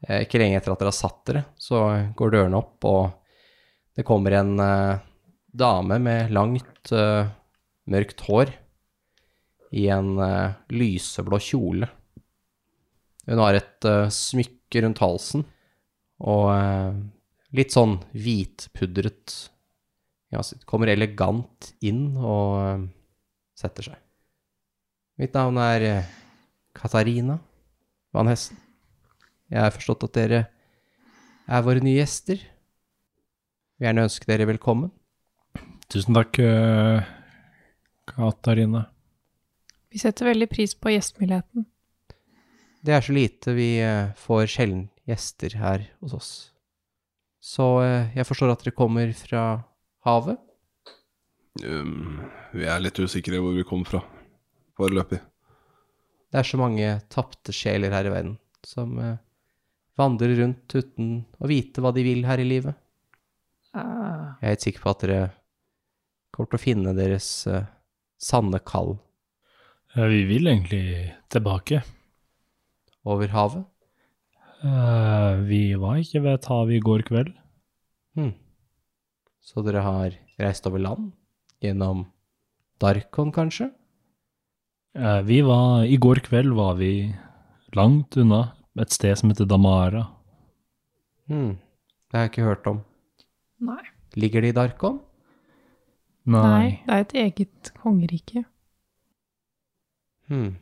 eh, 0.06 0.22
ikke 0.28 0.44
lenge 0.44 0.62
etter 0.62 0.76
at 0.76 0.86
dere 0.86 0.94
har 0.94 1.00
satt 1.00 1.26
dere, 1.26 1.44
så 1.58 1.82
går 2.14 2.38
dørene 2.38 2.62
opp, 2.62 2.78
og 2.86 3.98
det 3.98 4.06
kommer 4.06 4.38
en 4.38 4.62
eh, 4.62 5.04
dame 5.58 5.98
med 6.06 6.38
langt, 6.38 6.94
eh, 6.94 7.34
mørkt 7.90 8.28
hår 8.30 8.54
i 9.74 9.90
en 9.98 10.14
eh, 10.22 10.54
lyseblå 10.70 11.42
kjole. 11.50 11.90
Hun 13.26 13.42
har 13.42 13.58
et 13.58 13.90
eh, 13.90 14.06
smykke 14.68 14.84
rundt 14.84 15.00
halsen, 15.00 15.46
og 16.20 16.52
eh, 16.52 16.96
litt 17.56 17.72
sånn 17.72 18.00
hvitpudret 18.12 19.52
ja, 20.34 20.42
kommer 20.66 20.88
elegant 20.92 21.74
inn 21.82 22.18
og 22.18 22.58
eh, 22.60 22.88
setter 23.56 23.84
seg. 23.92 23.98
Mitt 25.18 25.34
navn 25.34 25.58
er 25.58 25.82
eh, 25.82 26.10
Katarina 26.76 27.40
Van 28.14 28.28
Hessen. 28.28 28.58
Jeg 29.50 29.62
har 29.62 29.72
forstått 29.72 30.04
at 30.04 30.18
dere 30.18 30.44
er 31.48 31.64
våre 31.64 31.80
nye 31.80 31.96
gjester. 31.96 32.38
Vil 33.78 33.88
gjerne 33.88 34.04
ønske 34.04 34.28
dere 34.28 34.48
velkommen. 34.50 34.92
Tusen 35.88 36.18
takk, 36.18 36.36
Katarina. 38.12 38.90
Vi 39.94 40.02
setter 40.02 40.28
veldig 40.28 40.50
pris 40.52 40.76
på 40.76 40.92
gjestmildheten. 40.92 41.64
Det 42.86 42.94
er 42.94 43.04
så 43.04 43.14
lite 43.16 43.54
vi 43.58 43.70
eh, 43.82 44.14
får 44.20 44.46
sjelden 44.52 44.86
gjester 45.08 45.56
her 45.60 45.86
hos 46.04 46.14
oss. 46.18 46.32
Så 47.42 47.66
eh, 47.84 48.12
jeg 48.18 48.28
forstår 48.28 48.54
at 48.54 48.66
dere 48.66 48.76
kommer 48.78 49.14
fra 49.18 49.46
havet. 50.08 50.40
Um, 51.64 52.20
vi 52.54 52.68
er 52.70 52.84
litt 52.84 53.00
usikre 53.02 53.40
hvor 53.42 53.56
vi 53.58 53.66
kommer 53.66 53.90
fra, 53.90 54.02
foreløpig. 54.78 55.20
Det 56.30 56.42
er 56.42 56.46
så 56.46 56.60
mange 56.60 56.92
tapte 57.10 57.56
sjeler 57.56 57.96
her 57.96 58.10
i 58.10 58.14
verden 58.14 58.36
som 58.68 58.94
eh, 59.02 59.16
vandrer 59.98 60.36
rundt 60.38 60.76
uten 60.78 61.24
å 61.42 61.50
vite 61.50 61.82
hva 61.82 61.94
de 61.96 62.06
vil 62.06 62.28
her 62.28 62.44
i 62.44 62.46
livet. 62.46 62.78
Ah, 63.74 64.38
Jeg 64.42 64.46
er 64.46 64.54
helt 64.54 64.68
sikker 64.68 64.84
på 64.86 64.94
at 64.94 65.04
dere 65.06 65.22
kommer 66.36 66.52
til 66.54 66.60
å 66.60 66.62
finne 66.62 66.94
deres 66.98 67.28
sanne 68.22 68.60
kall 68.66 68.96
Ja, 69.96 70.06
Vi 70.10 70.24
vil 70.30 70.50
egentlig 70.50 71.14
tilbake. 71.34 71.82
Over 73.08 73.32
havet. 73.34 73.66
Uh, 74.58 75.38
vi 75.46 75.62
var 75.78 76.00
ikke 76.02 76.24
ved 76.26 76.40
et 76.40 76.50
hav 76.50 76.72
i 76.74 76.82
går 76.82 77.06
kveld. 77.08 77.32
Hm. 78.18 78.34
Så 79.42 79.64
dere 79.66 79.84
har 79.86 80.18
reist 80.42 80.68
over 80.68 80.82
land? 80.82 81.12
Gjennom 81.64 82.08
Darkon, 82.82 83.32
kanskje? 83.34 83.70
Uh, 84.98 85.22
vi 85.26 85.42
var, 85.46 85.86
I 85.86 85.98
går 86.02 86.24
kveld 86.26 86.56
var 86.58 86.78
vi 86.82 87.14
langt 87.78 88.18
unna 88.18 88.54
et 88.82 88.94
sted 88.94 89.18
som 89.18 89.32
heter 89.32 89.46
Damara. 89.50 90.08
Hm. 91.30 91.58
Det 92.08 92.18
har 92.18 92.28
jeg 92.28 92.34
ikke 92.34 92.50
hørt 92.50 92.68
om. 92.68 92.82
nei. 93.60 93.84
Ligger 94.18 94.42
det 94.42 94.50
i 94.50 94.56
Darkon? 94.58 95.02
Nei, 96.28 96.82
det 96.88 96.94
er 96.94 97.04
et 97.04 97.14
eget 97.22 97.70
kongerike. 97.80 98.44
Hm. 100.28 100.58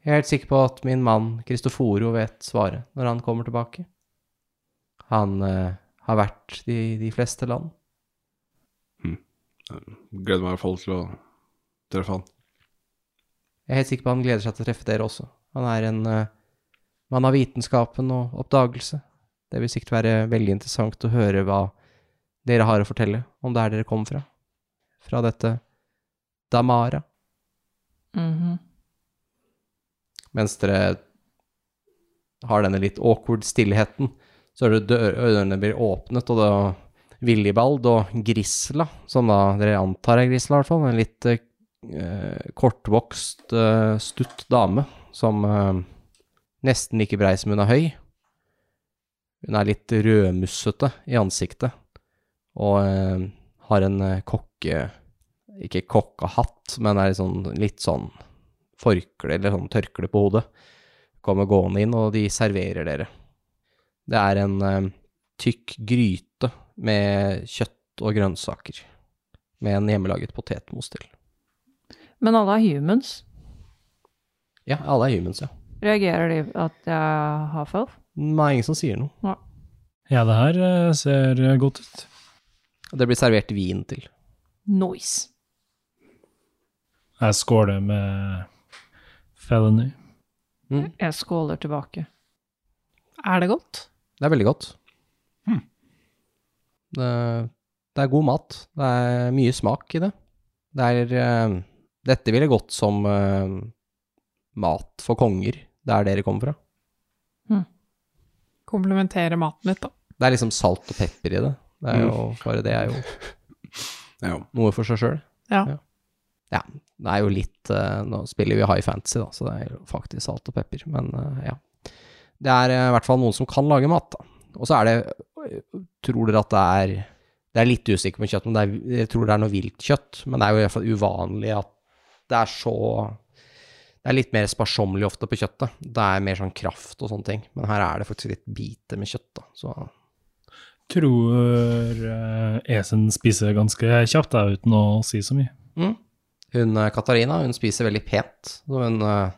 Jeg 0.00 0.12
er 0.12 0.20
helt 0.22 0.30
sikker 0.30 0.48
på 0.48 0.60
at 0.64 0.78
min 0.88 1.02
mann 1.04 1.32
Kristoforo 1.48 2.14
vet 2.14 2.38
svaret 2.44 2.88
når 2.96 3.10
han 3.10 3.20
kommer 3.24 3.44
tilbake. 3.44 3.84
Han 5.12 5.42
eh, 5.44 5.74
har 6.06 6.16
vært 6.16 6.62
i 6.70 6.96
de 7.00 7.10
fleste 7.12 7.48
land. 7.50 7.68
Gleder 9.70 10.42
meg 10.42 10.48
i 10.48 10.54
hvert 10.54 10.62
fall 10.62 10.78
til 10.80 10.94
å 10.96 11.02
treffe 11.92 12.16
han. 12.16 12.24
Jeg 13.66 13.74
er 13.74 13.80
helt 13.82 13.90
sikker 13.90 14.06
på 14.06 14.10
at 14.10 14.16
han 14.16 14.24
gleder 14.24 14.42
seg 14.42 14.56
til 14.56 14.64
å 14.64 14.68
treffe 14.70 14.86
dere 14.88 15.06
også. 15.06 15.26
Han 15.58 15.66
er 15.68 15.88
en 15.90 16.00
eh, 16.08 16.32
mann 17.12 17.28
av 17.28 17.36
vitenskapen 17.36 18.10
og 18.14 18.40
oppdagelse. 18.40 19.02
Det 19.50 19.60
vil 19.62 19.70
sikkert 19.70 19.94
være 19.98 20.14
veldig 20.30 20.56
interessant 20.56 21.06
å 21.06 21.12
høre 21.12 21.44
hva 21.46 21.60
dere 22.46 22.66
har 22.66 22.82
å 22.82 22.88
fortelle 22.88 23.22
om 23.44 23.54
der 23.54 23.70
dere 23.74 23.86
kom 23.86 24.06
fra. 24.08 24.24
Fra 25.04 25.20
dette 25.26 25.58
Damara. 26.50 27.02
Mhm. 28.16 28.69
Mens 30.36 30.56
dere 30.60 30.80
har 32.48 32.64
denne 32.64 32.80
litt 32.80 33.00
awkward 33.02 33.44
stillheten, 33.44 34.12
så 34.56 34.66
er 34.66 34.76
det 34.76 34.86
dør 34.90 35.16
dørene 35.18 35.58
blir 35.60 35.78
åpnet, 35.80 36.30
og 36.30 36.40
det 36.40 36.48
er 36.48 36.70
Willibald 37.20 37.86
og 37.90 38.12
Grisla, 38.24 38.86
som 39.10 39.28
da 39.28 39.54
dere 39.60 39.80
antar 39.80 40.22
er 40.22 40.30
Grisla 40.30 40.56
i 40.56 40.60
hvert 40.60 40.70
fall, 40.70 40.86
en 40.88 41.00
litt 41.00 41.28
eh, 41.28 42.52
kortvokst, 42.56 43.50
eh, 43.52 43.96
stutt 44.00 44.46
dame, 44.52 44.86
som 45.16 45.44
eh, 45.44 45.82
nesten 46.66 47.02
like 47.02 47.18
brei 47.20 47.34
som 47.40 47.52
hun 47.52 47.64
er 47.64 47.70
høy. 47.70 47.90
Hun 49.46 49.56
er 49.56 49.68
litt 49.68 49.92
rødmussete 49.92 50.92
i 51.10 51.18
ansiktet, 51.20 51.76
og 52.56 52.80
eh, 52.86 53.28
har 53.70 53.90
en 53.90 54.00
eh, 54.06 54.24
kokke... 54.24 54.88
Ikke 55.60 55.82
kokkehatt, 55.84 56.78
men 56.80 56.96
er 56.96 57.10
sånn, 57.12 57.42
litt 57.60 57.82
sånn 57.84 58.06
forkle 58.80 59.36
eller 59.36 59.54
sånn 59.54 59.70
tørkle 59.72 60.10
på 60.10 60.24
hodet. 60.26 60.44
Kommer 61.20 61.48
gående 61.48 61.84
inn, 61.84 61.96
og 61.96 62.14
de 62.14 62.24
serverer 62.32 62.86
dere. 62.88 63.08
Det 64.10 64.18
er 64.18 64.42
en 64.42 64.56
eh, 64.64 64.90
tykk 65.40 65.76
gryte 65.86 66.50
med 66.80 67.44
kjøtt 67.50 68.04
og 68.04 68.16
grønnsaker. 68.16 68.80
Med 69.60 69.76
en 69.76 69.90
hjemmelaget 69.92 70.32
potetmos 70.36 70.88
til. 70.92 71.04
Men 72.20 72.36
alle 72.36 72.56
er 72.56 72.78
humans. 72.78 73.20
Ja, 74.68 74.80
alle 74.84 75.10
er 75.10 75.18
humans, 75.18 75.42
ja. 75.44 75.50
Reagerer 75.80 76.28
de 76.28 76.40
at 76.60 76.76
jeg 76.88 76.96
har 76.96 77.48
half-elf? 77.54 77.96
Nei, 78.20 78.54
ingen 78.56 78.66
som 78.66 78.76
sier 78.76 78.98
noe. 79.00 79.36
Ja, 80.10 80.24
det 80.26 80.36
her 80.36 80.62
eh, 80.66 80.92
ser 80.98 81.40
eh, 81.40 81.58
godt 81.60 81.80
ut. 81.84 82.06
Det 82.90 83.06
blir 83.06 83.18
servert 83.18 83.52
vin 83.54 83.84
til. 83.88 84.08
Nice. 84.66 85.28
Jeg 87.20 87.36
skåler 87.36 87.80
med 87.84 88.48
felony. 89.50 89.90
Mm. 90.70 90.90
Jeg 91.00 91.16
skåler 91.18 91.58
tilbake. 91.60 92.06
Er 93.26 93.42
det 93.42 93.50
godt? 93.50 93.88
Det 94.18 94.28
er 94.28 94.32
veldig 94.34 94.46
godt. 94.46 94.70
Det, 96.90 97.10
det 97.94 98.02
er 98.02 98.10
god 98.10 98.24
mat. 98.26 98.56
Det 98.78 98.86
er 99.02 99.34
mye 99.34 99.52
smak 99.54 99.94
i 99.94 100.02
det. 100.02 100.10
Det 100.74 100.86
er 100.86 101.12
uh, 101.14 101.58
Dette 102.06 102.32
ville 102.34 102.48
gått 102.50 102.72
som 102.74 103.04
uh, 103.06 103.60
mat 104.58 105.04
for 105.04 105.18
konger, 105.18 105.58
der 105.86 106.06
dere 106.06 106.24
kommer 106.26 106.48
fra. 106.48 106.56
Komplementere 108.70 109.34
maten 109.34 109.72
litt, 109.72 109.80
da. 109.82 109.90
Det 110.14 110.28
er 110.28 110.34
liksom 110.36 110.52
salt 110.54 110.92
og 110.92 110.98
pepper 110.98 111.34
i 111.34 111.42
det. 111.42 111.52
Det 111.80 111.94
er 111.94 112.02
jo 112.04 112.26
bare 112.44 112.62
det 112.62 112.74
er 112.76 112.90
jo 112.90 112.98
Ja, 114.26 114.36
noe 114.36 114.70
for 114.76 114.84
seg 114.86 115.00
sjøl. 115.00 115.16
Ja. 115.50 115.62
Ja. 116.52 116.60
Det 117.00 117.12
er 117.12 117.22
jo 117.24 117.32
litt 117.32 117.72
eh, 117.72 118.00
Nå 118.06 118.24
spiller 118.28 118.58
vi 118.58 118.66
high 118.68 118.84
fantasy, 118.84 119.20
da, 119.22 119.30
så 119.32 119.46
det 119.46 119.54
er 119.54 119.72
jo 119.72 119.80
faktisk 119.88 120.24
salt 120.26 120.50
og 120.50 120.56
pepper, 120.56 120.84
men 120.92 121.08
eh, 121.16 121.46
ja. 121.48 121.56
Det 122.40 122.52
er 122.52 122.74
eh, 122.74 122.88
i 122.88 122.92
hvert 122.96 123.08
fall 123.08 123.20
noen 123.22 123.36
som 123.36 123.48
kan 123.48 123.68
lage 123.70 123.88
mat, 123.90 124.12
da. 124.16 124.26
Og 124.58 124.66
så 124.66 124.80
er 124.80 124.88
det 124.88 124.96
Tror 126.04 126.26
dere 126.26 126.40
at 126.42 126.50
det 126.52 126.60
er 126.60 126.90
Det 127.54 127.60
er 127.62 127.68
litt 127.68 127.88
usikker 127.88 128.20
på 128.20 128.28
kjøtt, 128.28 128.48
men 128.48 128.56
det 128.56 128.62
er, 128.62 128.72
jeg 129.00 129.10
tror 129.12 129.24
det 129.26 129.34
er 129.34 129.40
noe 129.40 129.52
vilt 129.52 129.86
kjøtt. 129.86 130.24
Men 130.26 130.42
det 130.42 130.46
er 130.46 130.52
jo 130.52 130.58
i 130.58 130.64
hvert 130.64 130.74
fall 130.74 130.90
uvanlig 130.90 131.54
at 131.56 131.70
det 132.30 132.38
er 132.38 132.50
så 132.52 132.74
Det 133.08 134.10
er 134.12 134.16
litt 134.18 134.34
mer 134.36 134.50
sparsommelig 134.50 135.08
ofte 135.08 135.28
på 135.30 135.38
kjøttet. 135.40 135.78
Det 135.80 136.04
er 136.04 136.26
mer 136.26 136.38
sånn 136.38 136.52
kraft 136.56 137.00
og 137.00 137.10
sånne 137.10 137.26
ting. 137.26 137.46
Men 137.56 137.70
her 137.70 137.86
er 137.86 138.02
det 138.02 138.10
faktisk 138.10 138.34
litt 138.34 138.44
biter 138.44 139.00
med 139.00 139.10
kjøtt, 139.10 139.30
da. 139.40 139.46
Så 139.56 139.74
Tror 140.90 141.98
Esen 142.66 143.04
spiser 143.14 143.54
ganske 143.54 144.00
kjapt, 144.10 144.32
da, 144.34 144.46
uten 144.50 144.74
å 144.74 144.84
si 145.06 145.20
så 145.22 145.36
mye. 145.38 145.52
Mm. 145.78 145.92
Hun 146.52 146.76
eh, 146.76 146.90
Katarina, 146.94 147.42
hun 147.42 147.54
spiser 147.54 147.86
veldig 147.88 148.02
pent. 148.06 148.56
Så 148.66 148.82
hun 148.82 149.00
eh, 149.02 149.30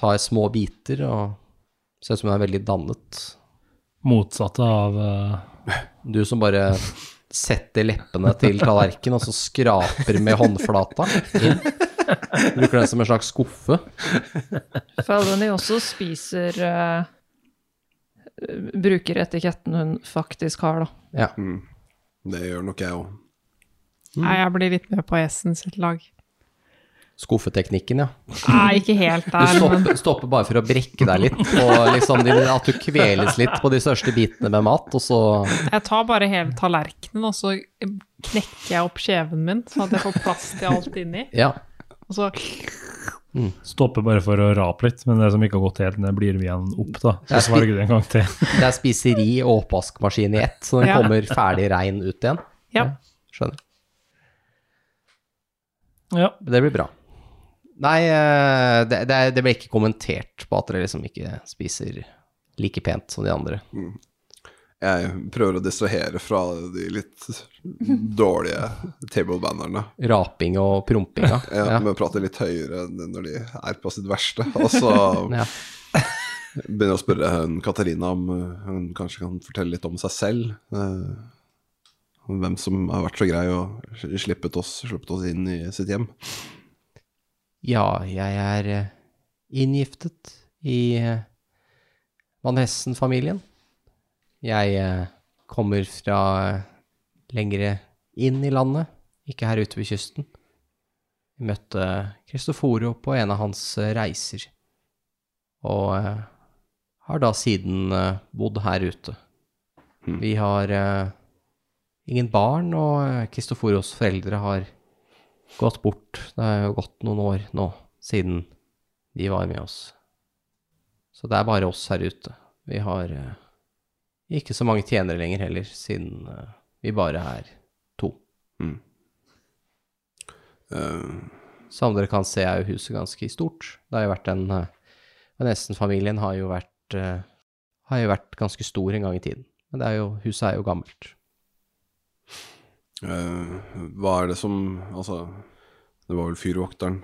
tar 0.00 0.18
små 0.18 0.48
biter 0.52 1.04
og 1.08 1.36
ser 2.04 2.16
ut 2.16 2.22
som 2.22 2.30
hun 2.30 2.36
er 2.38 2.44
veldig 2.46 2.64
dannet. 2.64 3.22
Motsatte 4.08 4.64
av 4.64 5.00
uh... 5.00 5.38
Du 6.02 6.24
som 6.24 6.40
bare 6.40 6.72
setter 7.30 7.84
leppene 7.84 8.32
til 8.40 8.58
tallerkenen 8.58 9.18
og 9.18 9.22
så 9.22 9.34
skraper 9.36 10.16
med 10.24 10.38
håndflata 10.40 11.04
inn. 11.38 11.60
Bruker 12.56 12.80
den 12.80 12.88
som 12.90 13.02
en 13.04 13.06
slags 13.06 13.28
skuffe. 13.30 13.76
Felony 15.06 15.50
også 15.52 15.78
spiser 15.84 16.56
uh, 16.64 17.04
Bruker 18.80 19.20
etiketten 19.20 19.76
hun 19.76 19.92
faktisk 20.08 20.64
har, 20.64 20.86
da. 20.86 20.88
Ja. 21.12 21.28
mm. 21.36 21.60
det 22.32 22.40
gjør 22.48 22.64
nok 22.66 22.82
jeg 22.82 22.96
òg. 22.96 23.12
Nei, 24.24 24.38
jeg 24.40 24.54
blir 24.56 24.74
litt 24.74 24.88
med 24.90 25.04
på 25.06 25.20
Essen 25.20 25.54
sitt 25.54 25.76
lag. 25.78 26.00
Skuffeteknikken, 27.20 27.98
ja. 28.00 28.06
Nei, 28.48 28.78
ikke 28.80 28.94
helt 28.96 29.26
der, 29.28 29.50
Du 29.52 29.58
stopper, 29.58 29.96
stopper 30.00 30.30
bare 30.32 30.46
for 30.48 30.56
å 30.56 30.62
brekke 30.64 31.04
deg 31.04 31.20
litt, 31.26 31.40
og 31.60 31.90
liksom 31.92 32.22
din- 32.24 32.48
at 32.48 32.64
du 32.64 32.72
kveles 32.80 33.36
litt 33.36 33.58
på 33.60 33.68
de 33.74 33.76
største 33.84 34.14
bitene 34.16 34.48
med 34.48 34.64
mat, 34.64 34.88
og 34.96 35.02
så 35.04 35.18
jeg 35.68 35.82
tar 35.84 36.06
bare 36.08 36.28
hele 36.32 36.54
tallerkenen, 36.56 37.26
og 37.28 37.34
så 37.36 37.52
knekker 38.24 38.70
jeg 38.72 38.80
opp 38.86 38.96
kjeven 39.04 39.44
min, 39.44 39.60
sånn 39.68 39.84
at 39.84 39.98
jeg 39.98 40.04
får 40.06 40.16
plass 40.24 40.46
til 40.58 40.70
alt 40.72 40.96
inni. 40.96 41.26
Ja. 41.36 41.52
Og 42.08 42.16
så 42.16 42.30
Stopper 43.62 44.02
bare 44.02 44.18
for 44.24 44.40
å 44.42 44.48
rape 44.58 44.88
litt, 44.88 45.04
men 45.06 45.20
det 45.22 45.28
som 45.30 45.44
ikke 45.44 45.54
har 45.60 45.68
gått 45.68 45.78
helt 45.84 45.98
ned, 46.02 46.16
blir 46.18 46.34
vi 46.40 46.48
igjen 46.48 46.64
opp, 46.82 46.96
da. 47.04 47.12
Så 47.30 47.44
svarer 47.46 47.68
du 47.70 47.76
en 47.84 47.86
gang 47.92 48.02
til. 48.10 48.24
Det 48.56 48.64
er 48.66 48.72
spiseri 48.74 49.28
og 49.44 49.60
oppvaskmaskin 49.68 50.34
i 50.34 50.40
ett, 50.42 50.56
så 50.66 50.80
den 50.80 50.88
Ja. 50.90 50.96
kommer 50.98 51.22
ferdig 51.28 51.68
rein 51.70 52.00
ut 52.02 52.18
igjen. 52.18 52.40
Ja. 52.74 52.88
Skjønner. 53.30 53.60
Ja. 56.16 56.32
Det 56.42 56.60
blir 56.64 56.72
bra. 56.74 56.88
Nei, 57.80 57.98
eh, 58.12 58.82
det, 58.90 59.04
det, 59.08 59.18
det 59.36 59.42
ble 59.46 59.54
ikke 59.56 59.70
kommentert 59.72 60.44
på 60.50 60.58
at 60.58 60.68
dere 60.68 60.82
liksom 60.84 61.04
ikke 61.08 61.38
spiser 61.48 62.02
like 62.60 62.82
pent 62.84 63.08
som 63.14 63.24
de 63.24 63.32
andre. 63.32 63.60
Jeg 64.80 65.08
prøver 65.32 65.58
å 65.58 65.62
distrahere 65.64 66.20
fra 66.20 66.38
de 66.74 66.86
litt 66.92 67.26
dårlige 68.16 68.68
table-bannerne. 69.12 69.82
Raping 70.12 70.56
og 70.60 70.86
prompinga. 70.88 71.40
Ja, 71.52 71.66
Ja. 71.74 71.80
Med 71.80 71.92
å 71.92 71.98
prate 71.98 72.20
litt 72.24 72.38
høyere 72.40 72.86
enn 72.86 73.00
når 73.12 73.26
de 73.28 73.34
er 73.60 73.80
på 73.82 73.92
sitt 73.92 74.08
verste. 74.08 74.46
Og 74.56 74.68
så 74.72 74.92
Ja. 75.40 75.44
begynner 76.64 76.94
jeg 76.94 76.96
å 76.96 77.02
spørre 77.02 77.32
Katarina 77.64 78.12
om 78.16 78.24
uh, 78.32 78.46
hun 78.68 78.86
kanskje 78.96 79.24
kan 79.24 79.36
fortelle 79.44 79.76
litt 79.76 79.84
om 79.88 79.98
seg 80.00 80.12
selv. 80.16 80.54
eh, 80.72 81.10
hvem 82.30 82.56
som 82.60 82.88
har 82.92 83.04
vært 83.08 83.20
så 83.20 83.26
grei 83.28 83.44
og 83.52 83.80
slippet 84.20 84.56
oss, 84.60 84.80
sluppet 84.86 85.12
oss 85.16 85.24
inn 85.28 85.48
i 85.50 85.60
sitt 85.74 85.88
hjem. 85.90 86.04
Ja, 87.60 88.00
jeg 88.08 88.36
er 88.40 88.68
eh, 88.72 88.92
inngiftet 89.52 90.32
i 90.64 90.96
eh, 90.96 91.20
Van 92.40 92.56
Hessen-familien. 92.56 93.42
Jeg 94.40 94.78
eh, 94.80 95.10
kommer 95.44 95.84
fra 95.84 96.20
lengre 97.36 97.74
inn 98.16 98.40
i 98.48 98.52
landet, 98.52 98.88
ikke 99.28 99.50
her 99.50 99.60
ute 99.60 99.76
ved 99.76 99.90
kysten. 99.90 100.24
Jeg 101.36 101.50
møtte 101.52 101.84
Kristoforo 102.32 102.94
på 102.96 103.12
en 103.18 103.36
av 103.36 103.42
hans 103.42 103.60
reiser, 103.96 104.48
og 105.60 105.92
har 106.00 107.20
da 107.20 107.30
siden 107.36 107.92
bodd 108.32 108.60
her 108.64 108.88
ute. 108.88 109.14
Mhm. 110.08 110.18
Vi 110.20 110.34
har 110.36 110.72
ingen 112.08 112.28
barn, 112.32 112.74
og 112.76 113.30
Kristoforos 113.32 113.92
foreldre 113.96 114.40
har 114.42 114.68
gått 115.58 115.80
bort. 115.82 116.20
Det 116.36 116.44
har 116.44 116.66
jo 116.66 116.76
gått 116.78 116.96
noen 117.06 117.22
år 117.24 117.46
nå 117.56 117.70
siden 118.00 118.44
de 119.18 119.28
var 119.32 119.48
med 119.50 119.60
oss. 119.62 119.92
Så 121.12 121.28
det 121.28 121.40
er 121.40 121.48
bare 121.48 121.68
oss 121.68 121.82
her 121.90 122.02
ute. 122.04 122.32
Vi 122.70 122.78
har 122.80 123.10
eh, 123.12 123.34
ikke 124.40 124.54
så 124.56 124.64
mange 124.68 124.86
tjenere 124.86 125.18
lenger 125.20 125.42
heller, 125.44 125.66
siden 125.66 126.28
eh, 126.30 126.52
vi 126.86 126.94
bare 126.96 127.24
er 127.36 127.50
to. 128.00 128.14
Eh, 130.70 131.08
Som 131.70 131.94
dere 131.94 132.10
kan 132.10 132.26
se 132.26 132.44
er 132.46 132.62
jo 132.62 132.74
huset 132.74 132.94
ganske 132.96 133.28
stort. 133.30 133.76
Det 133.90 133.98
har 133.98 134.06
jo 134.06 134.14
vært 134.14 134.30
en 134.32 134.46
uh, 134.50 134.76
Nesten-familien 135.40 136.18
har 136.20 136.34
jo 136.36 136.50
vært 136.50 136.96
eh, 136.98 137.22
har 137.88 138.02
jo 138.02 138.10
vært 138.10 138.36
ganske 138.36 138.64
stor 138.66 138.94
en 138.94 139.06
gang 139.06 139.16
i 139.16 139.22
tiden. 139.24 139.46
Men 139.70 139.80
det 139.80 139.86
er 139.88 139.96
jo, 139.96 140.08
huset 140.24 140.50
er 140.50 140.58
jo 140.58 140.66
gammelt. 140.66 141.14
Eh, 143.02 143.54
hva 144.00 144.16
er 144.22 144.30
det 144.32 144.38
som 144.40 144.80
Altså, 144.90 145.22
det 146.08 146.16
var 146.16 146.30
vel 146.30 146.38
fyrvokteren 146.38 147.00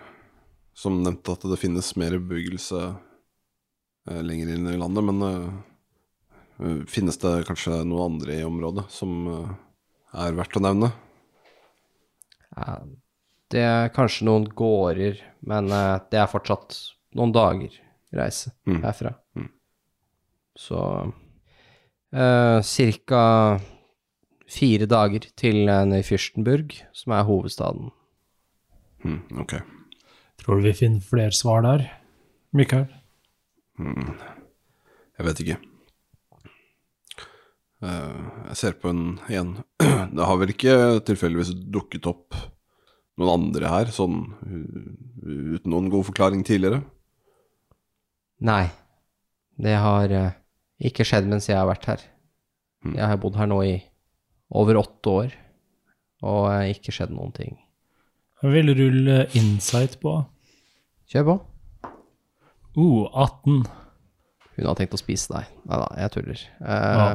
som 0.77 0.99
nevnte 1.01 1.33
at 1.33 1.47
det 1.49 1.57
finnes 1.61 1.95
mer 1.97 2.19
bebyggelse 2.19 2.81
eh, 4.11 4.23
lenger 4.23 4.53
inn 4.55 4.69
i 4.69 4.77
landet, 4.77 5.07
men 5.09 5.23
eh, 5.25 5.55
eh, 6.61 6.83
finnes 6.91 7.17
det 7.23 7.47
kanskje 7.49 7.81
noe 7.89 8.11
andre 8.11 8.41
i 8.41 8.45
området 8.45 8.85
som 8.93 9.15
eh, 9.33 9.55
er 10.27 10.37
verdt 10.37 10.59
å 10.61 10.65
nevne? 10.67 10.93
Ja, 12.57 12.77
det 13.53 13.63
er 13.63 13.91
kanskje 13.95 14.27
noen 14.29 14.47
gårder, 14.59 15.23
men 15.49 15.73
eh, 15.73 15.97
det 16.13 16.21
er 16.21 16.31
fortsatt 16.31 16.77
noen 17.17 17.33
dager 17.33 17.73
reise 18.17 18.53
Mm. 18.67 18.83
herfra. 18.85 19.15
Mm. 19.37 19.49
Så 20.57 20.79
uh, 22.17 22.61
cirka 22.65 23.21
fire 24.51 24.87
dager 24.87 25.27
til 25.37 25.69
uh, 25.69 25.85
som 26.93 27.13
er 27.13 27.27
hovedstaden. 27.27 27.91
Mm, 29.05 29.23
ok. 29.43 29.59
Tror 30.43 30.59
du 30.59 30.69
vi 30.69 30.73
finner 30.73 31.01
flere 31.01 31.33
svar 31.33 31.63
der, 31.63 31.87
Mikael? 32.53 32.87
Mm, 33.79 34.15
jeg 35.19 35.27
vet 35.27 35.41
ikke. 35.41 35.59
Uh, 37.83 38.49
jeg 38.49 38.57
ser 38.57 38.77
på 38.81 38.91
en 38.91 39.19
igjen. 39.29 39.57
Det 40.17 40.27
har 40.27 40.39
vel 40.41 40.53
ikke 40.55 40.77
tilfeldigvis 41.07 41.53
dukket 41.73 42.07
opp 42.09 42.37
noen 43.17 43.33
andre 43.49 43.69
her, 43.73 43.91
sånn 43.93 44.27
uten 45.25 45.71
noen 45.73 45.91
god 45.93 46.07
forklaring 46.11 46.43
tidligere? 46.45 46.83
Nei, 48.45 48.67
det 49.57 49.77
har 49.81 50.13
uh, 50.13 50.33
ikke 50.85 51.07
skjedd 51.09 51.29
mens 51.29 51.49
jeg 51.49 51.57
har 51.57 51.69
vært 51.69 51.89
her. 51.89 52.03
Mm. 52.85 52.97
Jeg 52.99 53.07
har 53.09 53.21
bodd 53.21 53.39
her 53.41 53.49
nå 53.49 53.61
i 53.65 53.77
over 54.51 54.79
åtte 54.81 55.15
år, 55.23 55.35
og 56.27 56.43
uh, 56.51 56.65
ikke 56.71 56.95
skjedd 56.95 57.15
noen 57.15 57.33
ting. 57.37 57.57
Jeg 58.43 58.53
vil 58.53 58.75
rulle 58.79 59.25
insight 59.39 59.97
på. 60.03 60.19
Kjør 61.11 61.27
på. 61.31 61.37
Uh, 62.77 63.07
18. 63.13 63.65
Hun 64.57 64.69
har 64.69 64.77
tenkt 64.79 64.95
å 64.97 65.01
spise 65.01 65.33
deg. 65.33 65.49
Nei 65.69 65.81
da, 65.83 65.89
jeg 66.03 66.15
tuller. 66.17 66.45
Uh, 66.61 66.69
Ja. 66.71 67.09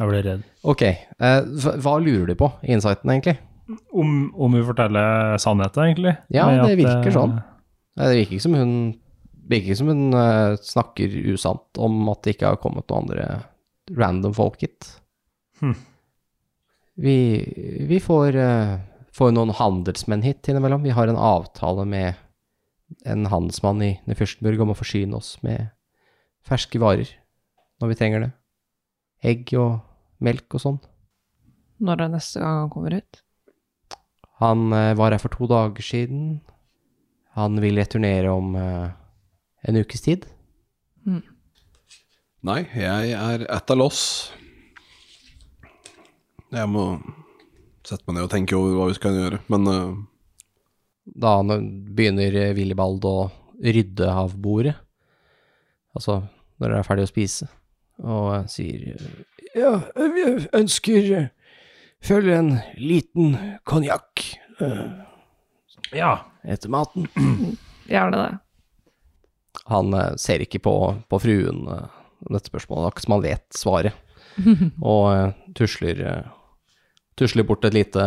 Jeg 0.00 0.08
ble 0.08 0.20
redd. 0.24 0.44
Ok, 0.64 0.82
Uh, 1.20 1.42
hva, 1.60 1.74
hva 1.84 1.94
lurer 2.00 2.30
du 2.30 2.34
på 2.40 2.48
i 2.64 2.72
insighten, 2.72 3.10
egentlig? 3.12 3.36
Om, 3.92 4.14
om 4.34 4.54
hun 4.56 4.64
forteller 4.66 5.36
sannheten, 5.38 5.90
egentlig? 5.90 6.14
Ja, 6.32 6.46
det 6.64 6.78
virker 6.80 7.10
eh, 7.10 7.14
sånn. 7.14 7.34
Det 8.00 8.08
virker 8.16 8.38
ikke 8.38 8.46
som 8.46 8.56
hun 8.56 8.72
virker 9.50 9.76
som 9.78 9.90
hun 9.92 10.14
uh, 10.14 10.56
snakker 10.64 11.12
usant 11.34 11.78
om 11.82 12.00
at 12.12 12.22
det 12.24 12.36
ikke 12.36 12.52
har 12.54 12.58
kommet 12.62 12.86
noen 12.88 13.04
andre 13.04 13.26
random 13.98 14.34
folk 14.34 14.62
hit. 14.64 14.88
Hm. 15.60 15.76
Vi, 16.98 17.18
vi 17.88 18.00
får, 18.02 18.36
eh, 18.36 18.78
får 19.12 19.32
noen 19.32 19.54
handelsmenn 19.56 20.24
hit 20.26 20.48
innimellom. 20.48 20.82
Vi 20.82 20.94
har 20.96 21.08
en 21.08 21.20
avtale 21.20 21.84
med 21.88 22.14
en 23.06 23.26
handelsmann 23.30 23.82
i 23.82 23.92
Nefürstenburg 24.08 24.60
om 24.62 24.72
å 24.72 24.78
forsyne 24.78 25.16
oss 25.16 25.36
med 25.46 25.70
ferske 26.46 26.80
varer 26.82 27.08
når 27.80 27.92
vi 27.92 27.98
trenger 28.00 28.24
det. 28.26 28.30
Egg 29.22 29.52
og 29.60 29.80
melk 30.20 30.56
og 30.56 30.64
sånn. 30.64 30.80
Når 31.80 32.04
er 32.04 32.12
neste 32.12 32.42
gang 32.42 32.64
han 32.64 32.72
kommer 32.72 32.96
ut? 32.98 33.22
Han 34.40 34.72
eh, 34.72 34.94
var 34.96 35.12
her 35.14 35.22
for 35.22 35.32
to 35.32 35.48
dager 35.48 35.84
siden. 35.84 36.40
Han 37.36 37.60
vil 37.62 37.78
returnere 37.80 38.32
om 38.32 38.56
eh, 38.58 38.90
en 39.68 39.80
ukes 39.80 40.04
tid. 40.04 40.26
Nei, 42.40 42.62
jeg 42.72 43.12
er 43.12 43.44
at 43.52 43.70
a 43.70 43.76
loss. 43.76 44.32
Jeg 46.50 46.66
må 46.70 46.84
sette 47.86 48.02
meg 48.06 48.16
ned 48.16 48.26
og 48.26 48.32
tenke 48.32 48.56
over 48.58 48.74
hva 48.76 48.88
vi 48.90 48.96
skal 48.98 49.18
gjøre, 49.18 49.42
men 49.52 49.68
uh... 49.70 49.98
Da 51.10 51.38
begynner 51.42 52.34
eh, 52.38 52.52
Willibald 52.54 53.04
å 53.08 53.30
rydde 53.64 54.06
av 54.12 54.36
bordet. 54.38 54.76
Altså 55.96 56.20
når 56.60 56.68
dere 56.68 56.80
er 56.82 56.86
ferdig 56.86 57.06
å 57.06 57.10
spise, 57.10 57.48
og 58.04 58.28
eh, 58.36 58.46
sier 58.52 59.00
Ja, 59.56 59.72
vi 59.96 60.26
ønsker 60.56 61.00
Følger 61.00 61.30
følge 62.00 62.36
en 62.38 62.52
liten 62.80 63.34
konjakk 63.68 64.22
Ja. 65.92 66.12
etter 66.44 66.72
maten. 66.72 67.08
Gjerne 67.90 68.20
det. 68.22 68.30
Han 69.68 69.92
ser 70.20 70.40
ikke 70.44 70.62
på, 70.64 70.74
på 71.10 71.20
fruen 71.20 71.66
dette 72.30 72.48
spørsmålet, 72.48 72.88
akkurat 72.88 73.04
som 73.04 73.14
han 73.16 73.24
vet 73.26 73.46
svaret, 73.56 74.00
og 74.94 75.34
tusler, 75.58 76.00
tusler 77.20 77.44
bort 77.44 77.64
et 77.68 77.76
lite, 77.76 78.04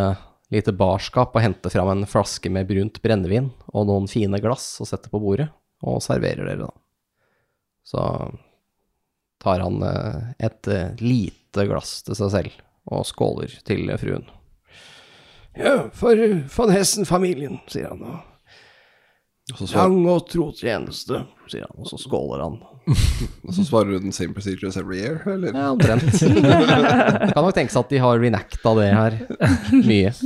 lite 0.54 0.74
barskap 0.76 1.36
og 1.36 1.44
henter 1.44 1.74
fram 1.74 1.92
en 1.92 2.08
flaske 2.10 2.50
med 2.50 2.68
brunt 2.70 2.98
brennevin 3.04 3.52
og 3.70 3.88
noen 3.90 4.10
fine 4.10 4.42
glass 4.42 4.80
og 4.82 4.90
setter 4.90 5.14
på 5.14 5.22
bordet, 5.22 5.52
og 5.86 6.02
serverer 6.02 6.48
dere 6.48 6.66
da. 6.66 6.72
Så 7.86 8.04
tar 9.44 9.62
han 9.62 9.82
eh, 9.86 10.22
et 10.48 10.70
eh, 10.72 10.94
lite 11.04 11.68
glass 11.70 12.00
til 12.08 12.18
seg 12.18 12.32
selv 12.34 12.62
og 12.94 13.06
skåler 13.08 13.54
til 13.68 13.92
fruen. 14.00 14.26
Ja, 15.54 15.90
for 15.94 16.18
van 16.56 16.72
Hessen-familien, 16.74 17.60
sier 17.70 17.92
han. 17.92 18.02
Og 18.02 18.33
lang 19.52 20.06
og 20.08 20.28
tro 20.32 20.52
tjeneste, 20.56 21.26
sier 21.52 21.66
han. 21.68 21.76
Og 21.82 21.90
så 21.90 22.00
skåler 22.00 22.44
han. 22.46 22.62
og 23.48 23.54
så 23.56 23.64
svarer 23.68 23.94
du 23.94 24.00
den 24.06 24.16
same 24.16 24.36
procedures 24.36 24.78
every 24.80 25.00
year, 25.02 25.22
eller? 25.28 25.54
Ja, 25.56 25.72
omtrent. 25.72 26.20
Kan 27.34 27.44
nok 27.44 27.56
tenkes 27.56 27.78
at 27.80 27.92
de 27.92 28.02
har 28.04 28.20
renacta 28.20 28.76
det 28.80 28.90
her 28.92 29.20
mye. 29.84 30.14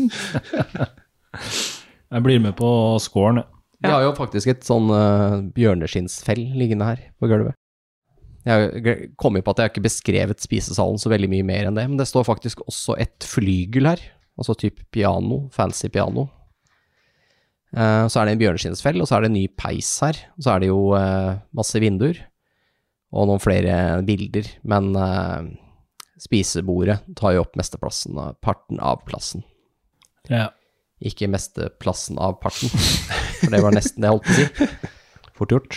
Jeg 2.07 2.23
blir 2.23 2.39
med 2.39 2.55
på 2.55 2.69
scoren. 3.03 3.41
jeg. 3.41 3.49
Vi 3.83 3.91
har 3.91 4.05
jo 4.05 4.13
faktisk 4.15 4.47
et 4.47 4.63
sånn 4.65 4.87
uh, 4.89 5.43
bjørneskinnsfell 5.53 6.39
liggende 6.57 6.87
her 6.87 7.01
på 7.19 7.27
gulvet. 7.29 7.57
Jeg 8.47 8.53
har 8.53 9.01
kommet 9.19 9.43
på 9.43 9.51
at 9.51 9.59
jeg 9.59 9.67
har 9.67 9.73
ikke 9.73 9.83
beskrevet 9.89 10.39
spisesalen 10.39 10.95
så 11.01 11.11
veldig 11.11 11.27
mye 11.33 11.45
mer 11.45 11.67
enn 11.67 11.75
det, 11.75 11.83
men 11.89 11.99
det 11.99 12.07
står 12.07 12.23
faktisk 12.29 12.63
også 12.63 12.95
et 13.03 13.27
flygel 13.27 13.89
her, 13.91 13.99
altså 14.39 14.55
type 14.55 14.87
piano, 14.95 15.49
fancy 15.51 15.91
piano. 15.91 16.29
Eh, 17.75 18.05
så 18.07 18.21
er 18.21 18.27
det 18.29 18.35
en 18.37 18.41
bjørneskinnsfell, 18.43 19.01
og 19.03 19.09
så 19.09 19.17
er 19.17 19.25
det 19.25 19.31
en 19.31 19.37
ny 19.39 19.45
peis 19.59 19.89
her. 20.05 20.19
Og 20.37 20.45
så 20.45 20.53
er 20.53 20.63
det 20.63 20.69
jo 20.71 20.81
eh, 20.97 21.33
masse 21.57 21.81
vinduer, 21.83 22.19
og 23.15 23.27
noen 23.29 23.41
flere 23.43 23.77
bilder. 24.07 24.47
Men 24.67 24.91
eh, 24.95 25.49
spisebordet 26.23 27.01
tar 27.19 27.35
jo 27.35 27.43
opp 27.43 27.57
mesteplassen, 27.59 28.17
av- 28.21 28.37
parten 28.45 28.79
av 28.83 29.03
plassen. 29.07 29.43
Ja. 30.31 30.47
Ikke 31.05 31.27
mesteplassen 31.29 32.17
av 32.23 32.39
parten, 32.41 32.71
for 33.43 33.53
det 33.53 33.61
var 33.65 33.75
nesten 33.75 34.01
det 34.01 34.09
jeg 34.09 34.15
holdt 34.17 34.31
på 34.31 34.33
å 34.33 34.39
si. 34.39 35.29
Fort 35.37 35.53
gjort. 35.53 35.75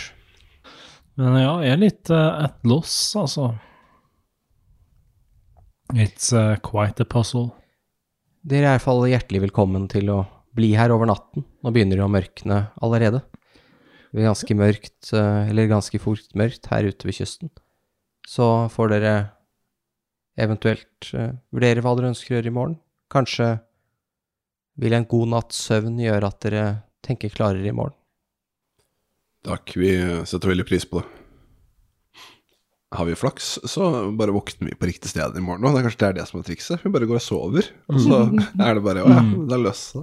Men 1.19 1.35
ja, 1.37 1.51
jeg 1.61 1.75
er 1.75 1.81
litt 1.83 2.09
at 2.15 2.55
loss, 2.65 2.95
altså. 3.19 3.51
It's 5.93 6.31
quite 6.63 7.03
a 7.03 7.05
puzzle. 7.05 7.51
Dere 8.47 8.63
er 8.63 8.69
i 8.71 8.77
hvert 8.79 8.85
fall 8.87 9.03
hjertelig 9.11 9.41
velkommen 9.43 9.85
til 9.91 10.09
å 10.09 10.21
bli 10.57 10.73
her 10.75 10.93
over 10.93 11.09
natten. 11.09 11.45
Nå 11.63 11.73
begynner 11.73 11.99
det 11.99 12.05
å 12.05 12.11
mørkne 12.11 12.57
allerede. 12.83 13.21
Det 14.11 14.19
blir 14.19 14.27
ganske 14.27 14.57
mørkt, 14.59 15.13
eh, 15.15 15.49
eller 15.51 15.71
ganske 15.71 15.99
fort 16.03 16.33
mørkt 16.35 16.67
her 16.71 16.87
ute 16.89 17.07
ved 17.07 17.17
kysten. 17.21 17.51
Så 18.27 18.47
får 18.73 18.91
dere 18.95 19.13
eventuelt 20.37 21.11
eh, 21.13 21.37
vurdere 21.51 21.83
hva 21.83 21.95
dere 21.95 22.11
ønsker 22.11 22.35
å 22.35 22.39
gjøre 22.39 22.51
i 22.51 22.57
morgen. 22.57 22.77
Kanskje 23.11 23.53
vil 24.81 24.95
en 24.97 25.07
god 25.07 25.31
natts 25.35 25.63
søvn 25.69 25.99
gjøre 25.99 26.27
at 26.27 26.43
dere 26.43 26.65
tenker 27.05 27.31
klarere 27.33 27.67
i 27.67 27.75
morgen. 27.75 27.95
Takk, 29.47 29.73
vi 29.79 29.95
setter 30.29 30.51
veldig 30.51 30.67
pris 30.67 30.85
på 30.85 31.01
det. 31.01 31.20
Har 32.91 33.07
vi 33.07 33.13
flaks, 33.15 33.53
så 33.71 33.85
bare 34.19 34.33
våkner 34.35 34.67
vi 34.67 34.75
på 34.75 34.89
riktig 34.89 35.07
sted 35.13 35.37
i 35.39 35.43
morgen. 35.43 35.63
Og 35.63 35.71
det 35.71 35.79
er 35.79 35.85
kanskje 35.87 36.01
det 36.01 36.07
er 36.09 36.17
det 36.19 36.25
som 36.27 36.41
er 36.41 36.47
trikset. 36.49 36.81
Vi 36.83 36.91
bare 36.91 37.07
går 37.07 37.21
og 37.21 37.23
sover, 37.23 37.69
og 37.87 37.99
så 38.03 38.17
er 38.67 38.75
det 38.75 38.83
bare 38.83 39.05
Å 39.07 39.13
ja, 39.13 39.21
det 39.47 39.55
er 39.55 39.61
løst. 39.63 39.95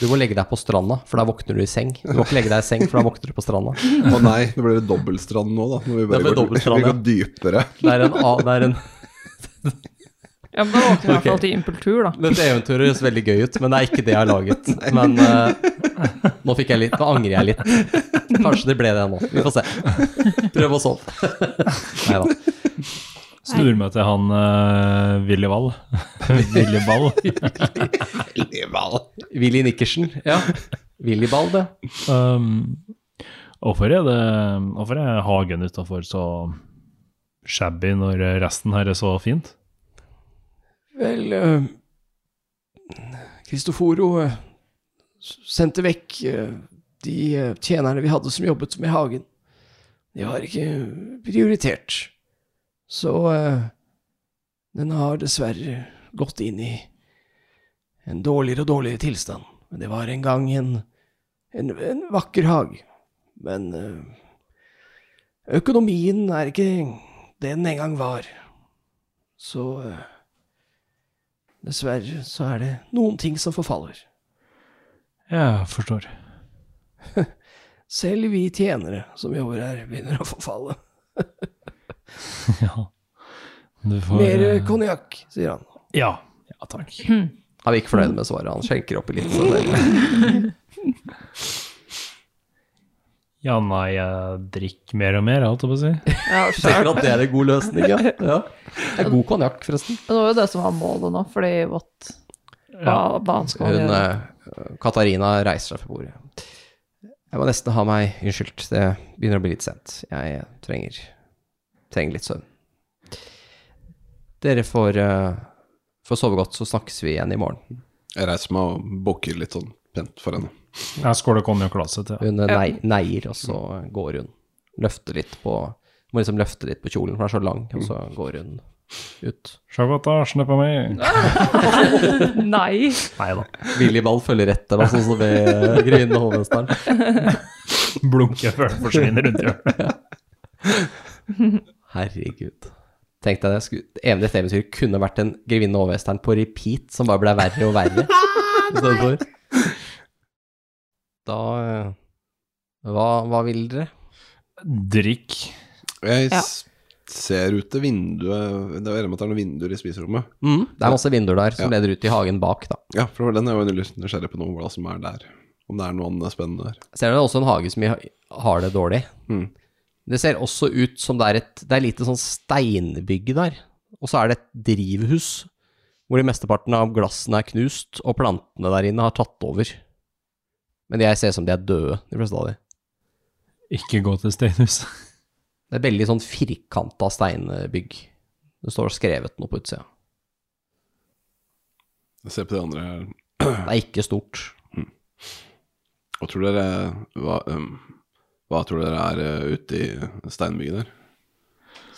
Du 0.00 0.08
må 0.10 0.16
legge 0.18 0.34
deg 0.34 0.48
på 0.50 0.56
stranda, 0.58 0.96
for 1.06 1.20
da 1.20 1.26
våkner 1.28 1.54
du 1.54 1.62
i 1.62 1.68
seng. 1.70 1.92
Du 2.00 2.14
må 2.16 2.24
ikke 2.24 2.38
legge 2.40 2.50
deg 2.50 2.64
i 2.64 2.66
seng, 2.66 2.86
for 2.88 2.98
da 2.98 3.04
våkner 3.06 3.30
du 3.30 3.36
på 3.36 3.44
stranda. 3.44 3.76
Å 4.16 4.22
nei, 4.24 4.40
det 4.56 4.64
blir 4.64 4.80
dobbeltstrand 4.88 5.52
nå, 5.54 5.68
da. 5.76 5.82
Når 5.84 6.00
vi 6.00 6.06
bare 6.10 6.24
blir 6.24 6.38
går, 6.40 6.78
vi 6.80 6.86
går 6.88 6.98
dypere. 7.10 7.66
Det 7.84 7.92
er 7.92 8.06
en, 8.08 8.16
a- 8.24 8.38
det 8.40 8.56
er 8.56 8.66
en 8.70 8.74
Ja, 10.54 10.62
men 10.64 10.72
Da 10.74 10.80
våkner 10.86 11.02
du 11.02 11.06
i 11.10 11.14
hvert 11.14 11.24
fall 11.28 11.40
til 11.44 11.52
impultur, 11.58 12.00
da. 12.06 12.10
Dette 12.28 12.44
eventyret 12.46 12.86
høres 12.88 13.00
veldig 13.02 13.22
gøy 13.26 13.40
ut, 13.44 13.56
men 13.62 13.72
det 13.74 13.78
er 13.82 13.88
ikke 13.92 14.04
det 14.06 14.12
jeg 14.14 14.20
har 14.20 14.28
laget. 14.30 14.68
Men 14.98 15.16
eh, 15.18 15.72
nå 16.44 16.54
fikk 16.58 16.70
jeg 16.74 16.80
litt, 16.84 16.94
nå 17.00 17.06
angrer 17.14 17.34
jeg 17.38 17.48
litt. 17.52 17.62
Kanskje 18.44 18.70
det 18.72 18.76
ble 18.80 18.92
det 18.96 19.04
nå. 19.12 19.18
Vi 19.32 19.44
får 19.44 19.54
se. 19.56 19.64
Prøv 20.54 20.76
å 20.76 20.80
sove. 20.82 21.16
Nei 22.08 22.20
da. 22.22 22.26
Snur 23.44 23.74
meg 23.76 23.90
til 23.92 24.06
han 24.08 24.30
uh, 24.32 25.18
Willy 25.28 25.48
Wall. 25.52 25.66
Willy 26.54 26.80
Ball. 28.72 29.00
Willy 29.36 29.60
Nikkersen. 29.66 30.08
Ja. 30.24 30.38
Willy 31.04 31.28
Ball, 31.28 31.50
det. 31.52 31.64
Um, 32.08 32.78
hvorfor 33.60 33.92
er 33.92 34.06
det 34.06 34.16
Hvorfor 34.78 35.00
er 35.02 35.20
hagen 35.26 35.66
utafor 35.66 36.06
så 36.08 36.24
shabby 37.44 37.92
når 38.00 38.24
resten 38.40 38.72
her 38.72 38.88
er 38.88 38.96
så 38.96 39.12
fint? 39.20 39.52
Vel 40.96 41.32
eh, 41.36 41.64
Kristoforo 43.48 44.08
eh, 44.22 44.30
s- 44.30 44.38
sendte 45.24 45.84
vekk 45.84 46.22
eh, 46.28 46.50
de 47.04 47.18
eh, 47.36 47.54
tjenerne 47.60 48.02
vi 48.04 48.12
hadde 48.12 48.30
som 48.32 48.46
jobbet 48.46 48.78
med 48.82 48.92
hagen. 48.92 49.24
De 50.14 50.26
har 50.26 50.44
ikke 50.44 50.66
prioritert. 51.24 52.10
Så 52.86 53.14
eh, 53.32 53.62
den 54.76 54.92
har 54.94 55.20
dessverre 55.22 55.84
gått 56.12 56.42
inn 56.44 56.60
i 56.62 56.74
en 58.04 58.22
dårligere 58.22 58.64
og 58.64 58.70
dårligere 58.70 59.04
tilstand. 59.06 59.46
Men 59.70 59.80
det 59.80 59.90
var 59.90 60.10
en 60.10 60.22
gang 60.22 60.48
en, 60.52 60.72
en, 61.56 61.72
en 61.72 62.02
vakker 62.14 62.46
hage. 62.46 62.82
Men 63.44 63.72
økonomien 65.50 66.28
er 66.30 66.52
ikke 66.52 66.66
det 67.42 67.56
den 67.56 67.66
en 67.66 67.80
gang 67.80 67.96
var. 67.98 68.28
Så 69.36 69.64
Dessverre 71.64 72.20
så 72.28 72.44
er 72.52 72.60
det 72.60 72.72
noen 72.92 73.16
ting 73.20 73.38
som 73.40 73.54
forfaller. 73.56 73.96
Jeg 75.32 75.68
forstår. 75.72 76.08
Selv 78.00 78.30
vi 78.32 78.48
tjenere 78.50 79.04
som 79.16 79.34
jobber 79.36 79.62
her, 79.62 79.84
begynner 79.88 80.20
å 80.20 80.28
forfalle. 80.28 80.78
Ja. 82.60 82.84
Du 83.84 83.96
får 84.04 84.20
Mer 84.20 84.42
eh, 84.46 84.60
konjakk, 84.64 85.16
sier 85.32 85.54
han. 85.54 85.64
Ja. 85.96 86.10
Ja, 86.52 86.68
takk. 86.70 86.92
Han 87.64 87.72
er 87.72 87.78
ikke 87.80 87.94
fornøyd 87.94 88.12
med 88.14 88.28
svaret. 88.28 88.50
Han 88.52 88.64
skjenker 88.64 89.00
oppi 89.00 89.16
litt. 89.16 89.32
Så 89.32 89.44
Ja, 93.44 93.58
nei, 93.60 93.90
jeg 93.92 94.36
drikker 94.54 94.96
mer 94.96 95.18
og 95.18 95.24
mer, 95.26 95.44
holdt 95.44 95.64
jeg 95.66 95.68
på 95.68 95.76
å 95.76 95.80
si. 95.82 95.90
Ja, 96.32 96.44
tenker 96.56 96.88
at 96.94 97.00
det 97.04 97.10
er 97.12 97.22
en 97.26 97.32
god 97.34 97.48
løsning, 97.50 97.84
ja. 97.92 97.98
ja. 98.00 98.38
Det 98.72 99.02
er 99.04 99.10
god 99.12 99.26
konjakk, 99.28 99.58
forresten. 99.66 99.98
Det 100.06 100.16
var 100.16 100.30
jo 100.30 100.36
det 100.38 100.46
som 100.48 100.62
var 100.64 100.72
målet 100.78 101.12
nå, 101.12 101.22
fordi 101.34 101.50
what, 101.68 102.08
hva, 102.82 102.96
hva 103.22 103.36
skal 103.48 103.66
man 103.66 103.74
Hun, 103.74 103.84
gjøre? 103.84 104.04
eh, 104.58 104.76
Katarina 104.82 105.32
reiser 105.46 105.74
seg 105.76 105.84
fra 105.84 105.92
bordet. 105.94 106.14
Jeg 107.04 107.40
må 107.40 107.46
nesten 107.48 107.74
ha 107.74 107.84
meg 107.88 108.18
unnskyldt. 108.22 108.68
Det 108.70 108.82
begynner 109.18 109.40
å 109.40 109.42
bli 109.42 109.54
litt 109.54 109.64
sent. 109.66 110.04
Jeg 110.10 110.42
trenger, 110.62 110.98
trenger 111.94 112.12
litt 112.18 112.26
søvn. 112.28 112.44
Dere 114.44 114.62
får, 114.66 114.96
eh, 115.00 115.34
får 116.06 116.20
sove 116.20 116.36
godt, 116.38 116.52
så 116.54 116.66
snakkes 116.68 117.02
vi 117.02 117.14
igjen 117.14 117.32
i 117.32 117.38
morgen. 117.40 117.80
Jeg 118.14 118.28
reiser 118.28 118.52
meg 118.54 118.74
og 118.76 118.90
bukker 119.06 119.38
litt 119.40 119.56
sånn 119.56 119.72
pent 119.94 120.20
for 120.22 120.36
henne. 120.36 120.50
Jeg 121.00 121.16
skåler 121.18 121.42
konjakkglasset 121.46 122.06
til. 122.10 122.18
Hun 122.20 122.40
eh, 122.44 122.50
nei, 122.52 122.68
neier, 122.82 123.30
og 123.32 123.38
så 123.38 123.58
går 123.94 124.20
hun. 124.20 124.28
Løfter 124.84 125.14
litt 125.20 125.36
på 125.42 125.54
Må 126.14 126.20
liksom 126.22 126.38
løfte 126.38 126.68
litt 126.68 126.78
på 126.82 126.90
kjolen, 126.94 127.16
for 127.18 127.26
den 127.26 127.26
er 127.26 127.32
så 127.32 127.40
lang, 127.42 127.62
og 127.74 127.82
så 127.82 127.96
går 128.14 128.36
hun 128.38 128.50
ut. 129.24 129.52
Sjakotasjene 129.74 130.44
på 130.46 130.56
meg. 130.60 130.98
Nei! 132.54 132.90
Nei 133.18 133.30
da. 133.40 133.44
Willy 133.80 134.02
Ball 134.04 134.20
følger 134.22 134.52
etter, 134.54 134.78
da, 134.82 134.86
sånn 134.92 135.04
som 135.06 135.18
ved 135.18 135.80
grevinnen 135.86 136.20
hovmesteren. 136.20 136.68
Blunker 138.12 138.54
før 138.54 138.68
den 138.74 138.82
forsvinner 138.84 139.26
rundt 139.28 139.42
hjørnet. 139.42 139.74
Herregud. 141.94 142.70
Tenk 143.24 143.40
deg 143.40 143.54
det. 143.54 143.62
skulle- 143.64 144.02
Even 144.04 144.20
dette 144.24 144.38
eventyret 144.42 144.70
kunne 144.74 145.00
vært 145.00 145.18
en 145.22 145.30
grevinne 145.48 145.78
og 145.78 145.86
hovmesteren 145.88 146.20
på 146.22 146.34
repeat, 146.36 146.90
som 146.92 147.08
bare 147.08 147.22
ble 147.22 147.32
verre 147.38 147.68
og 147.70 147.74
verre. 147.76 148.04
Istedenfor. 148.74 149.16
Da 151.24 151.38
eh, 151.64 151.92
hva, 152.84 153.08
hva 153.32 153.40
vil 153.46 153.62
dere? 153.72 153.86
Drikk. 154.64 155.38
Jeg 156.04 156.28
Ja. 156.34 156.42
Ser 157.10 157.52
ut 157.56 157.66
til 157.72 157.82
vinduet 157.84 158.82
Det 158.84 158.90
er 158.92 159.04
at 159.04 159.10
det 159.18 159.24
er 159.24 159.28
noen 159.28 159.36
vinduer 159.38 159.72
i 159.74 159.78
spiserommet. 159.78 160.28
Mm, 160.44 160.64
det 160.78 160.86
er 160.86 160.94
masse 160.94 161.10
vinduer 161.12 161.36
der 161.36 161.56
som 161.56 161.66
Ja. 161.66 161.78
leder 161.78 161.92
ut 161.94 162.04
i 162.04 162.12
hagen 162.12 162.40
bak, 162.40 162.68
da. 162.68 162.76
Ja, 162.94 163.06
for 163.06 163.32
den 163.32 163.48
er 163.48 163.58
jo 163.58 163.64
nysgjerrig 163.64 164.30
på 164.32 164.38
noe, 164.40 164.54
hva 164.56 164.70
som 164.70 164.86
er 164.86 164.98
der. 165.02 165.26
Om 165.68 165.78
det 165.78 165.86
er 165.86 165.92
noe 165.96 166.06
annet 166.10 166.32
spennende 166.32 166.64
der. 166.64 166.78
Ser 166.94 167.10
du 167.10 167.14
det 167.16 167.20
er 167.20 167.26
også 167.28 167.40
en 167.40 167.48
hage 167.48 167.70
som 167.72 167.82
har 168.44 168.60
det 168.60 168.72
dårlig? 168.72 169.04
Mm. 169.28 169.50
Det 170.06 170.20
ser 170.20 170.34
også 170.36 170.68
ut 170.72 170.98
som 171.00 171.16
det 171.18 171.26
er 171.26 171.36
et 171.40 171.54
Det 171.64 171.72
er 171.72 171.80
lite 171.80 172.04
sånn 172.04 172.20
steinbygge 172.20 173.34
der. 173.34 173.56
Og 174.02 174.08
så 174.08 174.20
er 174.22 174.28
det 174.28 174.38
et 174.38 174.64
drivhus 174.76 175.46
hvor 176.08 176.20
de 176.20 176.26
mesteparten 176.28 176.74
av 176.76 176.92
glassene 176.92 177.38
er 177.40 177.46
knust, 177.48 178.00
og 178.04 178.16
plantene 178.18 178.68
der 178.70 178.90
inne 178.90 179.00
har 179.06 179.14
tatt 179.16 179.40
over. 179.42 179.64
Men 180.90 181.00
jeg 181.00 181.16
ser 181.16 181.32
som 181.32 181.46
de 181.46 181.52
er 181.54 181.56
døde, 181.64 181.96
de 182.12 182.18
fleste 182.20 182.36
av 182.36 182.50
de. 182.50 182.56
Ikke 183.72 184.02
gå 184.04 184.12
til 184.20 184.30
steinhus. 184.34 184.82
Det 185.70 185.78
er 185.78 185.86
veldig 185.86 186.06
sånn 186.08 186.22
firkanta 186.22 187.08
steinbygg. 187.12 187.96
Det 188.64 188.72
står 188.72 188.92
skrevet 188.94 189.34
noe 189.40 189.50
på 189.50 189.58
utsida. 189.60 189.84
Jeg 192.24 192.32
ser 192.32 192.46
på 192.48 192.56
de 192.56 192.62
andre 192.62 192.84
her. 192.84 193.00
Det 193.44 193.48
er 193.68 193.80
ikke 193.82 194.04
stort. 194.04 194.42
Hva 196.14 196.28
tror 196.30 196.44
dere 196.46 196.66
Hva, 197.18 197.36
um, 197.50 197.72
hva 198.48 198.60
tror 198.64 198.80
dere 198.84 199.00
er 199.10 199.18
uh, 199.20 199.52
ute 199.56 199.72
i 199.76 199.86
steinbygget 200.32 200.76
der? 200.78 200.88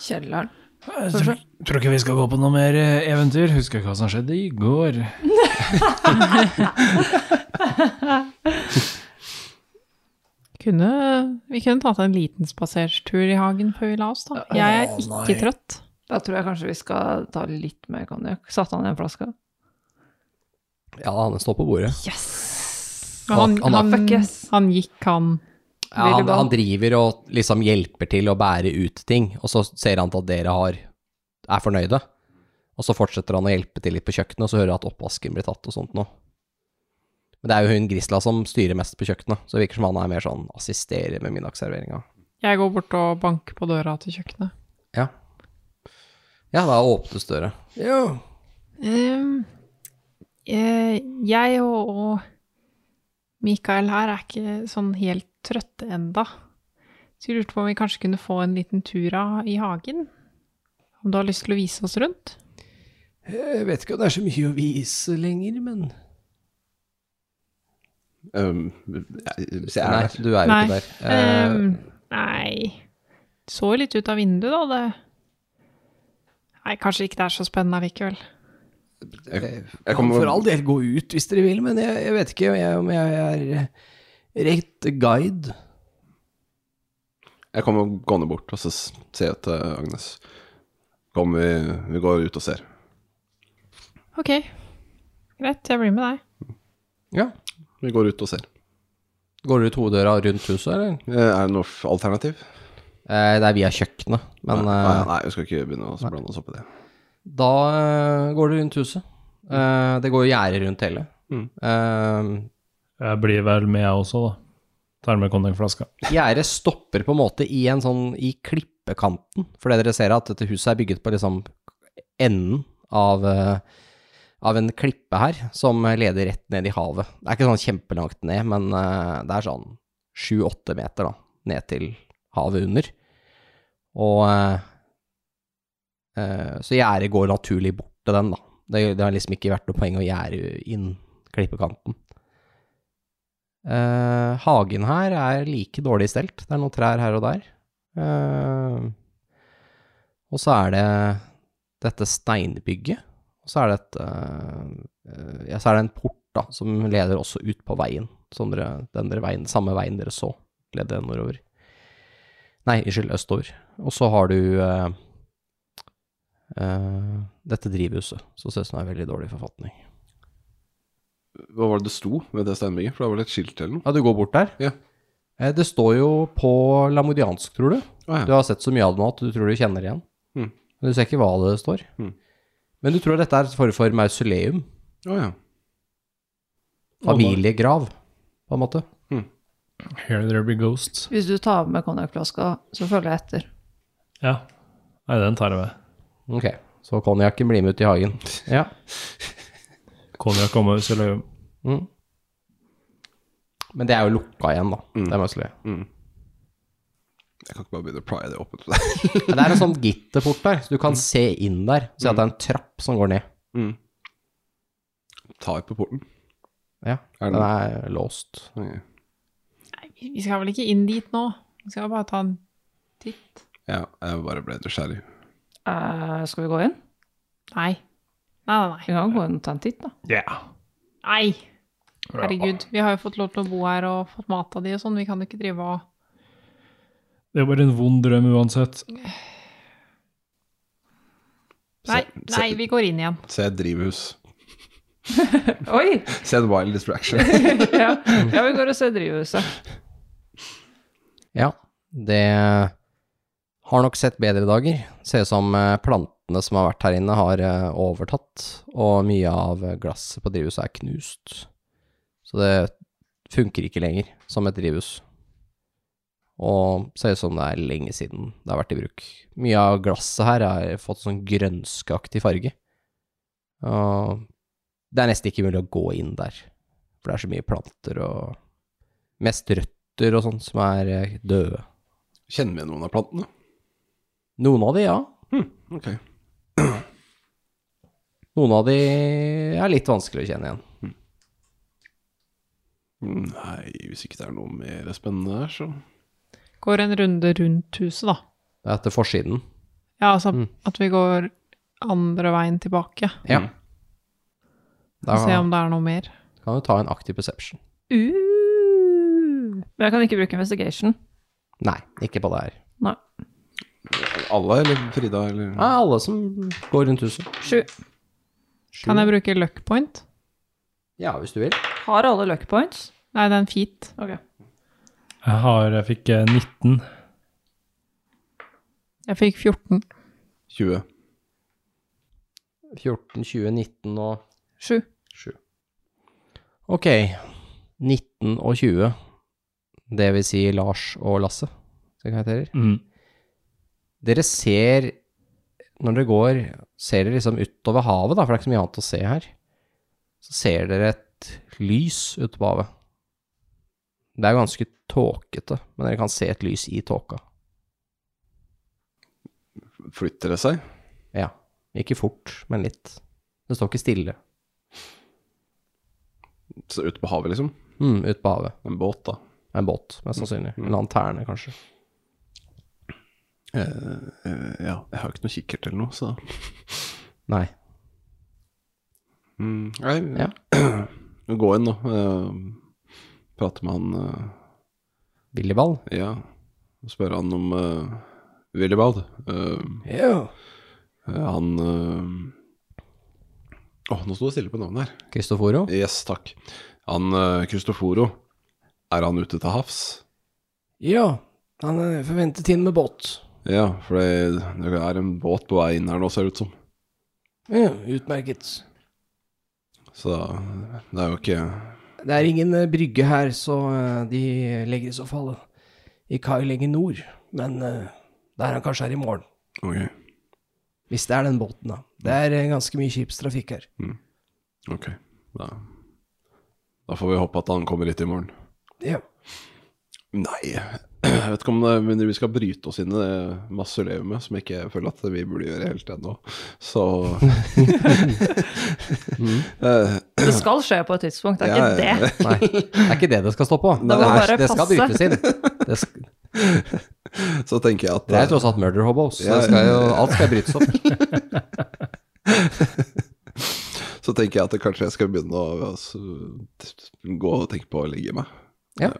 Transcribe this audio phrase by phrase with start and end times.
[0.01, 0.49] Kjelleren.
[0.87, 3.51] Jeg tror, tror ikke vi skal gå på noe mer eh, eventyr.
[3.55, 4.93] Husker ikke hva som skjedde i går.
[10.67, 10.87] Kunne,
[11.47, 14.41] vi kunne tatt en liten spasertur i hagen før vi la oss, da.
[14.51, 15.35] Jeg er ikke nei.
[15.39, 15.77] trøtt.
[16.11, 18.43] Da tror jeg kanskje vi skal ta litt mer konjakk.
[18.51, 19.29] Satte han i en flaske?
[21.03, 21.93] Ja, han står på bordet.
[22.07, 22.27] Yes!
[23.29, 24.33] Men han, Han- han Fuck yes.
[24.51, 25.39] han gikk, han
[25.91, 29.97] Ja, han, han driver og liksom hjelper til å bære ut ting, og så ser
[30.01, 30.77] han til at dere har,
[31.47, 31.99] er fornøyde.
[32.77, 34.87] Og så fortsetter han å hjelpe til litt på kjøkkenet, og så hører han at
[34.91, 36.03] oppvasken blir tatt og sånt nå.
[37.41, 39.89] Men det er jo hun Grisla som styrer mest på kjøkkenet, så det virker som
[39.89, 42.01] han er mer sånn assisterer med middagsserveringa.
[42.45, 44.55] Jeg går bort og banker på døra til kjøkkenet.
[44.97, 45.07] Ja.
[46.55, 47.51] Ja, da åpnes døra.
[47.77, 48.17] Ja,
[48.77, 49.45] Um,
[50.45, 52.19] eh, jeg og, og
[53.41, 56.27] Mikael her er ikke sånn helt trøtte enda.
[57.17, 60.05] Så jeg lurte på om vi kanskje kunne få en liten tur av i hagen?
[61.01, 62.37] Om du har lyst til å vise oss rundt?
[63.27, 65.79] jeg vet ikke om det er så mye å vise lenger, men
[68.33, 69.03] Um, jeg,
[69.47, 70.61] jeg Nei, er du er jo Nei.
[70.63, 70.87] ikke der.
[71.13, 71.67] Ehm,
[72.11, 72.73] nei
[73.47, 74.65] Så litt ut av vinduet, da.
[74.71, 75.03] Det
[76.67, 78.17] Nei, kanskje ikke det er så spennende likevel.
[79.31, 82.33] Jeg, jeg kommer for all del gå ut hvis dere vil, men jeg, jeg vet
[82.33, 85.53] ikke om jeg, om jeg er rett guide.
[87.55, 90.09] Jeg kommer gående bort og så sier jeg til Agnes
[91.15, 91.47] Kom, vi,
[91.95, 92.59] vi går ut og ser.
[94.21, 94.29] Ok,
[95.39, 96.51] greit, jeg blir med deg.
[97.17, 97.31] ja.
[97.83, 98.45] Vi går ut og ser.
[99.47, 100.95] Går du ut hoveddøra rundt huset, eller?
[101.07, 102.35] Eh, Er det noe f- alternativ?
[103.07, 105.99] Eh, det er via kjøkkenet, men nei, eh, nei, nei, vi skal ikke begynne å
[106.09, 106.63] blande oss opp i det.
[107.37, 109.03] da eh, går du rundt huset.
[109.49, 111.05] Eh, det går gjerde rundt hele.
[111.31, 111.45] Mm.
[111.61, 112.33] Eh,
[112.99, 114.35] Jeg blir vel med, jeg også, da.
[115.05, 115.85] Tar med konjakkflaska.
[116.11, 120.47] Gjerdet stopper på en måte i en sånn i klippekanten, fordi dere ser at dette
[120.49, 121.43] huset er bygget på liksom
[122.19, 123.59] enden av, eh,
[124.45, 127.09] av en klippe her, som leder rett ned i havet.
[127.21, 129.67] Det er ikke sånn kjempelangt ned, men eh, det er sånn
[130.17, 131.13] sju-åtte meter da,
[131.49, 131.87] ned til
[132.37, 132.89] havet under.
[133.97, 134.67] Og eh,
[136.21, 138.43] eh, Så gjerdet går naturlig bort til den, da.
[138.67, 140.91] Det, det har liksom ikke vært noe poeng å gjerde inn
[141.33, 141.95] klippekanten.
[143.67, 146.45] Eh, hagen her er like dårlig stelt.
[146.45, 147.43] Det er noen trær her og der.
[147.97, 148.87] Eh,
[150.27, 150.87] og så er det
[151.87, 153.03] dette steinbygget.
[153.47, 157.15] Og så er det et eh, Ja, så er det en port da, som leder
[157.15, 158.09] også ut på veien.
[158.35, 160.33] Som dere, den dere veien, samme veien dere så,
[160.75, 161.39] leder nordover.
[162.67, 163.53] Nei, unnskyld, østover.
[163.79, 164.39] Og så har du
[166.55, 169.73] Uh, eh, dette drivhuset, som ser ut som det er veldig dårlig forfatning.
[171.53, 172.95] Hva var det det sto ved det steinbygget?
[172.95, 173.83] For det var vel et skilt eller noe?
[173.85, 174.53] Ja, du går bort der?
[174.63, 174.71] Ja.
[175.37, 176.51] Uh, Det står jo på
[176.93, 177.81] lamodiansk, tror du.
[178.07, 179.91] Å Du har sett så mye av det nå at du tror du kjenner det
[179.91, 180.01] igjen.
[180.39, 180.49] Mm.
[180.55, 181.83] Men du ser ikke hva det står.
[181.99, 182.13] Mm.
[182.87, 184.61] Men du tror dette er et form for mausoleum.
[185.11, 185.31] Å ja.
[187.03, 187.89] Familiegrav,
[188.47, 188.81] på en måte.
[190.07, 191.09] Here there be ghosts.
[191.11, 193.49] Hvis du tar med konjakkflaska, så følger jeg etter.
[194.23, 194.37] Ja.
[195.11, 195.83] Nei, den tar jeg med.
[196.39, 196.47] Ok,
[196.87, 198.15] så konjakken blir med ut i hagen.
[198.57, 198.63] Ja.
[200.17, 201.19] Konjakk og mausoleum.
[201.67, 201.83] Mm.
[203.77, 204.79] Men det er jo lukka igjen, da.
[204.95, 205.03] Mm.
[205.03, 205.59] Det er mausoleum.
[205.67, 205.83] Mm.
[207.47, 208.65] Jeg kan ikke bare begynne å prie det åpent.
[208.67, 211.89] Det er en sånn gitterport der, så du kan se inn der.
[211.95, 213.29] Se at det er en trapp som går ned.
[213.55, 213.73] Mm.
[215.43, 216.03] Tar på porten.
[216.85, 218.49] Ja, Er den den er låst.
[218.53, 218.81] Okay.
[219.77, 221.23] Nei, vi skal vel ikke inn dit nå?
[221.63, 222.35] Vi skal bare ta en
[223.03, 223.45] titt.
[223.67, 224.99] Ja, jeg bare ble nysgjerrig.
[225.67, 226.75] Uh, skal vi gå inn?
[227.55, 227.73] Nei.
[228.47, 229.91] Nei, nei, Vi kan gå inn og ta en titt, da.
[230.11, 230.41] Yeah.
[231.07, 231.35] nei.
[232.07, 234.77] Herregud, vi har jo fått lov til å bo her og fått mat av de
[234.77, 234.95] og sånn.
[234.95, 235.81] Vi kan ikke drive og
[237.35, 238.83] Det er bare en vond drøm uansett.
[241.87, 243.17] Nei, Se- nei, vi går inn igjen.
[243.31, 243.99] Se et drivhus.
[245.79, 246.01] Oi!
[246.27, 247.21] Se en wild distraction.
[247.83, 247.93] ja.
[248.03, 249.71] ja, vi går og ser drivhuset.
[251.37, 251.51] Ja,
[251.93, 252.23] det
[253.67, 254.81] har nok sett bedre dager.
[255.07, 259.31] Ser ut som eh, plantene som har vært her inne, har eh, overtatt, og mye
[259.31, 261.37] av glasset på drivhuset er knust.
[262.27, 262.53] Så det
[263.31, 264.97] funker ikke lenger som et drivhus.
[266.37, 269.05] Og ser ut som det er lenge siden det har vært i bruk.
[269.41, 272.51] Mye av glasset her har fått sånn grønskeaktig farge.
[273.65, 274.27] Og
[274.93, 276.35] det er nesten ikke mulig å gå inn der,
[277.01, 278.37] for det er så mye planter og
[279.25, 281.63] mest røtter og sånn som er eh, døde.
[282.29, 283.25] Kjenner vi noen av plantene?
[284.45, 284.97] Noen av de, ja.
[285.73, 285.89] Ok.
[288.37, 288.77] Noen av de
[289.57, 290.63] er litt vanskelig å kjenne igjen.
[293.01, 295.71] Nei, hvis ikke det er noe mer spennende her, så
[296.61, 298.15] Går en runde rundt huset, da.
[298.63, 299.41] Det er etter forsiden.
[300.01, 300.47] Ja, altså Mm.
[300.65, 301.29] at vi går
[301.81, 303.09] andre veien tilbake.
[303.29, 303.39] Ja.
[303.39, 303.49] Mm.
[305.05, 306.09] Da se om det er noe mer.
[306.43, 307.59] kan du ta en aktiv perception.
[307.91, 309.61] Uh.
[309.77, 310.95] Men jeg kan ikke bruke investigation.
[311.65, 312.53] Nei, ikke på det her.
[312.85, 312.95] Nei.
[314.31, 317.25] Alle, eller Frida, eller Nei, alle som går rundt huset.
[317.41, 317.61] Sju.
[318.71, 318.85] Sju.
[318.85, 320.03] Kan jeg bruke luck point?
[320.99, 321.53] Ja, hvis du vil.
[321.85, 322.91] Har alle luck points?
[323.15, 323.91] Nei, det er en feat.
[323.97, 324.17] Ok.
[325.27, 326.77] Jeg har Jeg fikk eh, 19.
[329.07, 329.81] Jeg fikk 14.
[330.55, 330.77] 20?
[332.77, 334.21] 14, 20, 19 og
[334.63, 334.79] 7.
[335.15, 335.33] 7.
[336.71, 336.87] Ok.
[337.83, 338.93] 19 og 20.
[339.99, 341.49] Det vil si Lars og Lasse,
[341.99, 342.47] som karakterer.
[342.55, 342.79] Mm.
[344.07, 344.89] Dere ser,
[345.83, 346.41] når dere går,
[346.79, 349.03] ser dere liksom utover havet, da, for det er ikke så mye annet å se
[349.03, 349.29] her.
[350.23, 352.76] Så ser dere et lys ute på havet.
[354.17, 357.19] Det er ganske tåkete, men dere kan se et lys i tåka.
[359.93, 360.57] Flytter det seg?
[361.15, 361.29] Ja.
[361.77, 362.95] Ikke fort, men litt.
[363.47, 364.15] Det står ikke stille.
[366.73, 367.51] Så ute på havet, liksom?
[367.79, 368.57] Mm, ute på havet.
[368.65, 369.17] En båt, da?
[369.57, 370.55] En båt, mest sannsynlig.
[370.57, 371.53] En lanterne, kanskje.
[373.55, 376.09] Uh, uh, ja, jeg har ikke noe kikkert eller noe, så
[377.33, 377.45] Nei.
[379.39, 380.27] mm, Nei, Ja.
[381.43, 381.73] gå inn, da.
[381.91, 382.27] Eh,
[383.37, 384.25] prate med han eh,
[385.37, 385.77] Billyball?
[385.93, 386.15] Ja.
[386.83, 387.97] og Spørre han om uh,
[388.57, 389.03] Willibald.
[389.27, 390.27] Uh, Ja.
[391.07, 392.07] uh, han eh,
[393.93, 394.95] oh, nå sto det stille på navnet her.
[395.13, 395.65] Kristoforo?
[395.69, 396.33] Yes, takk.
[396.89, 398.09] Han uh, Cristoforo,
[398.93, 399.79] er han ute til havs?
[400.81, 401.19] Ja,
[401.63, 403.17] han forventet inn med båt.
[403.47, 406.41] Ja, for det, det er en båt på vei inn her nå, ser det ut
[406.43, 406.51] som.
[407.47, 408.43] Ja, utmerket.
[409.95, 410.13] Så
[410.91, 411.39] det er jo ikke
[412.03, 414.21] Det er ingen eh, brygge her, så eh, de
[414.69, 415.33] legger i så fall
[416.09, 417.01] i kai lenger nord.
[417.35, 417.87] Men eh,
[418.37, 419.25] der han kanskje er i morgen.
[419.63, 419.79] Ok.
[420.91, 421.81] Hvis det er den båten, da.
[422.03, 423.65] Det er ganske mye skipstrafikk her.
[424.71, 424.91] ok.
[425.37, 425.49] Da,
[426.87, 428.29] da får vi håpe at han kommer hit i morgen.
[428.85, 429.01] Ja.
[430.15, 430.55] Nei,
[431.05, 434.43] jeg vet ikke om det, vi skal bryte oss inn i det mausoleumet, som jeg
[434.45, 436.13] ikke føler at vi burde gjøre helt ennå.
[436.63, 436.83] Så
[439.21, 439.41] mm.
[440.27, 441.93] Det skal skje på et tidspunkt, det er Ja, ikke det.
[442.25, 443.71] Nei, det er ikke det det skal stå på.
[443.81, 444.09] Det, Det, er,
[444.41, 445.15] det skal brytes inn.
[445.67, 446.05] Det, sk-
[447.49, 449.77] Så tenker jeg at det er jo tross alt murder hobos, så Ja, skal jo,
[449.95, 450.69] alt skal brytes opp.
[454.07, 455.99] Så tenker jeg at kanskje jeg skal begynne å altså,
[457.03, 458.27] gå og tenke på å ligge meg.
[458.81, 458.91] Ja.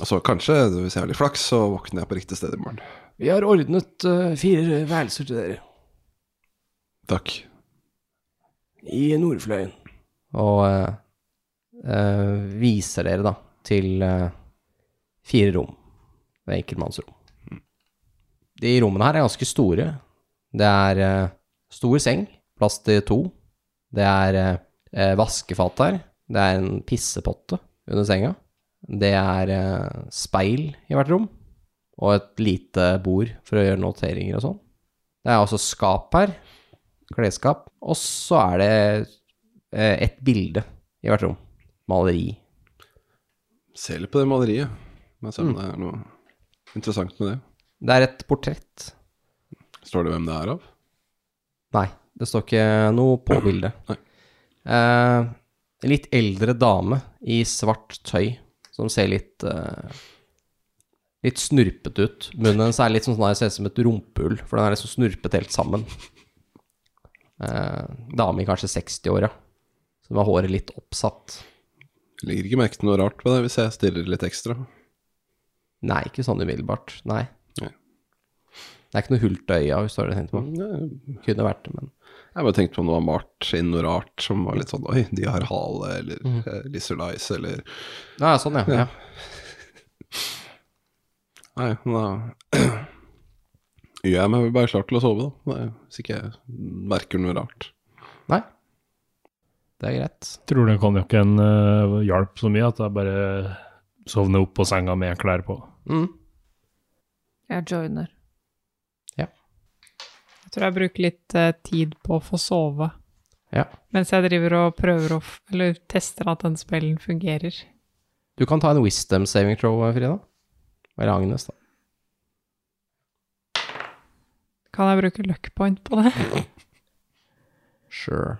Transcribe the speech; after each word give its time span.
Så 0.00 0.16
kanskje, 0.24 0.54
hvis 0.80 0.94
jeg 0.96 1.02
har 1.02 1.10
litt 1.10 1.18
flaks, 1.18 1.42
så 1.50 1.58
våkner 1.74 2.02
jeg 2.02 2.08
på 2.08 2.16
riktig 2.16 2.38
sted 2.38 2.54
i 2.56 2.60
morgen. 2.60 2.80
Vi 3.20 3.28
har 3.28 3.44
ordnet 3.44 4.06
uh, 4.08 4.32
fire 4.40 4.78
værelser 4.88 5.26
til 5.28 5.36
dere. 5.36 5.58
Takk. 7.10 7.34
I 8.88 9.10
Nordfløyen. 9.20 9.74
Og 10.40 10.62
uh, 10.64 10.94
uh, 11.84 12.38
viser 12.62 13.10
dere 13.10 13.26
da 13.26 13.34
til 13.66 14.00
fire 15.28 15.52
rom. 15.58 15.74
Det 16.40 16.54
er 16.54 16.62
enkeltmannsrom. 16.62 17.12
De 18.60 18.72
rommene 18.80 19.04
her 19.04 19.18
er 19.18 19.26
ganske 19.26 19.48
store. 19.48 19.90
Det 20.56 20.66
er 20.66 21.28
stor 21.72 22.00
seng, 22.02 22.24
plass 22.58 22.80
til 22.84 23.04
to. 23.04 23.18
Det 23.92 24.04
er 24.04 24.56
vaskefat 25.20 25.84
her. 25.84 26.00
Det 26.24 26.40
er 26.40 26.58
en 26.62 26.80
pissepotte 26.88 27.60
under 27.84 28.08
senga. 28.08 28.32
Det 28.80 29.12
er 29.12 29.52
eh, 29.54 30.02
speil 30.14 30.70
i 30.88 30.96
hvert 30.96 31.10
rom. 31.12 31.28
Og 32.00 32.14
et 32.14 32.42
lite 32.42 32.86
bord 33.04 33.32
for 33.44 33.60
å 33.60 33.64
gjøre 33.64 33.80
noteringer 33.82 34.38
og 34.38 34.44
sånn. 34.46 34.60
Det 35.20 35.32
er 35.34 35.42
også 35.42 35.60
skap 35.60 36.14
her. 36.16 36.32
Klesskap. 37.12 37.66
Og 37.84 37.98
så 37.98 38.38
er 38.40 38.62
det 38.62 38.72
eh, 39.76 39.96
et 40.08 40.20
bilde 40.24 40.64
i 41.04 41.10
hvert 41.10 41.26
rom. 41.26 41.36
Maleri. 41.90 42.32
Se 43.76 43.98
litt 43.98 44.12
på 44.12 44.22
det 44.22 44.30
maleriet. 44.30 44.72
Jeg 45.20 45.36
ser 45.36 45.44
om 45.44 45.56
det 45.56 45.66
er 45.66 45.80
noe 45.80 45.98
interessant 46.78 47.12
med 47.20 47.32
det. 47.32 47.38
Det 47.80 47.96
er 47.96 48.06
et 48.06 48.22
portrett. 48.28 48.90
Står 49.84 50.06
det 50.06 50.14
hvem 50.14 50.28
det 50.28 50.36
er 50.36 50.52
av? 50.54 50.64
Nei, 51.76 51.86
det 52.16 52.28
står 52.28 52.44
ikke 52.44 52.64
noe 52.96 53.20
på 53.24 53.36
bildet. 53.44 53.76
Nei. 53.90 53.98
Eh, 54.70 55.28
en 55.80 55.88
litt 55.88 56.08
eldre 56.12 56.52
dame 56.60 57.00
i 57.24 57.40
svart 57.48 57.96
tøy, 58.04 58.34
som 58.80 58.90
ser 58.92 59.12
litt 59.12 59.46
uh, 59.46 60.00
Litt 61.20 61.36
snurpete 61.36 62.06
ut. 62.08 62.26
Munnen 62.32 62.62
hennes 62.62 62.78
er 62.80 62.88
litt 62.94 63.04
sånn 63.04 63.18
sånn 63.18 63.34
ser 63.36 63.50
ut 63.50 63.52
som 63.58 63.66
et 63.68 63.80
rumpehull, 63.84 64.38
for 64.40 64.56
den 64.56 64.64
er 64.64 64.72
liksom 64.72 64.88
snurpet 64.94 65.34
helt 65.36 65.52
sammen. 65.52 65.82
Uh, 67.44 67.92
dame 68.16 68.40
i 68.40 68.46
kanskje 68.48 68.70
60-åra, 68.72 69.28
som 70.06 70.16
har 70.16 70.28
håret 70.30 70.48
litt 70.48 70.72
oppsatt. 70.80 71.42
Legger 72.24 72.48
ikke 72.48 72.60
merke 72.62 72.80
til 72.80 72.88
noe 72.88 72.96
rart 73.02 73.20
ved 73.24 73.36
det 73.36 73.44
hvis 73.44 73.58
jeg 73.60 73.76
stiller 73.76 74.08
litt 74.08 74.24
ekstra. 74.24 74.56
Nei, 75.92 76.00
ikke 76.08 76.24
sånn 76.24 76.40
umiddelbart. 76.40 76.96
Nei. 77.08 77.26
Nei. 77.60 77.70
Det 78.90 78.98
er 78.98 79.04
ikke 79.04 79.14
noe 79.14 79.24
hull 79.26 79.38
til 79.44 79.56
øya, 79.56 79.84
hvis 79.84 79.96
du 79.96 80.00
har 80.00 80.10
det 80.10 80.18
tenkt 80.18 80.34
på. 80.34 80.42
Det 80.56 81.20
Kunne 81.28 81.46
vært 81.46 81.62
det, 81.68 81.76
men 81.76 81.92
bare 82.46 82.56
tenkte 82.56 82.76
på 82.76 82.82
om 82.84 82.88
det 82.90 82.94
var 82.96 83.06
malt 83.06 83.50
inn 83.58 83.70
noe 83.72 83.82
rart 83.86 84.24
som 84.24 84.44
var 84.48 84.58
litt 84.60 84.72
sånn 84.72 84.86
Oi, 84.92 85.02
de 85.10 85.26
har 85.28 85.46
hale, 85.50 85.86
eller 85.98 86.18
Mm. 86.26 86.40
uh, 86.46 86.62
lizard 86.72 87.00
eyes, 87.06 87.26
eller 87.34 87.62
Ja, 88.20 88.36
sånn, 88.38 88.60
ja. 88.60 88.64
ja. 88.68 88.86
Nei, 91.60 91.72
da 91.84 92.02
gjør 94.06 94.22
jeg 94.22 94.32
meg 94.32 94.46
bare 94.54 94.70
klar 94.70 94.86
til 94.88 94.98
å 95.00 95.02
sove, 95.04 95.26
da. 95.26 95.30
Nei, 95.52 95.64
hvis 95.88 96.00
ikke 96.02 96.16
jeg 96.16 96.30
merker 96.92 97.20
noe 97.20 97.34
rart. 97.36 97.66
Nei. 98.32 98.40
Det 99.80 99.88
er 99.90 99.96
greit. 99.98 100.30
Tror 100.48 100.68
du 100.68 100.74
konjakken 100.80 101.34
uh, 101.40 101.98
hjalp 102.04 102.40
så 102.40 102.50
mye 102.52 102.68
at 102.68 102.80
jeg 102.80 102.94
bare 102.96 103.16
sovner 104.10 104.44
opp 104.44 104.54
på 104.56 104.64
senga 104.68 104.94
med 104.98 105.18
klær 105.20 105.42
på. 105.46 105.56
Mm. 105.90 106.08
Jeg 107.50 107.66
joiner. 107.72 108.08
Jeg 110.50 110.56
tror 110.56 110.64
jeg 110.66 110.74
bruker 110.80 111.04
litt 111.04 111.34
eh, 111.38 111.52
tid 111.62 111.92
på 112.02 112.16
å 112.16 112.22
få 112.26 112.38
sove. 112.42 112.88
Ja. 113.54 113.68
Mens 113.94 114.10
jeg 114.10 114.24
driver 114.26 114.56
og 114.58 114.74
prøver 114.78 115.12
å 115.14 115.18
f 115.22 115.36
Eller 115.54 115.76
tester 115.90 116.26
at 116.30 116.42
den 116.42 116.56
spillen 116.58 116.96
fungerer. 116.98 117.54
Du 118.34 118.42
kan 118.50 118.58
ta 118.62 118.72
en 118.74 118.82
wisdom 118.82 119.28
saving 119.30 119.54
throw, 119.60 119.78
Frida. 119.94 120.16
Eller 120.98 121.12
Agnes, 121.14 121.46
da. 121.46 121.54
Kan 124.74 124.90
jeg 124.90 125.00
bruke 125.04 125.26
luck 125.28 125.54
point 125.54 125.82
på 125.86 126.02
det? 126.02 126.14
Sure. 127.90 128.38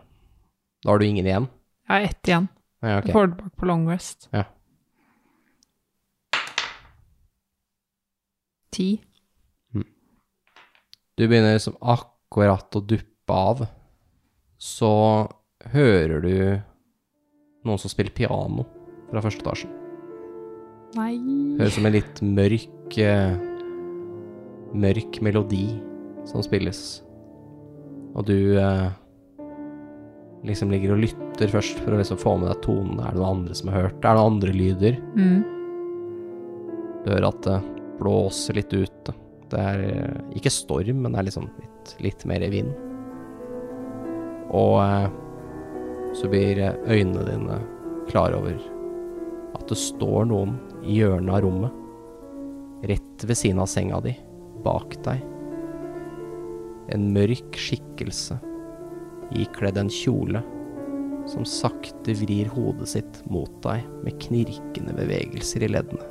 Da 0.84 0.92
har 0.92 0.98
du 0.98 1.06
ingen 1.06 1.26
igjen? 1.26 1.46
Jeg 1.86 1.90
har 1.90 2.04
ett 2.06 2.28
igjen. 2.28 2.44
Ja, 2.82 2.98
ok. 2.98 3.06
Jeg 3.06 3.14
får 3.14 3.26
det 3.26 3.38
bak 3.42 3.56
på 3.58 3.66
long 3.66 3.88
rest. 3.90 4.28
Ja. 4.30 4.44
Ti. 8.70 8.88
Du 11.20 11.26
begynner 11.28 11.52
liksom 11.52 11.74
akkurat 11.84 12.76
å 12.76 12.80
duppe 12.80 13.34
av. 13.34 13.66
Så 14.56 14.88
hører 15.68 16.24
du 16.24 16.36
noen 17.68 17.82
som 17.82 17.92
spiller 17.92 18.14
piano 18.16 18.64
fra 19.10 19.20
første 19.20 19.44
etasjen. 19.44 19.74
Nei 20.96 21.12
Høres 21.60 21.76
som 21.76 21.84
en 21.86 21.94
litt 21.94 22.22
mørk 22.24 22.96
eh, 22.98 23.36
Mørk 24.80 25.20
melodi 25.20 25.66
som 26.26 26.40
spilles. 26.46 26.80
Og 28.16 28.24
du 28.24 28.56
eh, 28.56 28.88
liksom 30.48 30.72
ligger 30.72 30.96
og 30.96 31.04
lytter 31.04 31.52
først 31.52 31.84
for 31.84 31.92
å 31.92 32.00
liksom 32.00 32.24
få 32.24 32.38
med 32.40 32.48
deg 32.48 32.64
tonene. 32.64 33.04
Er 33.04 33.12
det 33.12 33.20
noen 33.20 33.42
andre 33.42 33.60
som 33.60 33.68
har 33.68 33.90
hørt 33.90 34.00
det? 34.00 34.06
Er 34.06 34.16
det 34.16 34.22
noen 34.22 34.38
andre 34.38 34.56
lyder? 34.56 35.02
Mm. 35.20 35.40
Du 37.04 37.10
hører 37.12 37.28
at 37.34 37.44
det 37.44 37.64
blåser 38.00 38.56
litt 38.56 38.72
ute. 38.72 39.20
Det 39.50 39.60
er 39.60 39.82
eh, 39.88 40.20
ikke 40.38 40.52
storm, 40.54 41.02
men 41.02 41.14
det 41.14 41.20
er 41.20 41.28
liksom 41.30 41.48
litt, 41.58 41.94
litt 42.04 42.24
mer 42.28 42.44
vind. 42.52 42.70
Og 44.56 44.76
eh, 44.82 45.08
så 46.18 46.30
blir 46.30 46.60
eh, 46.62 46.78
øynene 46.90 47.26
dine 47.26 47.58
klar 48.10 48.34
over 48.36 48.58
at 49.54 49.66
det 49.70 49.78
står 49.78 50.30
noen 50.30 50.56
i 50.84 51.00
hjørnet 51.00 51.34
av 51.36 51.44
rommet. 51.46 51.76
Rett 52.90 53.26
ved 53.26 53.36
siden 53.36 53.60
av 53.60 53.68
senga 53.70 53.98
di, 54.04 54.14
bak 54.64 54.96
deg. 55.04 55.26
En 56.90 57.10
mørk 57.14 57.58
skikkelse 57.58 58.38
ikledd 59.38 59.78
en 59.78 59.90
kjole 59.92 60.42
som 61.30 61.44
sakte 61.46 62.14
vrir 62.18 62.50
hodet 62.50 62.88
sitt 62.94 63.20
mot 63.30 63.52
deg 63.62 63.84
med 64.02 64.18
knirkende 64.24 64.96
bevegelser 64.96 65.66
i 65.66 65.70
leddene. 65.70 66.09